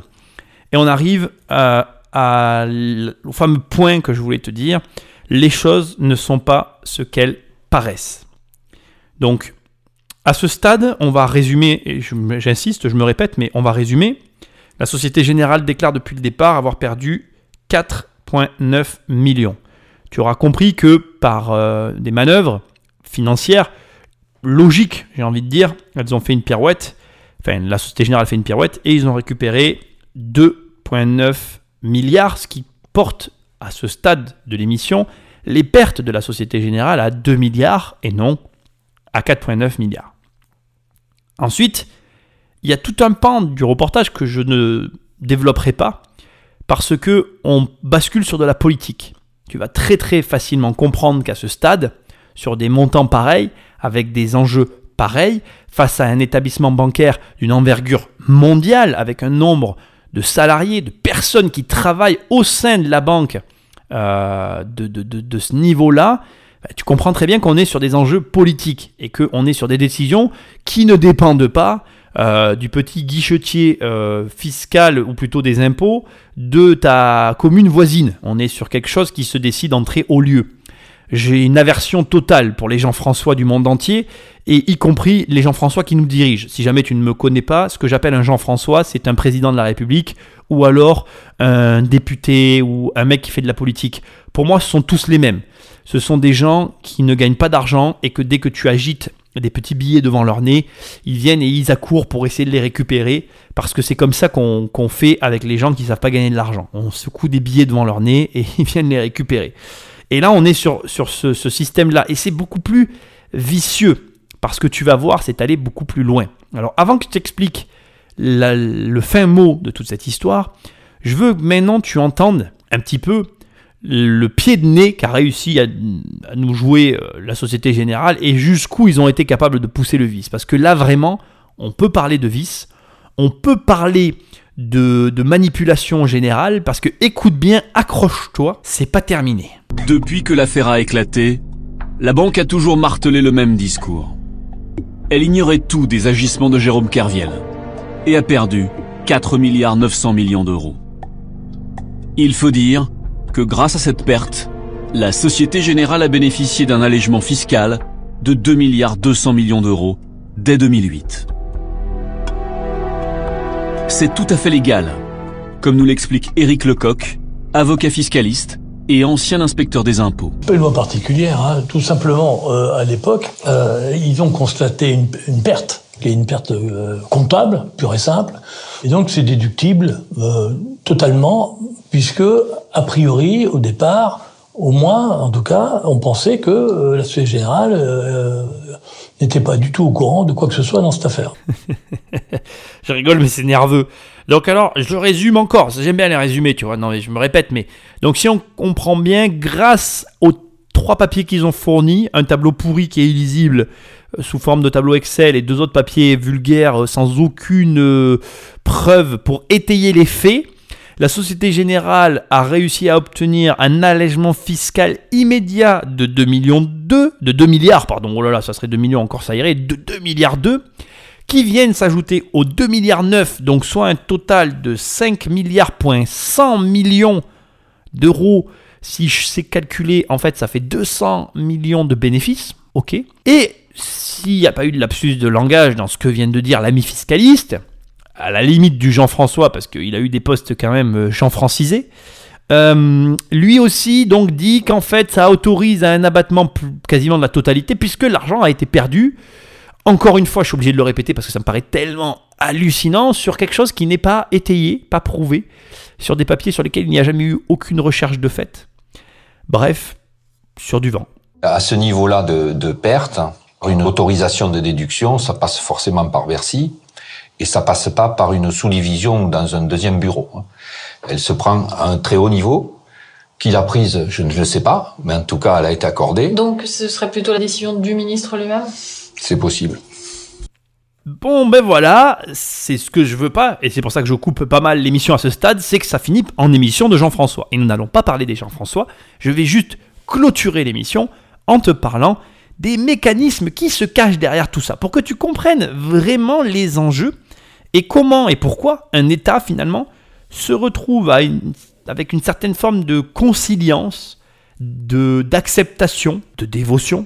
[0.74, 1.88] Et on arrive à,
[3.24, 4.82] au fameux point que je voulais te dire.
[5.30, 7.38] Les choses ne sont pas ce qu'elles
[9.20, 9.54] Donc,
[10.24, 12.02] à ce stade, on va résumer, et
[12.40, 14.20] j'insiste, je me répète, mais on va résumer.
[14.80, 17.32] La Société Générale déclare depuis le départ avoir perdu
[17.70, 19.56] 4,9 millions.
[20.12, 22.62] Tu auras compris que par euh, des manœuvres
[23.04, 23.72] financières
[24.44, 26.98] logiques, j'ai envie de dire, elles ont fait une pirouette,
[27.42, 29.80] enfin la Société Générale fait une pirouette, et ils ont récupéré
[30.18, 31.36] 2,9
[31.84, 33.30] milliards, ce qui porte
[33.60, 35.08] à ce stade de l'émission
[35.46, 38.38] les pertes de la Société Générale à 2 milliards et non
[39.14, 40.14] à 4,9 milliards.
[41.38, 41.88] Ensuite,
[42.64, 46.02] il y a tout un pan du reportage que je ne développerai pas
[46.68, 49.14] parce que on bascule sur de la politique.
[49.50, 51.94] Tu vas très très facilement comprendre qu'à ce stade,
[52.34, 54.66] sur des montants pareils, avec des enjeux
[54.98, 59.76] pareils, face à un établissement bancaire d'une envergure mondiale, avec un nombre
[60.14, 63.40] de salariés, de personnes qui travaillent au sein de la banque
[63.92, 66.24] euh, de, ce niveau-là,
[66.64, 69.68] bah, tu comprends très bien qu'on est sur des enjeux politiques et qu'on est sur
[69.68, 70.32] des décisions
[70.66, 71.86] qui ne dépendent pas
[72.18, 76.06] euh, du petit guichetier euh, fiscal ou plutôt des impôts
[76.38, 78.14] de ta commune voisine.
[78.24, 80.48] On est sur quelque chose qui se décide en très haut lieu.
[81.12, 84.08] J'ai une aversion totale pour les Jean-François du monde entier,
[84.48, 86.48] et y compris les Jean-François qui nous dirigent.
[86.50, 89.52] Si jamais tu ne me connais pas, ce que j'appelle un Jean-François, c'est un président
[89.52, 90.16] de la République,
[90.50, 91.06] ou alors
[91.40, 94.04] un député, ou un mec qui fait de la politique.
[94.34, 95.42] Pour moi, ce sont tous les mêmes.
[95.84, 99.12] Ce sont des gens qui ne gagnent pas d'argent, et que dès que tu agites
[99.40, 100.66] des petits billets devant leur nez,
[101.06, 104.30] ils viennent et ils accourent pour essayer de les récupérer, parce que c'est comme ça
[104.30, 106.70] qu'on fait avec les gens qui ne savent pas gagner de l'argent.
[106.74, 109.54] On secoue des billets devant leur nez et ils viennent les récupérer.
[110.12, 112.06] Et là, on est sur, sur ce, système-là.
[112.10, 112.90] Et c'est beaucoup plus
[113.34, 114.14] vicieux.
[114.42, 116.28] Parce que tu vas voir, c'est aller beaucoup plus loin.
[116.56, 117.68] Alors, avant que je t'explique
[118.18, 120.54] le fin mot de toute cette histoire,
[121.02, 123.24] je veux que maintenant tu entendes un petit peu
[123.88, 125.68] le pied de nez qu'a réussi à,
[126.36, 130.06] nous jouer euh, la Société Générale et jusqu'où ils ont été capables de pousser le
[130.06, 130.30] vice.
[130.30, 131.20] Parce que là, vraiment,
[131.58, 132.68] on peut parler de vice,
[133.18, 134.16] on peut parler
[134.58, 139.52] de, manipulation générale, parce que écoute bien, accroche-toi, c'est pas terminé.
[139.88, 141.42] Depuis que l'affaire a éclaté,
[142.00, 144.16] la banque a toujours martelé le même discours.
[145.10, 147.30] Elle ignorait tout des agissements de Jérôme Kerviel
[148.06, 148.68] et a perdu
[149.06, 150.76] 4 milliards 900 millions d'euros.
[152.18, 152.90] Il faut dire
[153.34, 154.50] que grâce à cette perte,
[154.94, 157.80] la Société Générale a bénéficié d'un allègement fiscal
[158.24, 160.00] de 2 milliards 200 millions d'euros
[160.38, 161.28] dès 2008.
[163.88, 164.88] C'est tout à fait légal,
[165.62, 167.20] comme nous l'explique Éric Lecoq,
[167.54, 168.60] avocat fiscaliste
[168.90, 170.32] et ancien inspecteur des impôts.
[170.48, 171.64] Pas une loi particulière, hein.
[171.68, 176.52] tout simplement, euh, à l'époque, euh, ils ont constaté une, perte, qui est une perte
[176.52, 178.34] euh, comptable, pure et simple,
[178.84, 180.02] et donc c'est déductible
[180.84, 181.60] totalement,
[181.92, 182.24] puisque,
[182.74, 184.26] a priori, au départ,
[184.56, 188.48] au moins, en tout cas, on pensait que la Société Générale
[189.22, 191.34] n'était pas du tout au courant de quoi que ce soit dans cette affaire.
[192.84, 193.88] je rigole, mais c'est nerveux.
[194.28, 195.70] Donc alors, je résume encore.
[195.70, 196.78] J'aime bien les résumer, tu vois.
[196.78, 197.68] Non, mais je me répète, mais
[198.02, 200.34] donc si on comprend bien, grâce aux
[200.74, 203.70] trois papiers qu'ils ont fournis, un tableau pourri qui est illisible
[204.20, 208.18] euh, sous forme de tableau Excel et deux autres papiers vulgaires euh, sans aucune euh,
[208.64, 210.46] preuve pour étayer les faits,
[210.98, 217.14] la Société Générale a réussi à obtenir un allègement fiscal immédiat de 2 millions 2,
[217.22, 219.76] de 2 milliards, pardon, oh là là, ça serait 2 millions encore, ça irait, de
[219.76, 220.64] 2 milliards 2,
[221.28, 225.72] qui viennent s'ajouter aux 2 milliards 9, donc soit un total de 5 milliards
[226.06, 227.22] 100 millions
[227.94, 228.48] d'euros.
[228.82, 232.94] Si je sais calculer, en fait, ça fait 200 millions de bénéfices, ok.
[233.26, 236.40] Et s'il n'y a pas eu de lapsus de langage dans ce que vient de
[236.40, 237.58] dire l'ami fiscaliste,
[238.16, 241.90] à la limite du Jean-François, parce qu'il a eu des postes quand même euh, Jean-francisés.
[242.52, 246.54] Euh, lui aussi donc dit qu'en fait ça autorise un abattement
[246.88, 249.18] quasiment de la totalité puisque l'argent a été perdu.
[249.84, 252.20] Encore une fois, je suis obligé de le répéter parce que ça me paraît tellement
[252.40, 255.48] hallucinant sur quelque chose qui n'est pas étayé, pas prouvé,
[256.00, 258.68] sur des papiers sur lesquels il n'y a jamais eu aucune recherche de fait.
[259.48, 259.96] Bref,
[260.60, 261.08] sur du vent.
[261.44, 263.20] À ce niveau-là de, de perte,
[263.68, 266.74] une autorisation de déduction, ça passe forcément par Bercy
[267.40, 270.30] et ça passe pas par une sous-division dans un deuxième bureau.
[271.10, 272.72] Elle se prend à un très haut niveau.
[273.38, 275.86] Qui l'a prise, je ne le sais pas, mais en tout cas, elle a été
[275.86, 276.30] accordée.
[276.30, 278.64] Donc, ce serait plutôt la décision du ministre lui-même?
[279.18, 279.78] C'est possible.
[281.06, 284.14] Bon, ben voilà, c'est ce que je veux pas, et c'est pour ça que je
[284.14, 287.50] coupe pas mal l'émission à ce stade, c'est que ça finit en émission de Jean-François.
[287.52, 288.88] Et nous n'allons pas parler des Jean-François,
[289.20, 291.10] je vais juste clôturer l'émission
[291.46, 292.18] en te parlant
[292.60, 297.16] des mécanismes qui se cachent derrière tout ça, pour que tu comprennes vraiment les enjeux
[297.76, 299.88] et comment et pourquoi un État finalement
[300.30, 304.18] se retrouve avec une certaine forme de conciliance,
[304.62, 307.06] d'acceptation, de, dévotion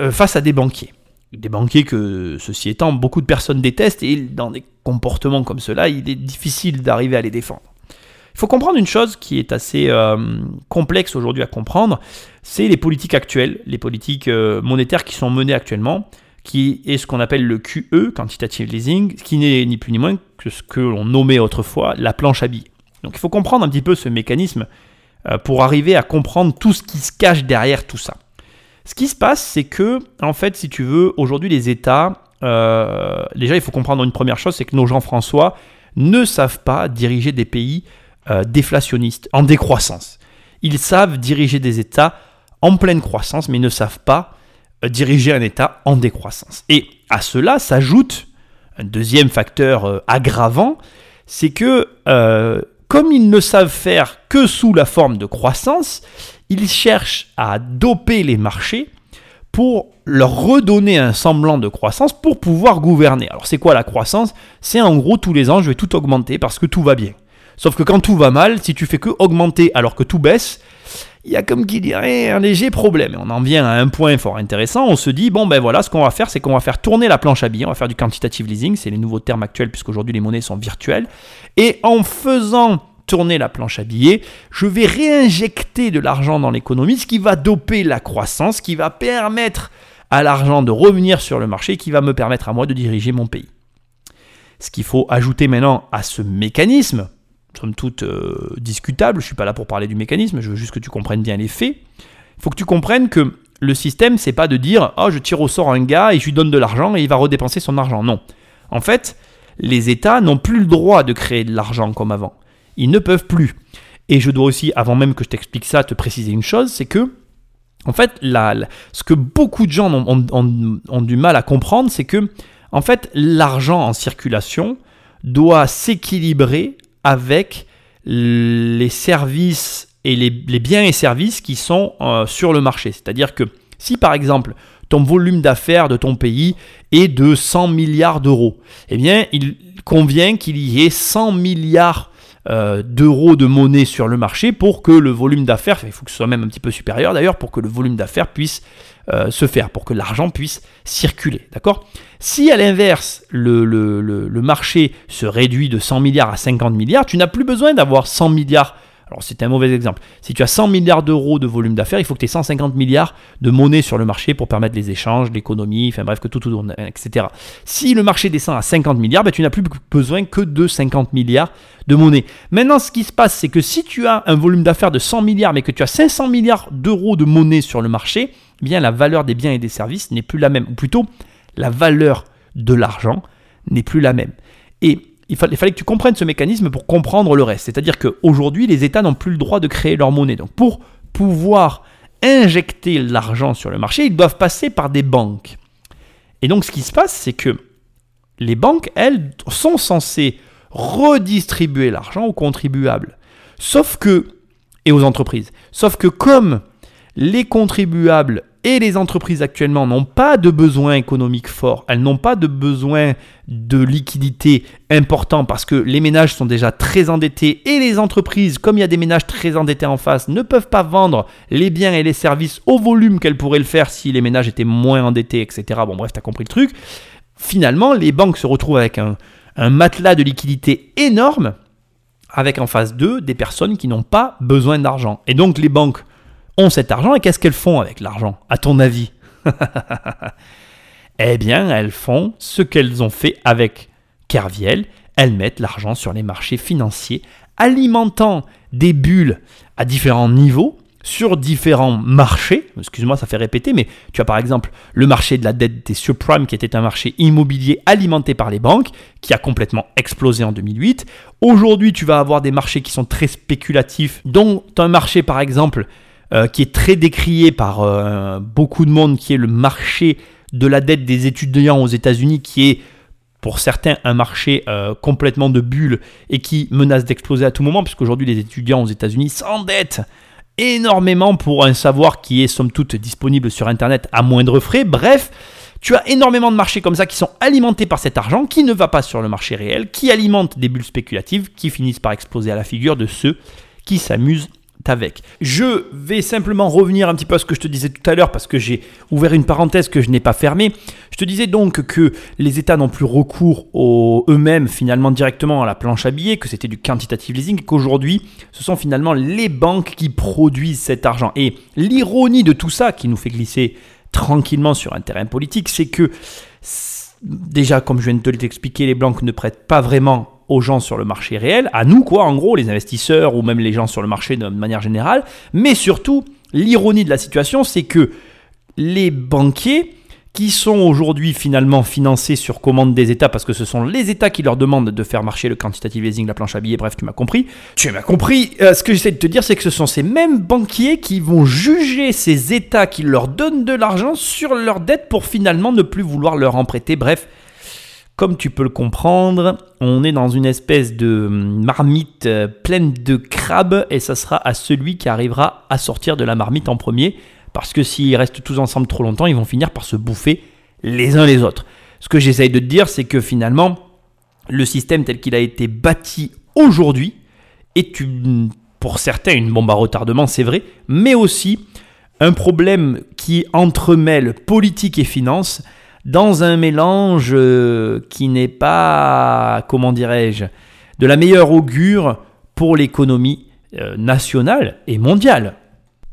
[0.00, 0.94] euh, face à des banquiers?
[1.34, 5.90] Des banquiers que, ceci étant, beaucoup de personnes détestent et dans des comportements comme cela,
[5.90, 7.60] il est difficile d'arriver à les défendre.
[8.34, 10.16] Il faut comprendre une chose qui est assez euh,
[10.70, 12.00] complexe aujourd'hui à comprendre,
[12.42, 16.08] c'est les politiques actuelles, les politiques euh, monétaires qui sont menées actuellement
[16.48, 20.16] qui est ce qu'on appelle le QE, Quantitative Leasing, qui n'est ni plus ni moins
[20.38, 22.70] que ce que l'on nommait autrefois la planche à billets.
[23.02, 24.66] Donc il faut comprendre un petit peu ce mécanisme
[25.28, 28.16] euh, pour arriver à comprendre tout ce qui se cache derrière tout ça.
[28.86, 33.22] Ce qui se passe, c'est que, en fait, si tu veux, aujourd'hui, les États, euh,
[33.36, 35.54] déjà, il faut comprendre une première chose, c'est que nos Jean-François
[35.96, 37.84] ne savent pas diriger des pays
[38.30, 40.18] euh, déflationnistes, en décroissance.
[40.62, 42.14] Ils savent diriger des États
[42.62, 44.37] en pleine croissance, mais ne savent pas
[44.86, 46.64] diriger un État en décroissance.
[46.68, 48.28] Et à cela s'ajoute
[48.78, 50.78] un deuxième facteur euh, aggravant,
[51.26, 56.02] c'est que euh, comme ils ne savent faire que sous la forme de croissance,
[56.48, 58.88] ils cherchent à doper les marchés
[59.52, 63.28] pour leur redonner un semblant de croissance pour pouvoir gouverner.
[63.28, 64.32] Alors c'est quoi la croissance?
[64.60, 67.12] C'est en gros tous les ans je vais tout augmenter parce que tout va bien.
[67.56, 70.60] Sauf que quand tout va mal, si tu fais que augmenter alors que tout baisse,
[71.28, 73.12] il y a comme qui dirait un léger problème.
[73.12, 74.86] Et on en vient à un point fort intéressant.
[74.86, 77.06] On se dit, bon ben voilà, ce qu'on va faire, c'est qu'on va faire tourner
[77.06, 79.70] la planche à billets, on va faire du quantitative leasing, c'est les nouveaux termes actuels
[79.70, 81.06] puisqu'aujourd'hui les monnaies sont virtuelles.
[81.58, 86.96] Et en faisant tourner la planche à billets, je vais réinjecter de l'argent dans l'économie,
[86.96, 89.70] ce qui va doper la croissance, qui va permettre
[90.10, 93.12] à l'argent de revenir sur le marché, qui va me permettre à moi de diriger
[93.12, 93.48] mon pays.
[94.60, 97.08] Ce qu'il faut ajouter maintenant à ce mécanisme,
[97.56, 100.72] somme toute euh, discutable, je suis pas là pour parler du mécanisme, je veux juste
[100.72, 104.32] que tu comprennes bien les faits, il faut que tu comprennes que le système, c'est
[104.32, 106.58] pas de dire oh, je tire au sort un gars et je lui donne de
[106.58, 108.02] l'argent et il va redépenser son argent.
[108.02, 108.20] Non.
[108.70, 109.16] En fait,
[109.58, 112.34] les États n'ont plus le droit de créer de l'argent comme avant.
[112.76, 113.56] Ils ne peuvent plus.
[114.08, 116.86] Et je dois aussi, avant même que je t'explique ça, te préciser une chose, c'est
[116.86, 117.12] que,
[117.84, 122.30] en fait, ce que beaucoup de gens ont, du mal à comprendre, c'est que,
[122.72, 124.78] en fait, l'argent en circulation
[125.24, 127.66] doit s'équilibrer avec
[128.04, 132.92] les services et les, biens et services qui sont euh, sur le marché.
[132.92, 133.44] C'est-à-dire que
[133.78, 134.54] si par exemple
[134.88, 136.56] ton volume d'affaires de ton pays
[136.92, 138.58] est de 100 milliards d'euros,
[138.88, 142.10] eh bien il convient qu'il y ait 100 milliards
[142.48, 146.10] euh, d'euros de monnaie sur le marché pour que le volume d'affaires, il faut que
[146.10, 148.62] ce soit même un petit peu supérieur d'ailleurs, pour que le volume d'affaires puisse
[149.12, 151.48] euh, se faire, pour que l'argent puisse circuler.
[151.52, 151.86] D'accord?
[152.18, 157.06] Si à l'inverse, le, le, le, marché se réduit de 100 milliards à 50 milliards,
[157.06, 158.76] tu n'as plus besoin d'avoir 100 milliards
[159.10, 160.02] alors c'est un mauvais exemple.
[160.20, 162.74] Si tu as 100 milliards d'euros de volume d'affaires, il faut que tu aies 150
[162.74, 166.40] milliards de monnaie sur le marché pour permettre les échanges, l'économie, enfin bref, que tout
[166.40, 167.26] tourne, etc.
[167.64, 171.12] Si le marché descend à 50 milliards, ben, tu n'as plus besoin que de 50
[171.12, 171.50] milliards
[171.86, 172.26] de monnaie.
[172.50, 175.22] Maintenant, ce qui se passe, c'est que si tu as un volume d'affaires de 100
[175.22, 178.90] milliards, mais que tu as 500 milliards d'euros de monnaie sur le marché, bien la
[178.90, 180.66] valeur des biens et des services n'est plus la même.
[180.70, 181.06] Ou plutôt,
[181.56, 182.24] la valeur
[182.54, 183.22] de l'argent
[183.70, 184.32] n'est plus la même.
[184.82, 187.66] Et il fallait, que tu comprennes ce mécanisme pour comprendre le reste.
[187.66, 190.36] C'est-à-dire qu'aujourd'hui, les États n'ont plus le droit de créer leur monnaie.
[190.36, 190.80] Donc pour
[191.12, 191.84] pouvoir
[192.22, 195.56] injecter l'argent sur le marché, ils doivent passer par des banques.
[196.40, 197.58] Et donc ce qui se passe, c'est que
[198.38, 200.38] les banques, elles, sont censées
[200.70, 203.18] redistribuer l'argent aux contribuables.
[203.58, 204.28] Sauf que,
[204.84, 205.50] et aux entreprises.
[205.72, 206.60] Sauf que comme
[207.16, 212.36] les contribuables et les entreprises actuellement n'ont pas de besoin économique fort, elles n'ont pas
[212.36, 213.14] de besoin
[213.46, 218.78] de liquidité important parce que les ménages sont déjà très endettés et les entreprises, comme
[218.78, 221.92] il y a des ménages très endettés en face, ne peuvent pas vendre les biens
[221.92, 225.40] et les services au volume qu'elles pourraient le faire si les ménages étaient moins endettés,
[225.40, 225.80] etc.
[225.86, 226.72] Bon bref, tu as compris le truc.
[227.36, 229.16] Finalement, les banques se retrouvent avec un,
[229.56, 231.54] un matelas de liquidité énorme
[232.30, 235.20] avec en face d'eux des personnes qui n'ont pas besoin d'argent.
[235.26, 236.04] Et donc les banques
[236.58, 239.12] ont cet argent et qu'est-ce qu'elles font avec l'argent, à ton avis
[241.18, 243.88] Eh bien, elles font ce qu'elles ont fait avec
[244.28, 244.84] Kerviel,
[245.16, 247.22] elles mettent l'argent sur les marchés financiers,
[247.56, 249.40] alimentant des bulles
[249.76, 252.68] à différents niveaux, sur différents marchés.
[252.78, 255.94] Excuse-moi, ça fait répéter, mais tu as par exemple le marché de la dette des
[255.94, 258.90] subprimes, qui était un marché immobilier alimenté par les banques,
[259.20, 261.06] qui a complètement explosé en 2008.
[261.40, 265.86] Aujourd'hui, tu vas avoir des marchés qui sont très spéculatifs, dont un marché par exemple
[266.32, 270.18] euh, qui est très décrié par euh, beaucoup de monde, qui est le marché
[270.52, 272.80] de la dette des étudiants aux États-Unis, qui est
[273.40, 277.82] pour certains un marché euh, complètement de bulle et qui menace d'exploser à tout moment,
[277.82, 280.02] puisqu'aujourd'hui les étudiants aux États-Unis s'endettent
[280.58, 284.84] énormément pour un savoir qui est somme toute disponible sur Internet à moindre frais.
[284.84, 285.30] Bref,
[285.80, 288.72] tu as énormément de marchés comme ça qui sont alimentés par cet argent qui ne
[288.72, 292.50] va pas sur le marché réel, qui alimentent des bulles spéculatives qui finissent par exploser
[292.50, 293.38] à la figure de ceux
[293.86, 294.48] qui s'amusent
[294.86, 295.22] avec.
[295.40, 298.14] Je vais simplement revenir un petit peu à ce que je te disais tout à
[298.14, 300.72] l'heure parce que j'ai ouvert une parenthèse que je n'ai pas fermée.
[301.10, 303.66] Je te disais donc que les États n'ont plus recours
[304.28, 308.22] eux-mêmes finalement directement à la planche à billets, que c'était du quantitative leasing, qu'aujourd'hui
[308.52, 311.32] ce sont finalement les banques qui produisent cet argent.
[311.36, 313.76] Et l'ironie de tout ça qui nous fait glisser
[314.12, 316.10] tranquillement sur un terrain politique, c'est que
[317.22, 320.80] déjà comme je viens de te l'expliquer, les banques ne prêtent pas vraiment aux gens
[320.80, 323.86] sur le marché réel, à nous quoi, en gros, les investisseurs ou même les gens
[323.86, 325.24] sur le marché de manière générale.
[325.52, 328.10] Mais surtout, l'ironie de la situation, c'est que
[328.76, 329.94] les banquiers
[330.32, 334.30] qui sont aujourd'hui finalement financés sur commande des États, parce que ce sont les États
[334.30, 337.04] qui leur demandent de faire marcher le quantitative easing, la planche à billets, bref, tu
[337.04, 337.46] m'as compris.
[337.74, 338.52] Tu m'as compris.
[338.60, 341.18] Euh, ce que j'essaie de te dire, c'est que ce sont ces mêmes banquiers qui
[341.18, 345.82] vont juger ces États qui leur donnent de l'argent sur leurs dettes pour finalement ne
[345.82, 346.94] plus vouloir leur en prêter.
[346.94, 347.26] Bref,
[348.18, 353.14] comme tu peux le comprendre, on est dans une espèce de marmite euh, pleine de
[353.14, 357.16] crabes et ça sera à celui qui arrivera à sortir de la marmite en premier.
[357.52, 360.42] Parce que s'ils restent tous ensemble trop longtemps, ils vont finir par se bouffer
[360.82, 361.64] les uns les autres.
[362.00, 363.78] Ce que j'essaye de te dire, c'est que finalement,
[364.48, 367.14] le système tel qu'il a été bâti aujourd'hui
[367.76, 368.02] est
[368.80, 371.60] pour certains une bombe à retardement, c'est vrai, mais aussi
[372.18, 375.62] un problème qui entremêle politique et finance
[376.08, 380.46] dans un mélange euh, qui n'est pas, comment dirais-je,
[380.98, 382.22] de la meilleure augure
[382.54, 385.56] pour l'économie euh, nationale et mondiale.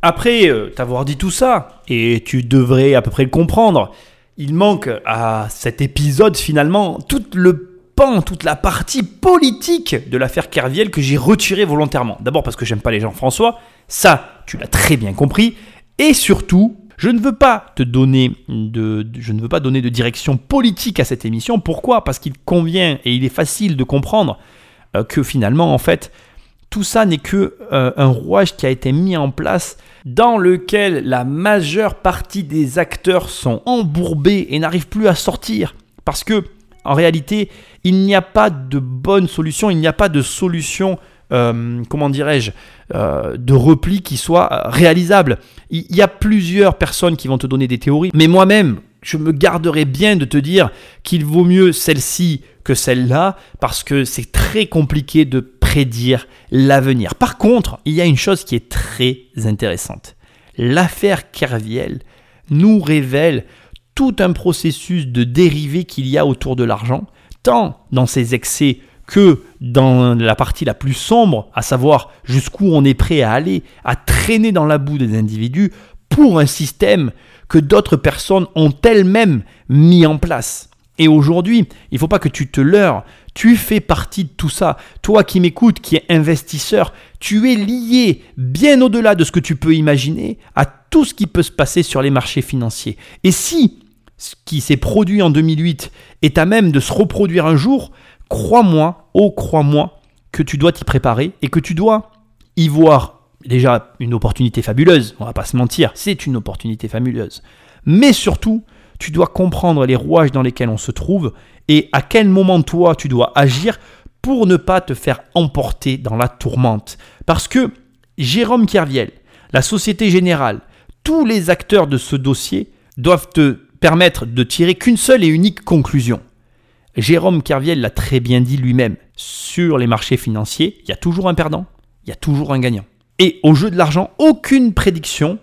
[0.01, 3.91] Après euh, t'avoir dit tout ça, et tu devrais à peu près le comprendre,
[4.35, 10.49] il manque à cet épisode finalement tout le pan, toute la partie politique de l'affaire
[10.49, 12.17] Kerviel que j'ai retiré volontairement.
[12.19, 15.55] D'abord parce que j'aime pas les gens François, ça tu l'as très bien compris,
[15.97, 19.03] et surtout je ne veux pas te donner de,
[19.89, 21.59] direction politique à cette émission.
[21.59, 22.03] Pourquoi?
[22.03, 24.39] Parce qu'il convient et il est facile de comprendre
[24.95, 26.11] euh, que finalement, en fait,
[26.69, 31.07] tout ça n'est que euh, un rouage qui a été mis en place dans lequel
[31.07, 35.75] la majeure partie des acteurs sont embourbés et n'arrivent plus à sortir.
[36.05, 36.43] Parce que,
[36.83, 37.49] en réalité,
[37.83, 40.99] il n'y a pas de bonne solution, il n'y a pas de solution
[41.31, 42.51] euh, comment dirais-je,
[42.93, 45.39] euh, de repli qui soit réalisable.
[45.69, 49.31] Il y a plusieurs personnes qui vont te donner des théories, mais moi-même, je me
[49.31, 50.69] garderai bien de te dire
[51.03, 57.15] qu'il vaut mieux celle-ci que celle-là, parce que c'est très compliqué de prédire l'avenir.
[57.15, 60.15] Par contre, il y a une chose qui est très intéressante.
[60.57, 61.99] L'affaire Kerviel
[62.49, 63.45] nous révèle
[63.93, 67.07] tout un processus de dérivés qu'il y a autour de l'argent,
[67.43, 72.83] tant dans ses excès que dans la partie la plus sombre, à savoir jusqu'où on
[72.83, 75.71] est prêt à aller, à traîner dans la boue des individus
[76.09, 77.11] pour un système
[77.47, 80.69] que d'autres personnes ont elles-mêmes mis en place.
[80.97, 83.03] Et aujourd'hui, il ne faut pas que tu te leurres,
[83.33, 84.77] tu fais partie de tout ça.
[85.01, 89.57] Toi qui m'écoutes, qui es investisseur, tu es lié bien au-delà de ce que tu
[89.57, 92.97] peux imaginer à tout ce qui peut se passer sur les marchés financiers.
[93.23, 93.79] Et si
[94.17, 95.91] ce qui s'est produit en 2008
[96.21, 97.91] est à même de se reproduire un jour,
[98.35, 99.97] crois-moi, oh crois-moi,
[100.33, 102.11] que tu dois t'y préparer et que tu dois
[102.57, 107.41] y voir déjà une opportunité fabuleuse, on va pas se mentir, c'est une opportunité fabuleuse.
[107.85, 108.65] Mais surtout,
[108.99, 111.31] tu dois comprendre les rouages dans lesquels on se trouve
[111.69, 113.79] et à quel moment toi tu dois agir
[114.21, 116.97] pour ne pas te faire emporter dans la tourmente.
[117.25, 117.71] Parce que
[118.17, 119.11] Jérôme Kerviel,
[119.53, 120.59] la Société Générale,
[121.05, 125.63] tous les acteurs de ce dossier doivent te permettre de tirer qu'une seule et unique
[125.63, 126.19] conclusion.
[126.95, 128.95] Jérôme Kerviel l'a très bien dit lui-même.
[129.15, 131.65] Sur les marchés financiers, il y a toujours un perdant,
[132.05, 132.85] il y a toujours un gagnant.
[133.19, 135.39] Et au jeu de l'argent, aucune prédiction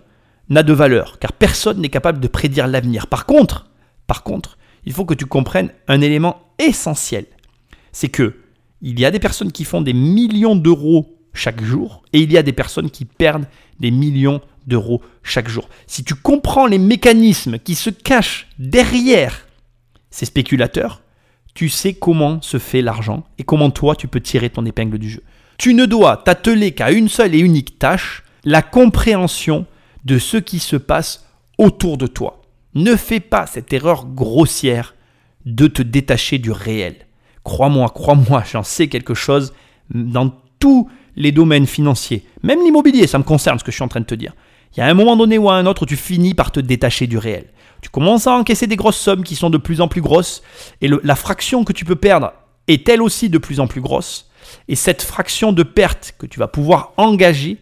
[0.49, 3.07] n'a de valeur, car personne n'est capable de prédire l'avenir.
[3.07, 3.69] Par contre,
[4.07, 7.25] par contre, il faut que tu comprennes un élément essentiel.
[7.91, 8.35] C'est que
[8.81, 12.37] il y a des personnes qui font des millions d'euros chaque jour et il y
[12.37, 13.47] a des personnes qui perdent
[13.79, 15.69] des millions d'euros chaque jour.
[15.87, 19.47] Si tu comprends les mécanismes qui se cachent derrière
[20.09, 21.01] ces spéculateurs,
[21.53, 25.09] tu sais comment se fait l'argent et comment toi tu peux tirer ton épingle du
[25.09, 25.23] jeu.
[25.57, 29.65] Tu ne dois t'atteler qu'à une seule et unique tâche, la compréhension
[30.05, 31.25] de ce qui se passe
[31.57, 32.41] autour de toi.
[32.75, 34.95] Ne fais pas cette erreur grossière
[35.45, 36.95] de te détacher du réel.
[37.43, 39.53] Crois-moi, crois-moi, j'en sais quelque chose
[39.93, 43.87] dans tous les domaines financiers, même l'immobilier, ça me concerne ce que je suis en
[43.87, 44.33] train de te dire.
[44.75, 47.07] Il y a un moment donné ou à un autre tu finis par te détacher
[47.07, 47.45] du réel.
[47.81, 50.41] Tu commences à encaisser des grosses sommes qui sont de plus en plus grosses
[50.81, 52.33] et la fraction que tu peux perdre
[52.67, 54.29] est elle aussi de plus en plus grosse.
[54.67, 57.57] Et cette fraction de perte que tu vas pouvoir engager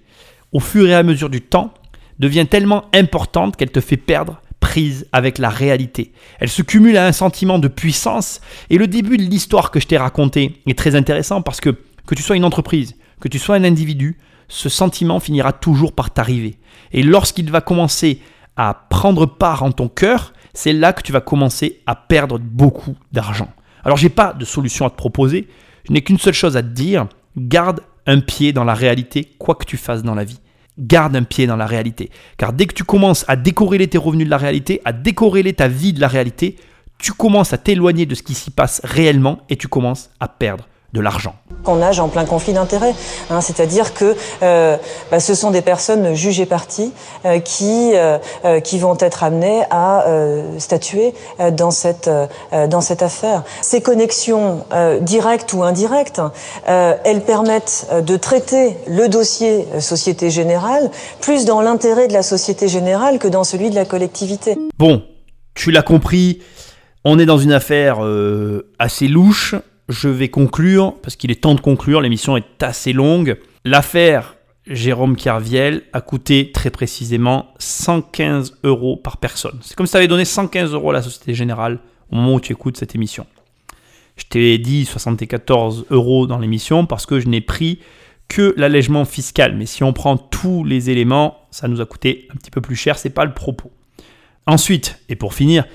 [0.51, 1.73] au fur et à mesure du temps
[2.19, 6.13] devient tellement importante qu'elle te fait perdre prise avec la réalité.
[6.39, 9.87] Elle se cumule à un sentiment de puissance et le début de l'histoire que je
[9.87, 11.75] t'ai raconté est très intéressant parce que
[12.05, 14.17] que tu sois une entreprise, que tu sois un individu,
[14.49, 16.57] ce sentiment finira toujours par t'arriver.
[16.91, 18.19] Et lorsqu'il va commencer
[18.57, 22.95] à prendre part en ton cœur, c'est là que tu vas commencer à perdre beaucoup
[23.13, 23.47] d'argent.
[23.85, 25.47] Alors j'ai pas de solution à te proposer,
[25.87, 27.07] je n'ai qu'une seule chose à te dire,
[27.37, 30.39] garde un pied dans la réalité quoi que tu fasses dans la vie.
[30.77, 32.09] Garde un pied dans la réalité.
[32.37, 35.67] Car dès que tu commences à décorréler tes revenus de la réalité, à décorréler ta
[35.67, 36.55] vie de la réalité,
[36.97, 40.65] tu commences à t'éloigner de ce qui s'y passe réellement et tu commences à perdre
[40.93, 41.35] de l'argent.
[41.65, 42.95] On nage en plein conflit d'intérêts,
[43.29, 44.77] hein, c'est-à-dire que euh,
[45.11, 46.91] bah, ce sont des personnes jugées parties
[47.25, 48.17] euh, qui euh,
[48.61, 50.05] qui vont être amenées à
[50.57, 51.13] statuer
[51.53, 52.09] dans cette
[52.69, 53.43] dans cette affaire.
[53.61, 54.65] Ces connexions
[55.01, 56.21] directes ou indirectes,
[56.65, 60.89] elles permettent de traiter le dossier Société Générale
[61.21, 64.57] plus dans l'intérêt de la Société Générale que dans celui de la collectivité.
[64.77, 65.03] Bon,
[65.53, 66.41] tu l'as compris.
[67.03, 67.99] On est dans une affaire
[68.79, 69.55] assez louche.
[69.91, 73.37] Je vais conclure, parce qu'il est temps de conclure, l'émission est assez longue.
[73.65, 79.59] L'affaire Jérôme Carviel a coûté très précisément 115 euros par personne.
[79.61, 82.39] C'est comme si tu avais donné 115 euros à la Société Générale au moment où
[82.39, 83.27] tu écoutes cette émission.
[84.15, 87.79] Je t'ai dit 74 euros dans l'émission parce que je n'ai pris
[88.29, 89.57] que l'allègement fiscal.
[89.57, 92.77] Mais si on prend tous les éléments, ça nous a coûté un petit peu plus
[92.77, 92.97] cher.
[92.97, 93.71] C'est pas le propos.
[94.47, 95.65] Ensuite, et pour finir,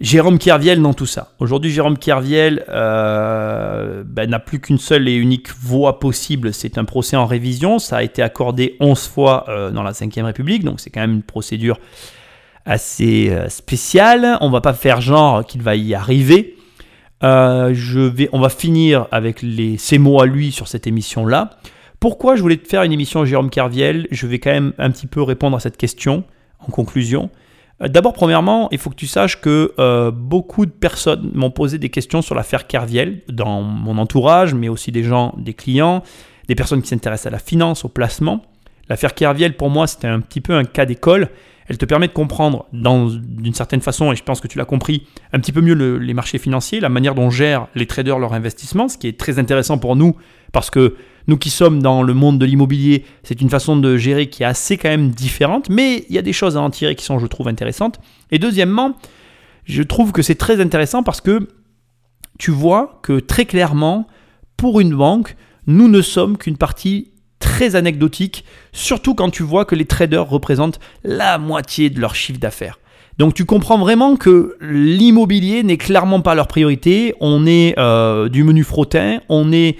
[0.00, 1.32] Jérôme Kerviel dans tout ça.
[1.38, 6.52] Aujourd'hui, Jérôme Kerviel euh, ben, n'a plus qu'une seule et unique voie possible.
[6.52, 7.78] C'est un procès en révision.
[7.78, 11.14] Ça a été accordé 11 fois euh, dans la Ve République, donc c'est quand même
[11.14, 11.78] une procédure
[12.66, 14.36] assez euh, spéciale.
[14.42, 16.56] On va pas faire genre qu'il va y arriver.
[17.22, 19.42] je vais, on va finir avec
[19.78, 21.50] ses mots à lui sur cette émission-là.
[22.00, 25.06] Pourquoi je voulais te faire une émission Jérôme Kerviel Je vais quand même un petit
[25.06, 26.24] peu répondre à cette question
[26.60, 27.30] en conclusion.
[27.82, 31.78] Euh, d'abord, premièrement, il faut que tu saches que euh, beaucoup de personnes m'ont posé
[31.78, 36.02] des questions sur l'affaire Kerviel dans mon entourage, mais aussi des gens, des clients,
[36.48, 38.42] des personnes qui s'intéressent à la finance, au placement.
[38.88, 41.28] L'affaire Kerviel, pour moi, c'était un petit peu un cas d'école.
[41.68, 45.08] Elle te permet de comprendre, d'une certaine façon, et je pense que tu l'as compris,
[45.32, 48.88] un petit peu mieux les marchés financiers, la manière dont gèrent les traders leur investissement,
[48.88, 50.14] ce qui est très intéressant pour nous,
[50.52, 50.94] parce que
[51.26, 54.46] nous qui sommes dans le monde de l'immobilier, c'est une façon de gérer qui est
[54.46, 57.18] assez quand même différente, mais il y a des choses à en tirer qui sont,
[57.18, 57.98] je trouve, intéressantes.
[58.30, 58.96] Et deuxièmement,
[59.64, 61.48] je trouve que c'est très intéressant parce que
[62.38, 64.06] tu vois que très clairement,
[64.56, 65.36] pour une banque,
[65.66, 70.80] nous ne sommes qu'une partie très anecdotique, surtout quand tu vois que les traders représentent
[71.04, 72.78] la moitié de leur chiffre d'affaires.
[73.18, 78.44] Donc tu comprends vraiment que l'immobilier n'est clairement pas leur priorité, on est euh, du
[78.44, 79.76] menu frottin, on est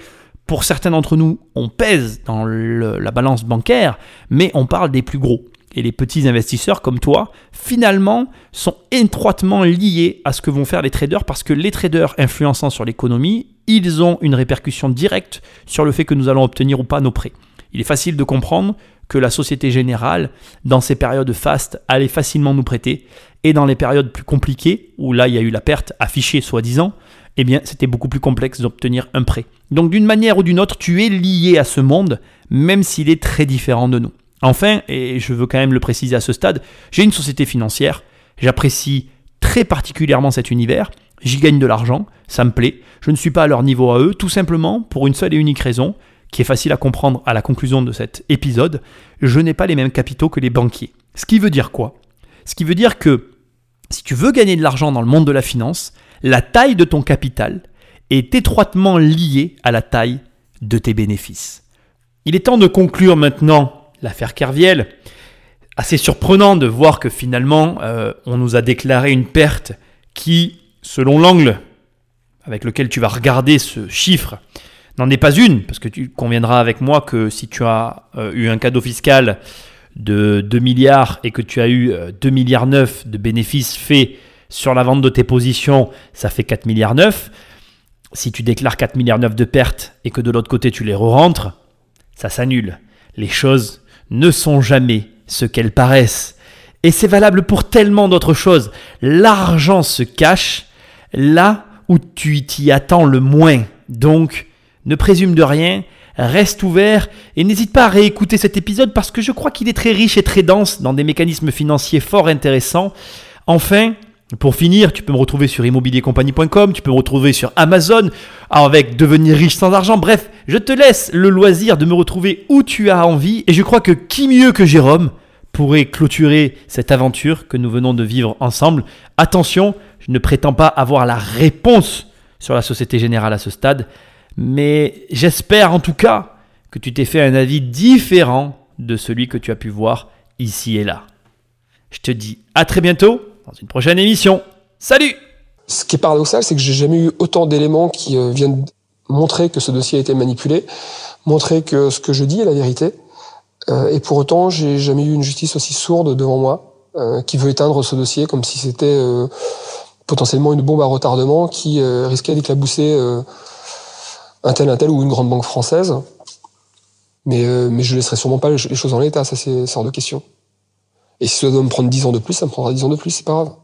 [0.47, 3.99] pour certains d'entre nous, on pèse dans la balance bancaire,
[4.29, 5.45] mais on parle des plus gros.
[5.75, 10.81] Et les petits investisseurs comme toi, finalement, sont étroitement liés à ce que vont faire
[10.81, 15.83] les traders parce que les traders influençant sur l'économie, ils ont une répercussion directe sur
[15.83, 17.33] le fait que nous allons obtenir ou pas nos prêts.
[17.73, 18.75] Il est facile de comprendre
[19.09, 20.31] que la Société Générale,
[20.65, 23.05] dans ces périodes fastes, allait facilement nous prêter,
[23.43, 26.41] et dans les périodes plus compliquées, où là il y a eu la perte affichée
[26.41, 26.93] soi-disant,
[27.37, 29.45] eh bien c'était beaucoup plus complexe d'obtenir un prêt.
[29.71, 32.19] Donc d'une manière ou d'une autre, tu es lié à ce monde,
[32.49, 34.11] même s'il est très différent de nous.
[34.41, 36.61] Enfin, et je veux quand même le préciser à ce stade,
[36.91, 38.03] j'ai une société financière,
[38.37, 39.09] j'apprécie
[39.39, 40.91] très particulièrement cet univers,
[41.23, 43.99] j'y gagne de l'argent, ça me plaît, je ne suis pas à leur niveau à
[43.99, 45.95] eux, tout simplement pour une seule et unique raison,
[46.31, 48.81] qui est facile à comprendre à la conclusion de cet épisode,
[49.21, 50.93] je n'ai pas les mêmes capitaux que les banquiers.
[51.15, 51.95] Ce qui veut dire quoi?
[52.45, 53.31] Ce qui veut dire que
[53.89, 55.93] si tu veux gagner de l'argent dans le monde de la finance,
[56.23, 57.61] la taille de ton capital
[58.09, 60.19] est étroitement liée à la taille
[60.61, 61.63] de tes bénéfices.
[62.25, 64.87] Il est temps de conclure maintenant l'affaire Kerviel.
[65.75, 69.73] Assez surprenant de voir que finalement, euh, on nous a déclaré une perte
[70.13, 71.59] qui, selon l'angle
[72.43, 74.39] avec lequel tu vas regarder ce chiffre,
[74.97, 78.31] n'en est pas une, parce que tu conviendras avec moi que si tu as euh,
[78.33, 79.37] eu un cadeau fiscal
[79.95, 84.11] de 2 milliards et que tu as eu 2 euh, milliards 9 de bénéfices faits
[84.49, 87.31] sur la vente de tes positions, ça fait 4 milliards 9.
[88.13, 90.95] Si tu déclares 4 milliards 9 de pertes et que de l'autre côté tu les
[90.95, 91.51] re-rentres,
[92.15, 92.79] ça s'annule.
[93.15, 96.37] Les choses ne sont jamais ce qu'elles paraissent.
[96.83, 98.71] Et c'est valable pour tellement d'autres choses.
[99.01, 100.67] L'argent se cache
[101.13, 103.63] là où tu t'y attends le moins.
[103.89, 104.47] Donc,
[104.85, 105.83] ne présume de rien,
[106.15, 109.73] reste ouvert et n'hésite pas à réécouter cet épisode parce que je crois qu'il est
[109.73, 112.93] très riche et très dense dans des mécanismes financiers fort intéressants.
[113.45, 113.93] Enfin,
[114.35, 118.09] pour finir, tu peux me retrouver sur immobiliercompagnie.com, tu peux me retrouver sur Amazon
[118.49, 119.97] avec devenir riche sans argent.
[119.97, 123.63] Bref, je te laisse le loisir de me retrouver où tu as envie et je
[123.63, 125.11] crois que qui mieux que Jérôme
[125.53, 128.83] pourrait clôturer cette aventure que nous venons de vivre ensemble.
[129.15, 133.87] Attention, je ne prétends pas avoir la réponse sur la Société Générale à ce stade,
[134.35, 136.35] mais j'espère en tout cas
[136.69, 140.77] que tu t'es fait un avis différent de celui que tu as pu voir ici
[140.77, 141.07] et là.
[141.91, 144.41] Je te dis à très bientôt dans une prochaine émission.
[144.77, 145.15] Salut
[145.67, 148.65] Ce qui est paradoxal, c'est que j'ai jamais eu autant d'éléments qui euh, viennent
[149.09, 150.65] montrer que ce dossier a été manipulé,
[151.25, 152.93] montrer que ce que je dis est la vérité.
[153.69, 157.37] Euh, et pour autant, j'ai jamais eu une justice aussi sourde devant moi, euh, qui
[157.37, 158.99] veut éteindre ce dossier comme si c'était
[160.07, 162.97] potentiellement une bombe à retardement qui risquait d'éclabousser
[164.43, 165.95] un tel, un tel ou une grande banque française.
[167.25, 170.21] Mais, mais je laisserai sûrement pas les choses en l'état, ça c'est hors de question.
[171.19, 172.89] Et si ça doit me prendre 10 ans de plus, ça me prendra 10 ans
[172.89, 173.57] de plus, c'est pas grave.